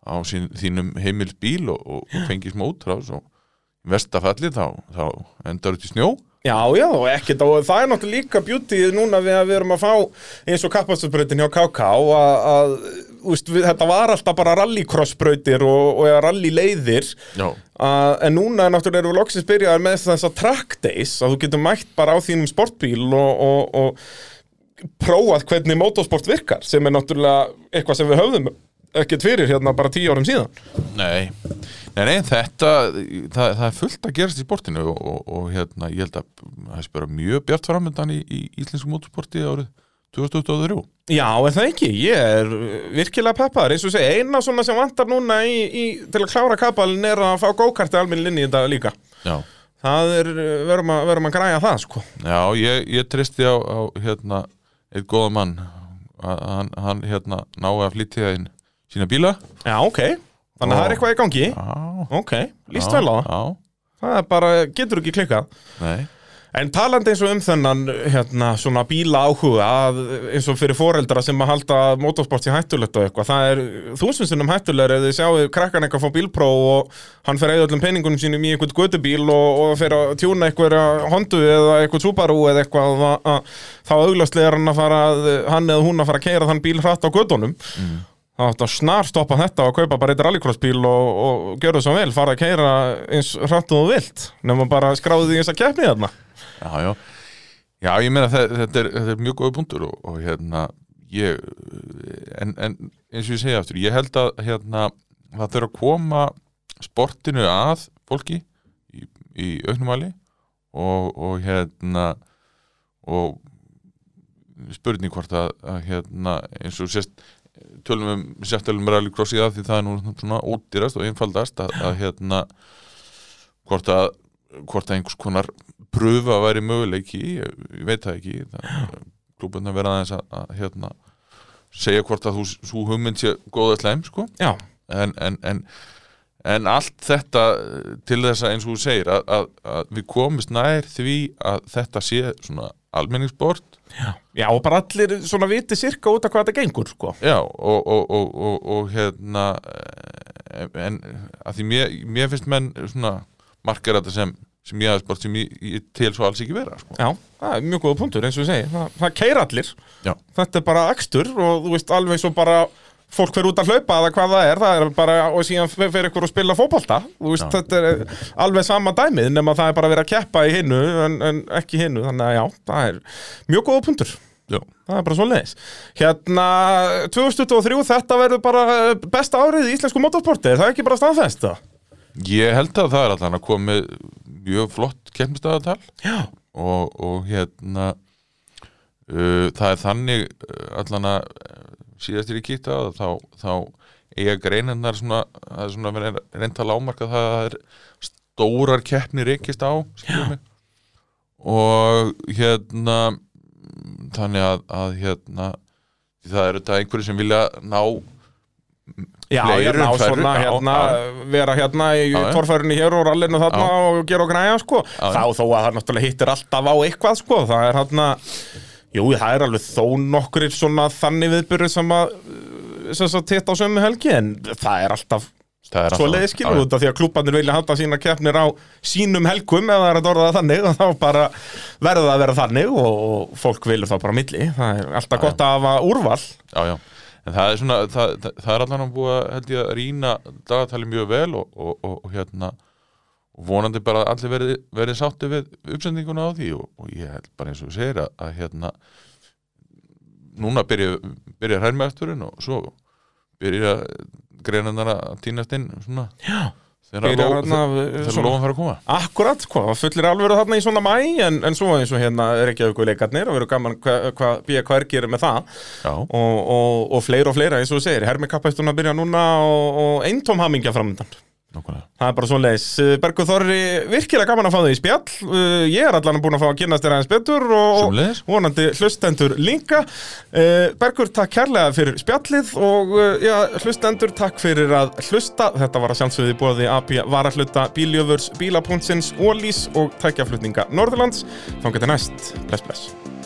á 0.08 0.16
sín, 0.24 0.48
þínum 0.56 0.94
heimilsbíl 1.04 1.68
og, 1.74 1.84
og, 1.84 2.08
og 2.08 2.28
fengið 2.32 2.56
smá 2.56 2.64
útrás 2.70 3.12
og 3.12 3.26
í 3.88 3.92
verstafalli 3.92 4.52
þá, 4.54 4.66
þá 4.94 5.06
endar 5.48 5.78
út 5.78 5.86
í 5.88 5.92
snjó. 5.92 6.16
Já, 6.46 6.60
já, 6.78 6.88
og 6.88 7.66
það 7.66 7.82
er 7.82 7.90
náttúrulega 7.92 8.14
líka 8.14 8.42
beautyð 8.46 8.94
núna 8.96 9.20
við 9.24 9.36
að 9.36 9.50
við 9.50 9.56
erum 9.58 9.74
að 9.76 9.82
fá 9.82 9.92
eins 10.48 10.64
og 10.64 10.72
kappastusbrautin 10.72 11.42
hjá 11.42 11.50
KK 11.52 11.88
að, 12.14 12.38
að 12.52 12.76
úst, 13.34 13.50
við, 13.52 13.66
þetta 13.66 13.88
var 13.90 14.14
alltaf 14.14 14.38
bara 14.38 14.54
rallycrossbrautir 14.62 15.66
og, 15.66 16.04
og 16.04 16.22
rallyleiðir. 16.24 17.10
En 17.42 18.38
núna 18.38 18.70
náttúrulega 18.72 19.04
erum 19.04 19.16
við 19.16 19.20
loksins 19.20 19.50
byrjaðar 19.50 19.84
með 19.90 20.00
þess 20.06 20.30
að 20.30 20.38
track 20.40 20.80
days 20.86 21.18
að 21.20 21.36
þú 21.36 21.42
getur 21.44 21.64
mætt 21.66 21.92
bara 22.00 22.16
á 22.16 22.20
þínum 22.24 22.48
sportbíl 22.54 23.10
og, 23.10 23.44
og, 23.50 23.82
og 23.82 24.88
prófað 25.02 25.48
hvernig 25.50 25.82
motorsport 25.82 26.30
virkar 26.30 26.64
sem 26.66 26.86
er 26.86 26.96
náttúrulega 26.96 27.50
eitthvað 27.74 28.00
sem 28.00 28.12
við 28.14 28.22
höfðum 28.22 28.52
ekkert 29.02 29.26
fyrir 29.26 29.50
hérna 29.50 29.74
bara 29.78 29.92
tíu 29.94 30.12
árum 30.14 30.26
síðan. 30.28 30.52
Nei. 30.98 31.30
Nei, 31.98 32.04
nei, 32.06 32.20
þetta, 32.28 32.72
það, 33.34 33.56
það 33.58 33.66
er 33.68 33.76
fullt 33.80 34.06
að 34.06 34.16
gerast 34.20 34.40
í 34.42 34.46
sportinu 34.46 34.84
og, 34.92 35.00
og, 35.02 35.20
og 35.40 35.48
hérna, 35.54 35.90
ég 35.90 36.06
held 36.06 36.20
að 36.22 36.28
það 36.44 36.82
er 36.84 36.90
bara 37.00 37.10
mjög 37.10 37.46
bjart 37.48 37.70
framöndan 37.72 38.14
í, 38.14 38.20
í 38.22 38.42
íslensku 38.62 38.92
motorsporti 38.92 39.42
árið 39.42 39.72
2023 40.18 40.78
Já, 41.08 41.28
en 41.40 41.56
það 41.56 41.70
ekki, 41.72 41.90
ég 42.04 42.20
er 42.20 42.50
virkilega 42.92 43.38
peppar, 43.38 43.72
eins 43.72 43.86
og 43.88 43.94
segja, 43.94 44.18
eina 44.20 44.42
svona 44.44 44.66
sem 44.68 44.76
vantar 44.78 45.08
núna 45.10 45.40
í, 45.48 45.60
í, 45.66 45.86
til 46.12 46.26
að 46.26 46.34
klára 46.34 46.58
kapalinn 46.60 47.06
er 47.08 47.22
að 47.24 47.38
fá 47.42 47.48
gókarti 47.56 47.96
almenni 48.00 48.28
inn 48.34 48.42
í 48.42 48.44
þetta 48.46 48.66
líka. 48.68 48.92
Já, 49.24 49.38
Það 49.84 50.12
er, 50.18 50.30
verum 50.68 50.90
að, 50.90 51.04
verum 51.12 51.28
að 51.30 51.34
græja 51.36 51.58
það, 51.64 51.80
sko. 51.84 52.02
Já, 52.26 52.40
ég, 52.58 52.88
ég 52.98 53.10
tristi 53.14 53.46
á, 53.46 53.56
á 53.56 53.80
hérna, 54.02 54.40
eitt 54.92 55.06
góða 55.10 55.34
mann. 55.38 55.54
Að 56.18 56.40
hann, 56.50 56.72
hann 56.82 57.04
hérna 57.06 57.44
nái 57.62 57.74
að 57.86 57.92
flytja 57.94 58.32
inn 58.34 58.48
sína 58.94 59.08
bíla. 59.10 59.36
Já, 59.66 59.78
ok, 59.84 60.02
þannig 60.60 60.74
að 60.74 60.78
það 60.82 60.86
er 60.90 60.96
eitthvað 60.98 61.16
í 61.16 61.22
gangi. 61.24 61.48
Já, 61.54 62.12
Ok, 62.22 62.36
líst 62.76 62.94
vel 62.94 63.08
á 63.08 63.14
það. 63.18 63.32
Já, 63.32 63.42
Það 63.98 64.20
er 64.20 64.26
bara, 64.30 64.50
getur 64.78 65.00
ekki 65.02 65.12
klikkað. 65.16 65.48
Nei. 65.82 66.06
En 66.58 66.70
talandi 66.74 67.12
eins 67.12 67.20
og 67.22 67.30
um 67.34 67.40
þennan 67.44 67.82
hérna, 68.14 68.48
svona 68.58 68.82
bíla 68.88 69.20
áhuga 69.28 69.66
að, 69.90 69.98
eins 70.34 70.48
og 70.50 70.56
fyrir 70.58 70.78
foreldra 70.78 71.22
sem 71.22 71.38
að 71.44 71.50
halda 71.52 71.78
motorsport 72.02 72.48
í 72.48 72.54
hættulegt 72.54 72.98
og 72.98 73.04
eitthvað, 73.06 73.28
það 73.30 73.50
er 73.52 73.62
þúsundsinnum 74.00 74.50
hættulegur 74.54 74.96
ef 74.96 75.04
þið 75.06 75.14
sjáu 75.18 75.44
krakkan 75.54 75.86
eitthvað 75.86 76.06
fá 76.08 76.14
bílpró 76.16 76.48
og 76.72 76.96
hann 77.30 77.38
fer 77.42 77.52
að 77.52 77.60
eyða 77.60 77.68
öllum 77.68 77.84
peningunum 77.84 78.22
sínum 78.22 78.48
í 78.48 78.54
eitthvað 78.56 78.74
gödubíl 78.80 79.28
og, 79.28 79.62
og 79.68 79.76
fer 79.82 79.94
að 79.98 80.16
tjúna 80.24 80.50
eitthvað 80.50 80.78
Hondu 81.14 81.44
eða 81.46 81.78
eitthvað 81.84 82.06
Subaru 82.08 82.40
eða 82.54 82.64
eitthvað 82.64 83.06
að, 83.12 83.18
að, 83.36 83.56
þá 83.92 83.96
auglastlega 84.00 84.50
er 84.54 84.58
hann 84.58 84.72
að 84.74 84.82
fara 84.82 85.02
að, 85.12 85.28
hann 85.52 85.70
eða 85.76 85.86
hún 85.90 86.02
að 86.06 86.10
fara 86.14 86.22
að 86.24 86.30
keira 86.32 86.50
þann 86.54 86.64
bíl 86.66 86.78
hratt 86.82 87.06
á 87.06 87.10
gödunum 87.20 87.58
þá 88.38 88.44
ætti 88.52 88.66
að 88.68 88.74
snar 88.76 89.08
stoppa 89.10 89.38
þetta 89.40 89.66
og 89.66 89.78
kaupa 89.80 89.98
bara 89.98 90.14
eitt 90.14 90.24
rallycrossbíl 90.26 90.80
og, 90.86 91.22
og 91.28 91.64
gjöra 91.64 91.82
svo 91.82 91.96
vel, 91.98 92.12
fara 92.14 92.36
að 92.36 92.42
keira 92.44 92.74
eins 93.10 93.34
hratt 93.42 93.74
og 93.74 93.90
vilt 93.92 94.28
nema 94.46 94.68
bara 94.70 94.94
skráði 95.00 95.32
því 95.32 95.40
eins 95.42 95.50
að 95.54 95.62
keppni 95.64 95.88
þarna. 95.90 96.12
Já, 96.62 96.72
já. 96.86 96.92
Já, 97.78 97.92
ég 98.02 98.14
meina 98.14 98.30
þetta, 98.34 98.82
er, 98.82 98.92
þetta 98.94 99.14
er 99.14 99.20
mjög 99.22 99.40
góða 99.42 99.56
punktur 99.58 99.88
og, 99.90 99.98
og 100.10 100.22
hérna 100.22 100.68
ég, 101.14 101.42
en, 102.42 102.54
en 102.58 102.78
eins 103.14 103.28
og 103.28 103.36
ég 103.36 103.42
segja 103.42 103.62
aftur, 103.62 103.82
ég 103.82 103.94
held 103.94 104.18
að 104.18 104.32
hérna, 104.46 104.88
það 105.34 105.52
þurfa 105.56 105.70
að 105.70 105.76
koma 105.78 106.24
sportinu 106.86 107.46
að 107.50 107.88
fólki 108.10 108.40
í, 108.94 109.06
í 109.38 109.50
auknumæli 109.66 110.12
og, 110.78 111.14
og 111.14 111.46
hérna 111.46 112.08
og 113.08 113.38
spurning 114.74 115.14
hvort 115.14 115.34
að, 115.38 115.52
að 115.70 115.84
hérna, 115.88 116.40
eins 116.60 116.80
og 116.82 116.90
sérst 116.92 117.14
tölum 117.88 118.14
um 118.14 118.24
sérstælum 118.46 118.90
rallycross 118.92 119.36
í 119.36 119.42
það 119.42 119.56
því 119.56 119.66
það 119.68 119.80
er 119.80 119.86
nú 119.88 120.16
svona 120.20 120.40
ódýrast 120.44 121.00
og 121.00 121.08
einfaldast 121.08 121.64
að, 121.64 121.74
að 121.90 122.00
hérna 122.02 122.44
hvort 123.68 123.92
að, 123.92 124.08
hvort 124.64 124.90
að 124.90 124.98
einhvers 124.98 125.20
konar 125.20 125.50
pröfa 125.94 126.38
að 126.38 126.46
væri 126.48 126.64
möguleiki 126.66 127.22
ég, 127.40 127.60
ég 127.80 127.86
veit 127.88 128.06
það 128.06 128.20
ekki 128.20 128.40
klúbunna 129.38 129.74
vera 129.76 129.94
aðeins 129.96 130.16
að, 130.18 130.24
að 130.34 130.56
hérna, 130.62 130.92
segja 131.74 132.06
hvort 132.08 132.26
að 132.26 132.40
þú, 132.40 132.48
þú 132.72 132.84
hugmynd 132.92 133.22
sé 133.22 133.36
góða 133.54 133.78
slæm 133.82 134.04
sko. 134.08 134.26
En, 134.88 135.14
en, 135.22 135.38
en, 135.46 135.64
en 136.48 136.70
allt 136.72 136.96
þetta 137.04 137.44
til 138.08 138.22
þess 138.24 138.46
að 138.46 138.54
eins 138.54 138.68
og 138.68 138.74
þú 138.74 138.84
segir 138.86 139.12
að, 139.14 139.26
að, 139.38 139.50
að 139.76 139.92
við 139.98 140.08
komist 140.14 140.54
nær 140.56 140.88
því 140.90 141.18
að 141.52 141.68
þetta 141.76 142.04
sé 142.08 142.22
svona 142.40 142.72
almenningsbort 142.98 143.77
Já, 144.38 144.48
og 144.52 144.62
bara 144.66 144.82
allir 144.84 145.16
svona 145.26 145.50
viti 145.50 145.78
sirka 145.78 146.12
út 146.14 146.26
af 146.28 146.34
hvað 146.34 146.48
þetta 146.48 146.62
gengur, 146.62 146.90
sko. 146.92 147.14
Já, 147.24 147.40
og, 147.42 147.80
og, 147.82 148.04
og, 148.14 148.28
og, 148.36 148.68
og 148.76 148.92
hérna 148.94 149.48
eh, 149.64 150.68
en 150.88 151.00
að 151.46 151.58
því 151.58 151.70
mér, 151.72 151.96
mér 152.18 152.30
finnst 152.34 152.50
menn 152.52 152.70
svona 152.86 153.18
markar 153.68 154.00
þetta 154.00 154.14
sem, 154.14 154.34
sem 154.68 154.84
ég 154.84 154.94
aðeins 154.94 155.24
sem 155.24 155.40
ég, 155.40 155.56
ég 155.74 155.88
til 155.98 156.12
svo 156.16 156.28
alls 156.28 156.42
ekki 156.44 156.56
vera 156.56 156.78
sko. 156.82 156.98
Já, 157.00 157.10
það 157.42 157.56
er 157.58 157.70
mjög 157.72 157.86
góða 157.86 158.00
punktur, 158.04 158.28
eins 158.28 158.38
og 158.38 158.46
ég 158.46 158.52
segi. 158.52 158.68
Það, 158.74 159.00
það 159.02 159.16
keir 159.22 159.42
allir. 159.44 159.72
Já. 160.06 160.14
Þetta 160.40 160.62
er 160.62 160.68
bara 160.70 160.86
akstur 160.94 161.32
og 161.34 161.66
þú 161.66 161.74
veist 161.76 161.96
alveg 161.98 162.22
svo 162.22 162.34
bara 162.38 162.60
fólk 163.14 163.34
fyrir 163.36 163.50
út 163.52 163.60
að 163.62 163.72
hlaupa 163.72 163.98
eða 164.02 164.12
hvað 164.16 164.34
það 164.34 164.50
er, 164.52 164.62
það 164.62 164.82
er 164.82 164.90
bara, 164.98 165.18
og 165.32 165.46
síðan 165.48 165.72
fer 165.72 166.10
ykkur 166.10 166.28
að 166.28 166.32
spila 166.34 166.56
Já. 167.46 167.50
þetta 167.56 167.80
er 167.80 168.02
alveg 168.46 168.68
sama 168.68 168.94
dæmið, 168.98 169.30
nema 169.36 169.56
það 169.58 169.72
er 169.72 169.78
bara 169.78 169.92
verið 169.94 170.04
að 170.04 170.12
keppa 170.12 170.44
í 170.48 170.56
hinnu 170.58 170.82
en, 171.06 171.20
en 171.30 171.44
ekki 171.62 171.82
hinnu, 171.82 172.04
þannig 172.08 172.26
að 172.28 172.36
já, 172.38 172.44
það 172.72 172.90
er 172.90 173.00
mjög 173.54 173.70
góða 173.70 173.86
punktur. 173.88 174.14
Já. 174.48 174.60
Það 174.88 175.00
er 175.00 175.08
bara 175.08 175.18
svo 175.18 175.28
leiðis. 175.28 175.56
Hérna, 176.00 176.50
2023, 177.16 177.80
þetta 177.90 178.20
verður 178.22 178.44
bara 178.44 178.68
besta 179.18 179.42
árið 179.44 179.72
í 179.72 179.74
íslensku 179.76 180.04
motorsporti, 180.04 180.54
er 180.54 180.62
það 180.62 180.72
ekki 180.72 180.86
bara 180.88 181.00
staðfest? 181.00 181.48
Ég 182.28 182.56
held 182.56 182.80
að 182.80 182.94
það 182.94 183.06
er 183.06 183.16
allan 183.16 183.38
að 183.38 183.44
koma 183.46 183.72
með 183.72 183.90
mjög 184.48 184.72
flott 184.74 185.12
keppnistæðatal 185.16 185.78
Já. 186.04 186.30
og, 186.56 186.94
og 187.04 187.28
hérna 187.28 187.92
uh, 189.12 189.48
það 189.52 189.74
er 189.74 189.82
þannig 189.84 190.24
uh, 190.48 190.80
allan 190.82 191.10
að 191.12 191.28
síðast 192.02 192.32
er 192.32 192.40
ég 192.40 192.48
kýtt 192.48 192.70
að 192.72 192.90
þá, 192.98 193.08
þá 193.42 193.52
eiga 194.18 194.36
greinarnar 194.42 194.98
svona, 194.98 195.24
það 195.46 195.64
er 195.64 195.74
svona 195.76 195.94
að 196.64 196.70
lámarka 196.72 197.10
það 197.12 197.30
að 197.30 197.46
er 197.48 197.58
stórar 198.10 198.84
keppnir 198.86 199.30
rekist 199.30 199.64
á 199.66 199.74
og 201.38 202.14
hérna 202.34 203.00
þannig 204.16 204.46
að, 204.46 204.62
að 204.74 204.94
hérna 205.02 205.50
það 206.28 206.52
eru 206.52 206.62
þetta 206.62 206.78
einhverju 206.82 207.08
sem 207.08 207.20
vilja 207.20 207.42
ná 207.62 207.82
Já, 209.28 209.44
hérna 209.44 209.90
á 209.92 209.94
færri, 210.00 210.14
svona, 210.14 210.34
hérna, 210.40 210.74
já. 210.88 211.24
vera 211.34 211.56
hérna 211.58 211.88
í 212.00 212.14
torfærinu 212.16 212.76
hér 212.78 212.94
og 212.96 213.02
rallinu 213.10 213.42
þarna 213.42 213.66
Já. 213.66 213.80
og 213.90 213.98
gera 214.08 214.24
og 214.24 214.30
græja, 214.32 214.54
sko. 214.64 214.80
Þá 214.88 215.24
þó 215.36 215.44
að 215.44 215.66
það 215.66 215.76
náttúrulega 215.76 216.06
hittir 216.06 216.32
alltaf 216.32 216.70
á 216.72 216.76
eitthvað, 216.86 217.18
sko. 217.20 217.40
Það 217.50 217.66
er 217.66 217.80
hérna, 217.82 218.06
jú, 218.96 219.08
það 219.16 219.34
er 219.34 219.48
alveg 219.48 219.66
þó 219.66 219.84
nokkur 220.16 220.48
svona 220.54 220.88
þannig 220.94 221.34
viðbyrður 221.36 221.74
sem 221.74 221.96
að, 221.96 222.14
sem 222.98 223.12
sagt, 223.12 223.34
hitt 223.36 223.52
á 223.52 223.54
sömu 223.60 223.84
helgi, 223.84 224.14
en 224.16 224.36
það 224.54 224.86
er 224.86 224.96
alltaf 224.98 225.32
það 225.68 225.96
svo 225.98 226.08
leiði 226.08 226.30
skilur 226.32 226.62
út 226.64 226.76
af 226.76 226.82
því 226.82 226.90
að 226.90 226.98
klúbbanir 227.00 227.36
vilja 227.36 227.56
halda 227.56 227.76
sína 227.80 228.00
keppnir 228.00 228.38
á 228.40 228.46
sínum 228.86 229.28
helgum 229.28 229.68
eða 229.68 229.82
það 229.82 229.90
er 229.90 230.00
að 230.00 230.10
orða 230.12 230.28
það 230.28 230.38
þannig 230.38 230.68
og 230.70 230.78
þá 230.78 230.86
bara 231.02 231.24
verður 231.84 232.06
það 232.08 232.14
að 232.14 232.22
vera 232.24 232.38
þannig 232.38 232.78
og, 232.84 233.34
fólk 233.42 233.68
vilur 233.72 233.92
þá 233.92 233.98
bara 234.06 234.16
milli. 234.16 234.46
Það 234.58 234.80
er 234.82 234.94
alltaf 235.02 235.20
Já, 235.20 235.24
gott 235.26 235.44
að 235.44 235.56
hafa 235.58 235.74
úrval. 235.88 236.20
Já, 236.54 236.62
já, 236.72 236.76
en 237.26 237.36
það 237.40 237.52
er 237.52 237.62
svona 237.64 237.80
það, 237.98 238.16
það, 238.24 238.40
það 238.46 238.54
er 238.56 238.66
allan 238.68 238.86
að 238.86 238.96
búa 238.96 239.18
held 239.34 239.52
ég 239.54 239.64
að 239.66 239.76
rýna 239.82 240.14
dagatali 240.48 240.90
mjög 240.94 241.12
vel 241.12 241.30
og, 241.42 241.52
og, 241.58 241.74
og, 241.82 242.00
og 242.00 242.16
hérna 242.16 242.54
vonandi 243.38 243.80
bara 243.86 244.02
að 244.04 244.12
allir 244.16 244.32
verði, 244.34 244.56
verði 244.74 244.96
sátti 244.98 245.28
við 245.30 245.50
uppsendinguna 245.76 246.26
á 246.26 246.30
því 246.38 246.52
og, 246.58 246.70
og 246.82 246.94
ég 246.98 247.12
held 247.14 247.28
bara 247.38 247.52
eins 247.54 247.62
og 247.62 247.74
segir 247.76 248.00
að, 248.02 248.10
að 248.18 248.32
hérna 248.40 248.72
núna 250.38 250.64
byrja, 250.70 250.98
byrja 251.42 251.60
hærmæfturinn 251.64 252.24
og 252.28 252.38
svo 252.44 252.62
byrja 253.42 253.76
greinarnar 254.48 254.90
að 254.96 255.20
týnast 255.26 255.54
inn 255.58 255.68
svona. 255.84 256.08
Já. 256.26 256.52
þegar 256.88 257.04
Byrjar 257.12 257.30
ló- 257.30 257.36
þarna, 257.42 257.58
þegar- 257.74 257.92
þegar 257.98 258.14
svona- 258.16 258.28
lofum 258.30 258.42
fara 258.46 258.54
að 258.54 258.60
koma. 258.62 258.76
Akkurat, 258.98 259.42
sko, 259.44 259.64
það 259.68 259.80
fullir 259.82 260.06
alvöru 260.12 260.38
þarna 260.40 260.58
í 260.58 260.64
svona 260.64 260.84
mæ 260.86 260.94
en, 261.28 261.40
en 261.50 261.58
svo 261.58 261.74
eins 261.78 261.92
og 261.92 262.00
hérna 262.02 262.28
er 262.42 262.52
ekki 262.54 262.64
auðvitað 262.68 262.90
leikarnir 262.92 263.28
og 263.28 263.36
verður 263.38 263.50
gaman 263.54 263.76
hvað 263.84 264.08
hva, 264.18 264.30
býja 264.48 264.64
hvað 264.64 264.78
er 264.82 264.86
gerir 264.94 265.12
með 265.12 265.24
það. 265.26 265.58
Og, 265.92 266.38
og, 266.56 266.92
og 266.98 267.04
fleira 267.04 267.30
og 267.34 267.36
fleira 267.36 267.60
eins 267.60 267.74
og 267.76 267.82
segir, 267.84 268.06
Hermi 268.08 268.30
Kappæstun 268.32 268.72
að 268.72 268.78
byrja 268.80 268.94
núna 268.98 269.26
og, 269.44 269.82
og 269.84 270.06
eintóm 270.08 270.40
hamingja 270.46 270.72
framöndan 270.74 271.12
Það 271.98 272.12
er 272.12 272.16
bara 272.18 272.30
svo 272.30 272.38
leiðis. 272.42 272.66
Bergur 273.02 273.28
Þorri, 273.30 273.60
virkilega 273.90 274.30
gaman 274.30 274.50
að 274.50 274.54
fá 274.54 274.60
þig 274.66 274.76
í 274.76 274.78
spjall. 274.80 275.16
Uh, 275.26 275.66
Ég 275.72 275.88
er 275.88 275.98
allan 275.98 276.22
búin 276.22 276.38
að 276.38 276.44
fá 276.44 276.48
að 276.52 276.60
kynast 276.62 276.86
þér 276.86 276.96
aðeins 276.98 277.10
betur 277.12 277.46
og 277.58 277.98
vonandi 278.28 278.68
hlustendur 278.78 279.36
líka. 279.42 279.82
Uh, 280.30 280.76
Bergur, 280.80 281.12
takk 281.18 281.34
kærlega 281.40 281.74
fyrir 281.78 281.98
spjallið 282.02 282.54
og 282.70 282.96
já, 283.26 283.36
hlustendur, 283.64 284.14
takk 284.18 284.40
fyrir 284.44 284.74
að 284.78 284.94
hlusta. 285.10 285.52
Þetta 285.58 285.84
var 285.84 285.96
að 285.96 286.02
sjálfsögði 286.04 286.38
bóði 286.40 286.70
AB 286.72 286.96
varahluta 287.10 287.68
bíljöfurs, 287.76 288.30
bílapuntsins, 288.38 289.14
ólís 289.18 289.66
og 289.78 289.94
tækjaflutninga 290.04 290.70
Norðurlands. 290.70 291.26
Þá 291.64 291.70
getur 291.74 291.96
næst. 291.96 292.34
Bless, 292.48 292.66
bless. 292.70 293.17